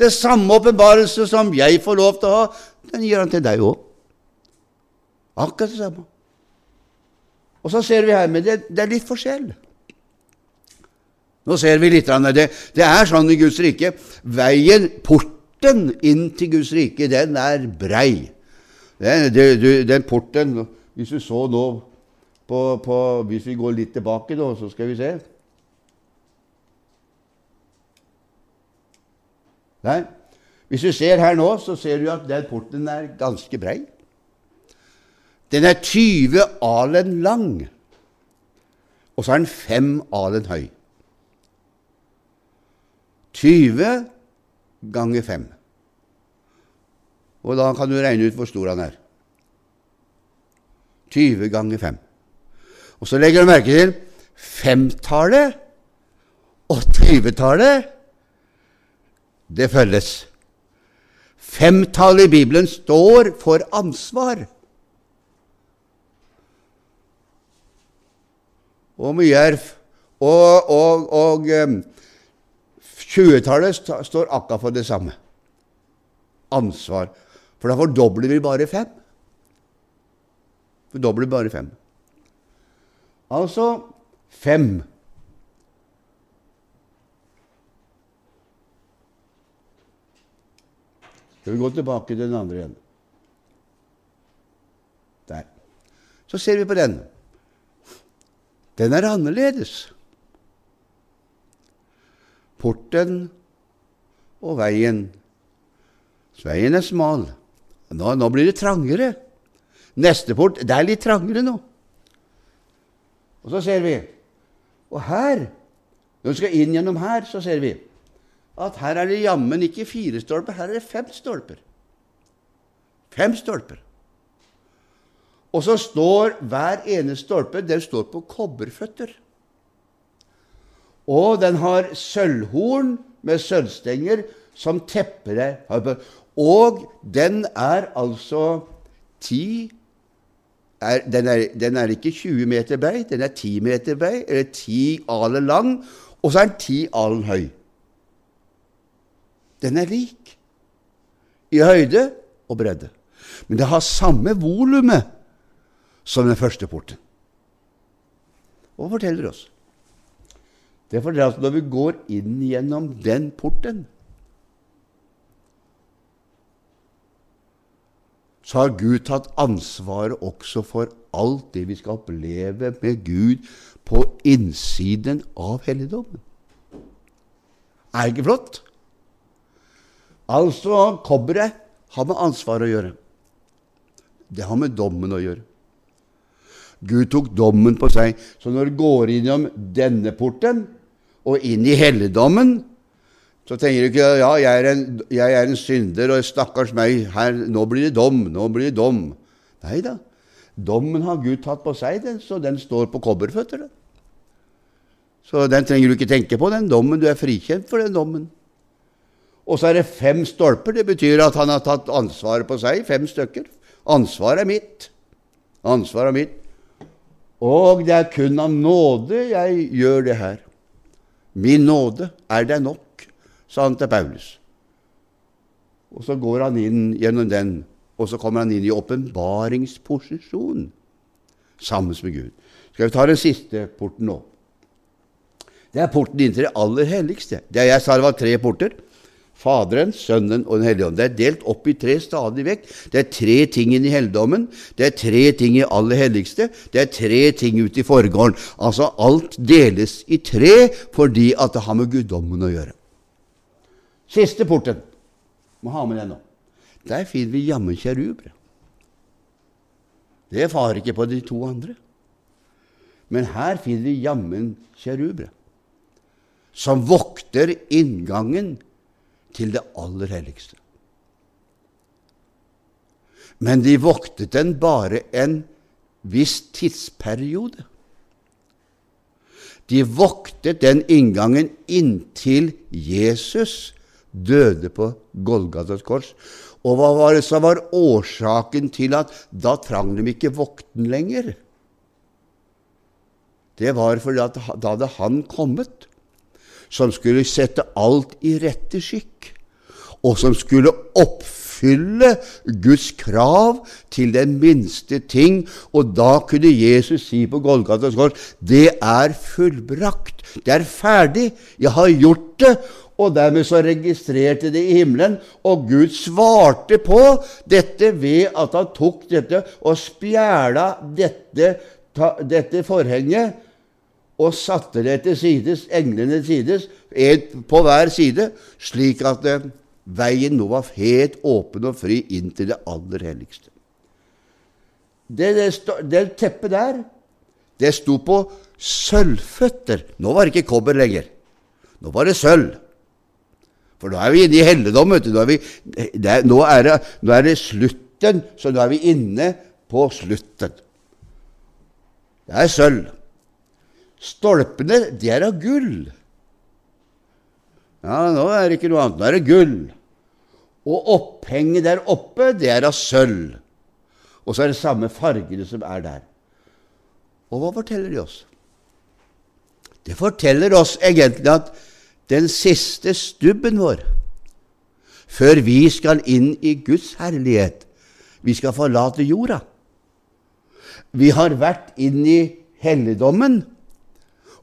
Det 0.00 0.08
samme 0.12 0.56
åpenbarelse 0.56 1.26
som 1.28 1.52
jeg 1.52 1.82
får 1.84 1.98
lov 2.00 2.20
til 2.20 2.30
å 2.30 2.38
ha, 2.38 2.46
den 2.94 3.04
gir 3.04 3.20
han 3.20 3.32
til 3.32 3.44
deg 3.44 3.60
òg. 3.64 3.76
Akkurat 5.36 5.70
det 5.70 5.78
samme. 5.78 6.04
Og 7.62 7.70
så 7.70 7.82
ser 7.82 8.06
vi 8.06 8.14
her, 8.14 8.26
men 8.28 8.44
det, 8.44 8.64
det 8.68 8.82
er 8.82 8.90
litt 8.90 9.06
forskjell. 9.06 9.52
Nå 11.46 11.58
ser 11.58 11.80
vi 11.82 11.90
litt 11.90 12.10
av 12.12 12.28
det, 12.34 12.48
det 12.74 12.84
er 12.86 13.08
sånn 13.08 13.30
i 13.34 13.38
Guds 13.40 13.56
rike 13.64 13.88
Veien, 14.22 14.86
porten 15.02 15.88
inn 16.06 16.28
til 16.38 16.52
Guds 16.52 16.70
rike, 16.76 17.08
den 17.10 17.34
er 17.38 17.66
brei. 17.66 18.30
Den, 19.02 19.34
den 19.88 20.06
porten 20.06 20.60
Hvis 20.94 21.10
du 21.10 21.18
så 21.18 21.48
nå 21.50 21.64
på, 22.46 22.60
på, 22.84 22.96
Hvis 23.26 23.48
vi 23.50 23.56
går 23.58 23.74
litt 23.74 23.94
tilbake, 23.96 24.36
da, 24.38 24.52
så 24.54 24.70
skal 24.70 24.92
vi 24.92 24.98
se 25.00 25.16
Der. 29.82 30.04
Hvis 30.70 30.84
du 30.86 30.92
ser 30.94 31.18
her 31.18 31.34
nå, 31.34 31.48
så 31.58 31.74
ser 31.76 31.98
du 31.98 32.06
at 32.12 32.22
den 32.28 32.44
porten 32.46 32.86
er 32.86 33.08
ganske 33.18 33.58
brei. 33.58 33.80
Den 35.52 35.64
er 35.68 35.80
20 35.82 36.40
alen 36.64 37.22
lang, 37.22 37.48
og 39.16 39.24
så 39.24 39.34
er 39.34 39.42
den 39.42 39.46
5 39.46 39.90
alen 40.16 40.46
høy. 40.48 40.62
20 43.36 43.90
ganger 44.92 45.22
5. 45.22 45.44
Og 47.42 47.58
da 47.58 47.72
kan 47.76 47.90
du 47.90 47.98
regne 47.98 48.28
ut 48.28 48.38
hvor 48.38 48.48
stor 48.48 48.70
han 48.72 48.80
er. 48.86 48.96
20 51.12 51.48
ganger 51.52 51.78
5. 51.78 51.98
Og 53.00 53.08
så 53.08 53.18
legger 53.18 53.42
du 53.42 53.50
merke 53.50 53.76
til 53.76 53.94
femtallet 54.38 55.58
og 56.72 56.84
20-tallet. 56.96 57.88
Det 59.52 59.68
følges. 59.70 60.10
Femtallet 61.36 62.30
i 62.30 62.32
Bibelen 62.32 62.66
står 62.66 63.34
for 63.40 63.66
ansvar. 63.76 64.46
Og 69.02 69.16
mye 69.18 69.34
er 69.34 69.58
Og, 70.22 70.70
og, 70.70 71.08
og 71.10 71.48
20-tallet 73.12 73.74
st 73.74 73.90
står 74.06 74.30
akkurat 74.30 74.62
for 74.62 74.70
det 74.70 74.84
samme. 74.86 75.10
Ansvar. 76.54 77.08
For 77.58 77.68
da 77.68 77.74
fordobler 77.74 78.30
vi 78.30 78.38
bare 78.44 78.68
fem. 78.70 78.86
Fordobler 80.94 81.26
bare 81.26 81.50
fem. 81.50 81.72
Altså 83.32 83.66
fem. 84.30 84.82
Skal 91.40 91.56
vi 91.56 91.58
gå 91.58 91.70
tilbake 91.74 92.14
til 92.14 92.22
den 92.22 92.38
andre 92.38 92.60
igjen? 92.60 92.76
Der. 95.28 95.42
Så 96.30 96.38
ser 96.38 96.62
vi 96.62 96.68
på 96.70 96.78
den 96.78 97.00
den 98.82 98.96
er 98.96 99.08
annerledes. 99.08 99.92
Porten 102.62 103.26
og 104.42 104.58
veien. 104.60 105.04
Veien 106.42 106.78
er 106.78 106.84
smal. 106.84 107.26
Nå, 107.92 108.14
nå 108.16 108.28
blir 108.32 108.48
det 108.48 108.56
trangere. 108.60 109.12
Neste 110.00 110.32
port 110.32 110.62
Det 110.64 110.72
er 110.72 110.86
litt 110.86 111.02
trangere 111.04 111.42
nå. 111.44 111.58
Og 113.42 113.52
så 113.52 113.60
ser 113.60 113.82
vi 113.84 113.96
Og 114.92 115.00
her, 115.04 115.46
når 116.22 116.32
vi 116.32 116.38
skal 116.38 116.54
inn 116.56 116.74
gjennom 116.76 116.98
her, 117.00 117.24
så 117.28 117.40
ser 117.44 117.60
vi 117.62 117.72
at 118.62 118.76
her 118.82 118.98
er 119.00 119.08
det 119.08 119.22
jammen 119.22 119.62
ikke 119.64 119.86
fire 119.88 120.20
stolper, 120.20 120.52
her 120.52 120.68
er 120.68 120.76
det 120.76 120.84
fem 120.84 121.06
stolper. 121.08 121.56
Fem 123.12 123.32
stolper. 123.36 123.78
Og 125.52 125.64
så 125.66 125.76
står 125.76 126.38
hver 126.48 126.86
ene 126.88 127.16
stolpe 127.16 127.60
den 127.64 127.80
står 127.80 128.08
på 128.12 128.22
kobberføtter. 128.28 129.10
Og 131.12 131.40
den 131.42 131.58
har 131.60 131.90
sølvhorn 131.98 132.96
med 133.26 133.40
sølvstenger 133.42 134.24
som 134.56 134.80
tepper 134.88 135.38
deg. 135.38 135.92
Og 136.38 136.84
den 137.04 137.44
er 137.52 137.90
altså 137.98 138.62
ti 139.22 139.70
er, 140.82 141.04
den, 141.06 141.28
er, 141.28 141.44
den, 141.54 141.76
er, 141.76 141.92
ikke 141.94 142.10
20 142.10 142.46
meter 142.50 142.76
brei, 142.80 143.04
den 143.06 143.22
er 143.22 143.30
10 143.30 143.60
meter 143.62 143.94
brei, 143.94 144.24
eller 144.26 144.48
10 144.50 145.04
alen 145.14 145.46
lang, 145.46 145.68
og 146.22 146.32
så 146.32 146.42
er 146.42 146.48
den 146.50 146.58
10 146.58 146.78
alen 146.98 147.22
høy. 147.28 147.44
Den 149.62 149.78
er 149.78 149.86
lik 149.86 150.32
i 151.54 151.60
høyde 151.62 152.08
og 152.50 152.58
bredde. 152.58 152.88
Men 153.46 153.60
det 153.60 153.68
har 153.70 153.84
samme 153.84 154.34
volumet 154.40 155.06
som 156.04 156.28
den 156.28 156.38
første 156.38 156.66
porten. 156.66 156.98
Og 158.78 158.90
forteller 158.94 159.30
oss. 159.30 159.46
Det 160.90 161.00
forteller 161.02 161.32
at 161.32 161.40
når 161.40 161.54
vi 161.56 161.64
går 161.72 161.98
inn 162.12 162.40
gjennom 162.44 162.90
den 163.04 163.30
porten, 163.36 163.84
så 168.42 168.64
har 168.64 168.74
Gud 168.76 169.06
tatt 169.06 169.30
ansvaret 169.40 170.18
også 170.20 170.64
for 170.66 170.90
alt 171.16 171.52
det 171.54 171.62
vi 171.70 171.76
skal 171.78 171.96
oppleve 172.00 172.72
med 172.82 173.04
Gud 173.06 173.46
på 173.88 174.02
innsiden 174.28 175.22
av 175.38 175.62
helligdommen. 175.68 176.20
Er 177.92 178.08
det 178.08 178.14
ikke 178.14 178.26
flott? 178.26 178.60
Altså, 180.32 180.98
kobberet 181.04 181.56
har 181.92 182.08
med 182.08 182.20
ansvaret 182.24 182.66
å 182.66 182.72
gjøre. 182.72 182.92
Det 184.32 184.46
har 184.48 184.56
med 184.56 184.76
dommen 184.76 185.12
å 185.12 185.20
gjøre. 185.20 185.44
Gud 186.88 187.10
tok 187.12 187.30
dommen 187.38 187.76
på 187.78 187.90
seg. 187.92 188.18
Så 188.42 188.50
når 188.50 188.70
du 188.70 188.78
går 188.80 189.12
innom 189.18 189.48
denne 189.54 190.14
porten 190.18 190.64
og 191.28 191.44
inn 191.46 191.66
i 191.66 191.78
helligdommen, 191.78 192.56
så 193.46 193.58
tenker 193.58 193.84
du 193.84 193.90
ikke 193.90 194.08
ja, 194.20 194.30
jeg 194.38 194.62
er 194.62 194.68
en, 194.70 194.82
jeg 195.10 195.34
er 195.34 195.50
en 195.50 195.58
synder, 195.58 196.14
og 196.14 196.26
stakkars 196.26 196.72
meg, 196.76 197.08
her, 197.14 197.34
nå 197.34 197.66
blir 197.70 197.88
det 197.88 197.96
dom, 197.98 198.24
nå 198.30 198.48
blir 198.54 198.70
det 198.70 198.78
dom. 198.78 199.04
Nei 199.66 199.80
da. 199.84 199.96
Dommen 200.54 201.02
har 201.06 201.22
Gud 201.22 201.40
tatt 201.44 201.62
på 201.64 201.74
seg, 201.76 202.02
den, 202.04 202.20
så 202.22 202.38
den 202.42 202.58
står 202.60 202.90
på 202.92 203.00
kobberføtter. 203.02 203.64
Så 205.26 205.46
den 205.50 205.66
trenger 205.66 205.90
du 205.90 205.96
ikke 205.96 206.10
tenke 206.10 206.38
på, 206.38 206.50
den 206.52 206.68
dommen. 206.70 207.00
Du 207.00 207.06
er 207.08 207.18
frikjent 207.18 207.70
for 207.70 207.82
den 207.82 207.94
dommen. 207.94 208.26
Og 209.46 209.58
så 209.58 209.70
er 209.70 209.80
det 209.80 209.88
fem 209.90 210.22
stolper. 210.28 210.76
Det 210.76 210.86
betyr 210.86 211.22
at 211.24 211.38
han 211.38 211.50
har 211.50 211.62
tatt 211.64 211.90
ansvaret 211.90 212.46
på 212.46 212.58
seg, 212.62 212.84
fem 212.86 213.06
stykker. 213.10 213.46
Ansvaret 213.90 214.44
er 214.44 214.50
mitt. 214.50 214.90
Ansvaret 215.66 216.12
er 216.12 216.18
mitt. 216.18 216.41
Og 217.42 217.82
det 217.86 217.94
er 217.96 218.10
kun 218.12 218.38
av 218.38 218.52
nåde 218.54 219.24
jeg 219.32 219.66
gjør 219.74 220.04
det 220.06 220.16
her. 220.20 220.38
Min 221.34 221.64
nåde 221.66 222.10
er 222.30 222.46
deg 222.46 222.62
nok, 222.62 223.06
sa 223.50 223.66
han 223.66 223.76
til 223.78 223.90
Paulus. 223.90 224.36
Og 225.92 226.04
så 226.06 226.16
går 226.16 226.46
han 226.46 226.60
inn 226.60 226.92
gjennom 227.00 227.28
den, 227.28 227.50
og 227.98 228.08
så 228.08 228.20
kommer 228.20 228.44
han 228.44 228.52
inn 228.54 228.64
i 228.64 228.72
åpenbaringsposisjon 228.72 230.68
sammen 231.62 231.98
med 232.04 232.14
Gud. 232.14 232.30
Skal 232.72 232.88
vi 232.88 232.94
ta 232.94 233.06
den 233.08 233.20
siste 233.20 233.66
porten 233.78 234.08
nå? 234.08 234.20
Det 235.72 235.82
er 235.82 235.92
porten 235.92 236.20
inn 236.20 236.34
til 236.36 236.46
det 236.46 236.54
aller 236.58 236.88
helligste. 236.88 237.42
Det 237.48 237.66
jeg 237.66 237.82
sa 237.82 237.96
det 237.96 238.06
var 238.06 238.16
tre 238.16 238.32
porter. 238.40 238.74
Faderen, 239.42 239.90
Sønnen 239.90 240.44
og 240.46 240.60
Den 240.60 240.68
hellige 240.68 240.86
ånd. 240.86 240.98
Det 241.00 241.06
er 241.08 241.16
delt 241.18 241.46
opp 241.50 241.66
i 241.66 241.74
tre 241.74 241.96
stadig 242.02 242.44
vekk. 242.46 242.68
Det 242.92 243.00
er 243.00 243.08
tre 243.10 243.38
ting 243.50 243.74
i 243.74 243.80
helligdommen, 243.90 244.46
det 244.78 244.86
er 244.86 244.94
tre 245.00 245.24
ting 245.38 245.56
i 245.58 245.64
aller 245.66 245.98
helligste, 245.98 246.48
det 246.70 246.84
er 246.84 246.92
tre 246.92 247.22
ting 247.38 247.58
ute 247.58 247.82
i 247.82 247.86
forgården. 247.86 248.38
Altså 248.62 248.92
alt 249.02 249.34
deles 249.38 250.02
i 250.06 250.20
tre 250.22 250.70
fordi 250.94 251.32
at 251.34 251.56
det 251.56 251.64
har 251.66 251.78
med 251.78 251.90
guddommen 251.90 252.46
å 252.46 252.52
gjøre. 252.52 252.76
Siste 254.12 254.46
porten. 254.46 254.78
Må 255.62 255.72
ha 255.74 255.84
med 255.86 255.98
den 256.02 256.14
nå. 256.14 256.20
Der 256.88 257.04
finner 257.06 257.34
vi 257.34 257.46
jammen 257.46 257.78
kjeruber. 257.78 258.32
Det 260.32 260.48
far 260.50 260.78
ikke 260.78 260.94
på 260.96 261.06
de 261.06 261.20
to 261.24 261.38
andre. 261.46 261.76
Men 263.12 263.28
her 263.34 263.58
finner 263.60 263.84
vi 263.90 264.00
jammen 264.02 264.52
kjeruber, 264.80 265.28
som 266.52 266.82
vokter 266.88 267.52
inngangen 267.72 268.56
til 269.36 269.54
det 269.54 269.64
aller 269.78 270.10
helligste. 270.12 270.56
Men 273.42 273.64
de 273.64 273.74
voktet 273.82 274.32
den 274.36 274.54
bare 274.62 275.02
en 275.16 275.40
viss 276.02 276.40
tidsperiode. 276.54 277.64
De 279.70 279.82
voktet 279.86 280.60
den 280.62 280.82
inngangen 280.90 281.50
inntil 281.70 282.52
Jesus 282.70 283.72
døde 284.12 284.68
på 284.74 284.92
Golgatas 285.24 285.84
kors. 285.86 286.12
Og 286.62 286.76
hva 286.78 286.90
var 286.94 287.16
det 287.16 287.24
som 287.26 287.42
var 287.42 287.62
årsaken 287.74 288.68
til 288.74 288.94
at 288.94 289.10
da 289.30 289.56
trang 289.58 289.96
de 289.96 290.04
ikke 290.12 290.34
vokten 290.36 290.86
lenger? 290.92 291.32
Det 293.58 293.72
var 293.76 293.98
fordi 294.02 294.22
at 294.22 294.38
da 294.38 294.74
hadde 294.74 294.90
han 294.98 295.22
kommet, 295.30 295.88
som 296.72 296.92
skulle 296.94 297.24
sette 297.28 297.66
alt 297.78 298.16
i 298.24 298.38
rette 298.40 298.80
skikk, 298.82 299.30
og 300.02 300.16
som 300.18 300.34
skulle 300.34 300.72
oppfylle 300.98 302.16
Guds 302.64 302.88
krav 302.98 303.60
til 303.92 304.10
den 304.16 304.38
minste 304.42 304.98
ting. 304.98 305.44
Og 305.76 305.92
da 305.94 306.16
kunne 306.26 306.50
Jesus 306.50 307.04
si 307.10 307.22
på 307.30 307.38
Golgatas 307.44 307.94
kors, 307.94 308.16
'Det 308.42 308.78
er 308.82 309.12
fullbrakt. 309.12 310.22
Det 310.44 310.48
er 310.48 310.64
ferdig. 310.64 311.32
Jeg 311.60 311.70
har 311.70 311.88
gjort 311.88 312.38
det.' 312.40 312.58
Og 312.98 313.14
dermed 313.14 313.44
så 313.44 313.62
registrerte 313.62 314.50
det 314.52 314.62
i 314.68 314.74
himmelen, 314.74 315.16
og 315.44 315.66
Gud 315.68 315.88
svarte 315.88 316.78
på 316.78 317.24
dette 317.50 318.02
ved 318.02 318.26
at 318.36 318.52
han 318.54 318.66
tok 318.74 319.08
dette 319.10 319.42
og 319.62 319.78
spjæla 319.78 320.74
dette, 320.96 321.54
dette 322.28 322.62
forhenget 322.62 323.32
og 324.22 324.36
satte 324.36 324.84
det 324.84 325.00
til 325.06 325.16
sides, 325.18 325.66
englene 325.72 326.20
til 326.20 326.44
sides, 326.44 326.68
på 327.48 327.62
hver 327.64 327.90
side, 327.92 328.30
slik 328.60 329.02
at 329.08 329.26
eh, 329.28 329.48
veien 329.84 330.36
nå 330.38 330.46
var 330.50 330.68
helt 330.76 331.18
åpen 331.26 331.70
og 331.70 331.78
fri 331.80 332.02
inn 332.16 332.30
til 332.36 332.52
det 332.52 332.60
aller 332.68 333.06
helligste. 333.08 333.50
Det, 335.12 335.32
det, 335.36 335.48
det 335.90 336.04
teppet 336.20 336.52
der, 336.54 336.82
det 337.60 337.72
sto 337.76 337.98
på 338.02 338.22
sølvføtter. 338.62 339.84
Nå 340.02 340.14
var 340.14 340.26
det 340.26 340.34
ikke 340.34 340.50
kobber 340.54 340.76
lenger. 340.78 341.08
Nå 341.82 341.92
var 341.94 342.08
det 342.08 342.16
sølv. 342.16 342.54
For 343.82 343.90
nå 343.90 343.98
er 343.98 344.14
vi 344.14 344.24
inne 344.26 344.38
i 344.38 344.46
helligdom. 344.46 344.94
Vet 344.94 345.08
du. 345.08 345.12
Nå, 345.14 345.24
er 345.24 345.30
vi, 345.32 345.38
det, 345.98 346.18
nå, 346.30 346.38
er 346.46 346.66
det, 346.68 346.76
nå 347.02 347.14
er 347.16 347.26
det 347.26 347.36
slutten, 347.40 348.22
så 348.38 348.54
nå 348.54 348.62
er 348.62 348.70
vi 348.70 348.80
inne 348.92 349.32
på 349.70 349.88
slutten. 349.94 350.54
Det 352.28 352.42
er 352.44 352.50
sølv. 352.50 352.84
Stolpene, 354.02 354.88
de 354.98 355.10
er 355.14 355.26
av 355.28 355.36
gull. 355.42 355.86
Ja, 357.82 358.08
nå 358.14 358.26
er 358.34 358.48
det 358.48 358.58
ikke 358.58 358.70
noe 358.72 358.82
annet. 358.86 358.98
Nå 358.98 359.06
er 359.06 359.16
det 359.16 359.26
gull. 359.28 359.56
Og 360.66 360.90
opphenget 360.96 361.66
der 361.66 361.82
oppe, 361.90 362.30
det 362.38 362.50
er 362.50 362.66
av 362.66 362.74
sølv. 362.74 363.38
Og 364.26 364.34
så 364.34 364.44
er 364.44 364.52
det 364.52 364.58
samme 364.58 364.90
fargene 364.92 365.46
som 365.46 365.64
er 365.66 365.82
der. 365.82 366.02
Og 367.32 367.42
hva 367.42 367.50
forteller 367.54 367.90
de 367.90 368.02
oss? 368.02 368.22
Det 369.82 369.96
forteller 369.98 370.54
oss 370.54 370.76
egentlig 370.84 371.30
at 371.32 371.50
den 372.12 372.28
siste 372.30 372.94
stubben 372.94 373.58
vår 373.58 373.82
før 375.12 375.42
vi 375.44 375.66
skal 375.72 376.00
inn 376.08 376.30
i 376.40 376.54
Guds 376.64 376.94
herlighet. 377.00 377.66
Vi 378.24 378.32
skal 378.38 378.54
forlate 378.56 379.04
jorda. 379.04 379.42
Vi 380.96 381.10
har 381.12 381.34
vært 381.40 381.74
inn 381.76 382.00
i 382.06 382.20
helligdommen 382.62 383.42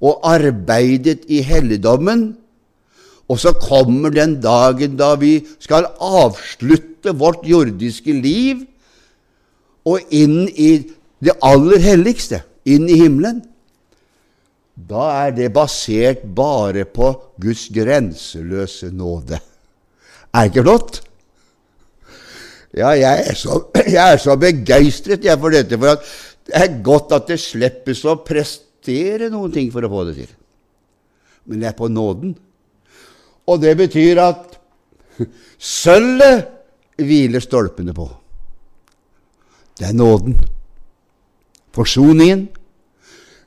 og 0.02 0.24
arbeidet 0.28 1.26
i 1.28 1.42
helligdommen. 1.46 2.32
Og 3.30 3.40
så 3.40 3.54
kommer 3.54 4.14
den 4.14 4.40
dagen 4.42 4.98
da 4.98 5.14
vi 5.20 5.40
skal 5.62 5.90
avslutte 6.00 7.14
vårt 7.16 7.46
jordiske 7.46 8.16
liv 8.16 8.66
og 9.86 10.02
inn 10.12 10.48
i 10.50 10.72
det 11.24 11.36
aller 11.44 11.82
helligste, 11.84 12.42
inn 12.66 12.90
i 12.90 12.98
himmelen 13.04 13.44
da 14.88 15.10
er 15.26 15.36
det 15.36 15.52
basert 15.54 16.24
bare 16.36 16.86
på 16.86 17.12
Guds 17.42 17.68
grenseløse 17.74 18.92
nåde. 18.96 19.40
Er 20.34 20.46
det 20.46 20.52
ikke 20.52 20.64
flott? 20.64 21.02
Ja, 22.78 22.94
jeg 22.94 23.26
er 23.28 23.36
så, 23.36 23.64
jeg 23.98 24.14
er 24.14 24.18
så 24.22 24.38
begeistret 24.40 25.26
jeg 25.26 25.40
for 25.40 25.54
dette, 25.54 25.78
for 25.78 26.00
det 26.00 26.56
er 26.56 26.82
godt 26.86 27.16
at 27.18 27.28
det 27.28 27.40
slippes 27.42 28.06
å 28.06 28.20
prestere 28.80 29.30
noen 29.30 29.52
ting 29.52 29.72
for 29.72 29.84
å 29.84 29.90
få 29.90 30.06
det 30.08 30.16
til. 30.16 30.30
Men 31.46 31.60
det 31.60 31.68
er 31.70 31.78
på 31.78 31.90
nåden. 31.90 32.36
Og 33.48 33.62
det 33.62 33.76
betyr 33.78 34.20
at 34.22 34.60
sølvet 35.58 36.48
hviler 36.98 37.40
stolpene 37.40 37.94
på. 37.94 38.10
Det 39.80 39.88
er 39.88 39.94
nåden. 39.94 40.38
Forsoningen. 41.74 42.50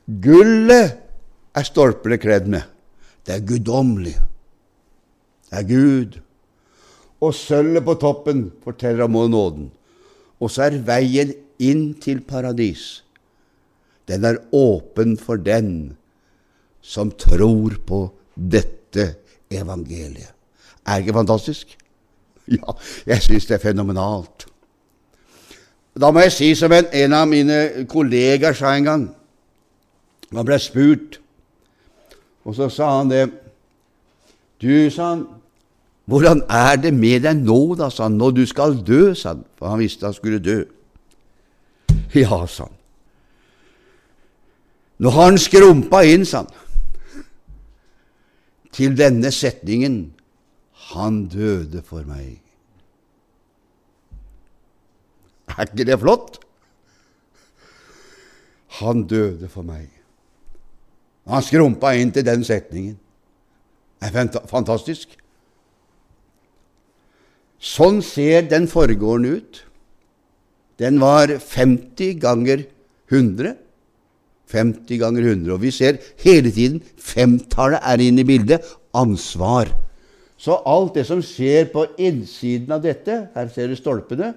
Gullet 0.05 0.99
er 1.55 1.63
stolpene 1.63 2.17
kledd 2.17 2.47
med. 2.47 2.63
Det 3.25 3.37
er 3.37 3.47
guddommelig. 3.47 4.17
Det 5.49 5.61
er 5.61 5.67
Gud. 5.69 6.19
Og 7.21 7.33
sølvet 7.33 7.85
på 7.85 7.95
toppen 7.95 8.51
forteller 8.63 9.05
om 9.05 9.31
nåden. 9.31 9.71
Og 10.41 10.51
så 10.51 10.67
er 10.67 10.81
veien 10.83 11.31
inn 11.61 11.93
til 12.01 12.19
paradis. 12.27 13.03
Den 14.07 14.25
er 14.27 14.41
åpen 14.51 15.17
for 15.17 15.39
den 15.39 15.95
som 16.83 17.11
tror 17.15 17.77
på 17.87 18.05
dette 18.35 19.13
evangeliet. 19.51 20.33
Er 20.85 21.03
ikke 21.03 21.19
fantastisk? 21.21 21.77
Ja, 22.51 22.73
jeg 23.07 23.23
syns 23.23 23.45
det 23.47 23.55
er 23.55 23.61
fenomenalt. 23.63 24.49
Da 25.95 26.09
må 26.11 26.25
jeg 26.25 26.33
si 26.35 26.49
som 26.59 26.73
en, 26.75 26.89
en 26.91 27.13
av 27.15 27.29
mine 27.31 27.85
kollegaer 27.87 28.57
sa 28.57 28.73
en 28.75 28.87
gang 28.87 29.05
Han 30.33 30.43
ble 30.43 30.57
spurt 30.59 31.21
og 32.43 32.55
så 32.57 32.69
sa 32.69 32.89
han 32.97 33.11
det 33.11 33.29
Du, 34.61 34.89
sa 34.91 35.13
han, 35.13 35.25
hvordan 36.05 36.43
er 36.49 36.75
det 36.79 36.93
med 36.95 37.23
deg 37.23 37.41
nå, 37.43 37.75
da, 37.79 37.89
sa 37.91 38.07
han, 38.07 38.19
når 38.19 38.31
du 38.37 38.45
skal 38.47 38.77
dø, 38.83 39.13
sa 39.15 39.33
han, 39.33 39.43
for 39.59 39.71
han 39.71 39.81
visste 39.81 40.07
han 40.07 40.15
skulle 40.15 40.39
dø. 40.39 40.61
Ja, 42.15 42.45
sa 42.47 42.67
han. 42.67 42.77
Nå 45.03 45.11
har 45.11 45.33
han 45.33 45.39
skrumpa 45.41 46.03
inn, 46.07 46.23
sa 46.23 46.45
han, 46.45 46.51
til 48.73 48.95
denne 48.97 49.29
setningen 49.29 49.97
Han 50.93 51.25
døde 51.31 51.81
for 51.85 52.05
meg. 52.07 52.39
Er 55.53 55.67
ikke 55.69 55.85
det 55.87 55.97
flott? 56.01 56.37
Han 58.79 59.03
døde 59.09 59.49
for 59.49 59.65
meg. 59.65 59.87
Han 61.29 61.45
skrumpa 61.45 61.93
inn 61.97 62.11
til 62.13 62.25
den 62.27 62.43
setningen. 62.45 62.97
Det 64.01 64.11
er 64.11 64.47
fantastisk. 64.51 65.15
Sånn 67.63 68.01
ser 68.03 68.49
den 68.51 68.67
foregående 68.67 69.37
ut. 69.39 69.61
Den 70.81 70.99
var 70.99 71.31
50 71.31 72.19
ganger 72.19 72.65
100. 73.07 73.62
50 74.53 75.01
ganger 75.01 75.25
100. 75.33 75.51
Og 75.55 75.61
vi 75.63 75.73
ser 75.73 75.99
hele 76.23 76.51
tiden 76.53 76.79
femtallet 76.97 77.81
er 77.81 78.05
inne 78.05 78.23
i 78.23 78.27
bildet. 78.27 78.63
Ansvar. 78.93 79.71
Så 80.37 80.59
alt 80.69 80.97
det 80.97 81.07
som 81.07 81.21
skjer 81.25 81.69
på 81.73 81.87
innsiden 81.97 82.73
av 82.75 82.83
dette 82.83 83.15
Her 83.33 83.47
ser 83.49 83.71
du 83.71 83.77
stolpene. 83.79 84.33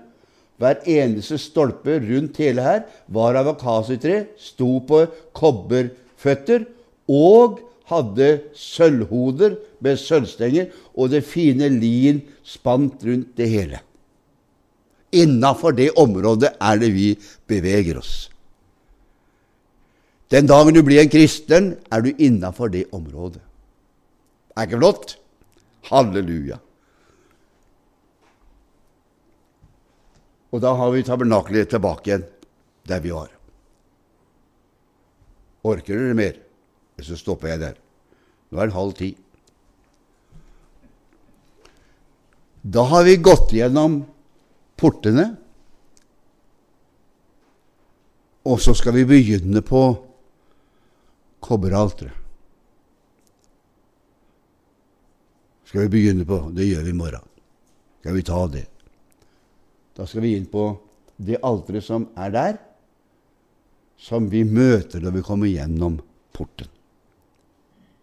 Hver 0.56 0.80
eneste 0.88 1.36
stolpe 1.40 1.98
rundt 2.00 2.38
hele 2.40 2.64
her 2.64 2.84
var 3.12 3.36
av 3.36 3.50
akasietre, 3.50 4.22
sto 4.40 4.78
på 4.88 5.02
kobberføtter 5.36 6.64
og 7.12 7.58
hadde 7.90 8.28
sølvhoder 8.56 9.58
med 9.84 10.00
sølvstenger, 10.00 10.70
og 10.96 11.12
det 11.12 11.26
fine 11.28 11.68
lin 11.74 12.22
spant 12.40 13.04
rundt 13.04 13.36
det 13.36 13.50
hele. 13.52 13.82
Innafor 15.12 15.76
det 15.76 15.92
området 16.00 16.54
er 16.56 16.80
det 16.80 16.90
vi 16.96 17.10
beveger 17.48 18.00
oss. 18.00 18.30
Den 20.30 20.48
dagen 20.50 20.74
du 20.74 20.82
blir 20.82 21.02
en 21.02 21.10
kristen, 21.10 21.76
er 21.92 22.02
du 22.02 22.10
innafor 22.18 22.72
det 22.72 22.86
området. 22.94 23.42
Er 24.56 24.66
ikke 24.66 24.80
flott? 24.80 25.16
Halleluja. 25.90 26.58
Og 30.50 30.62
da 30.62 30.72
har 30.78 30.90
vi 30.94 31.04
tabernaklet 31.06 31.70
tilbake 31.70 32.10
igjen 32.10 32.26
der 32.86 33.02
vi 33.02 33.12
var. 33.14 33.30
Orker 35.66 35.98
dere 35.98 36.16
mer? 36.16 36.36
Så 37.02 37.18
stopper 37.18 37.52
jeg 37.52 37.60
der. 37.60 37.78
Nå 38.50 38.60
er 38.62 38.70
det 38.70 38.76
halv 38.76 38.94
ti. 38.96 39.10
Da 42.66 42.86
har 42.90 43.04
vi 43.06 43.18
gått 43.22 43.52
gjennom 43.54 44.00
portene, 44.78 45.26
og 48.46 48.62
så 48.62 48.74
skal 48.78 48.94
vi 48.96 49.04
begynne 49.06 49.62
på 49.66 49.82
kobberalteret. 51.40 52.12
Skal 55.66 55.86
vi 55.86 55.88
begynne 55.96 56.24
på 56.24 56.38
Det 56.54 56.64
gjør 56.68 56.84
vi 56.86 56.92
i 56.94 56.96
morgen. 56.96 57.24
Skal 58.00 58.14
vi 58.14 58.22
ta 58.22 58.46
det? 58.46 58.66
Da 59.96 60.06
skal 60.06 60.22
vi 60.22 60.36
inn 60.36 60.46
på 60.46 60.68
det 61.16 61.40
alteret 61.42 61.84
som 61.84 62.06
er 62.14 62.30
der, 62.30 62.58
som 63.96 64.28
vi 64.30 64.44
møter 64.44 65.02
når 65.02 65.16
vi 65.16 65.24
kommer 65.26 65.50
gjennom 65.50 65.98
porten. 66.36 66.68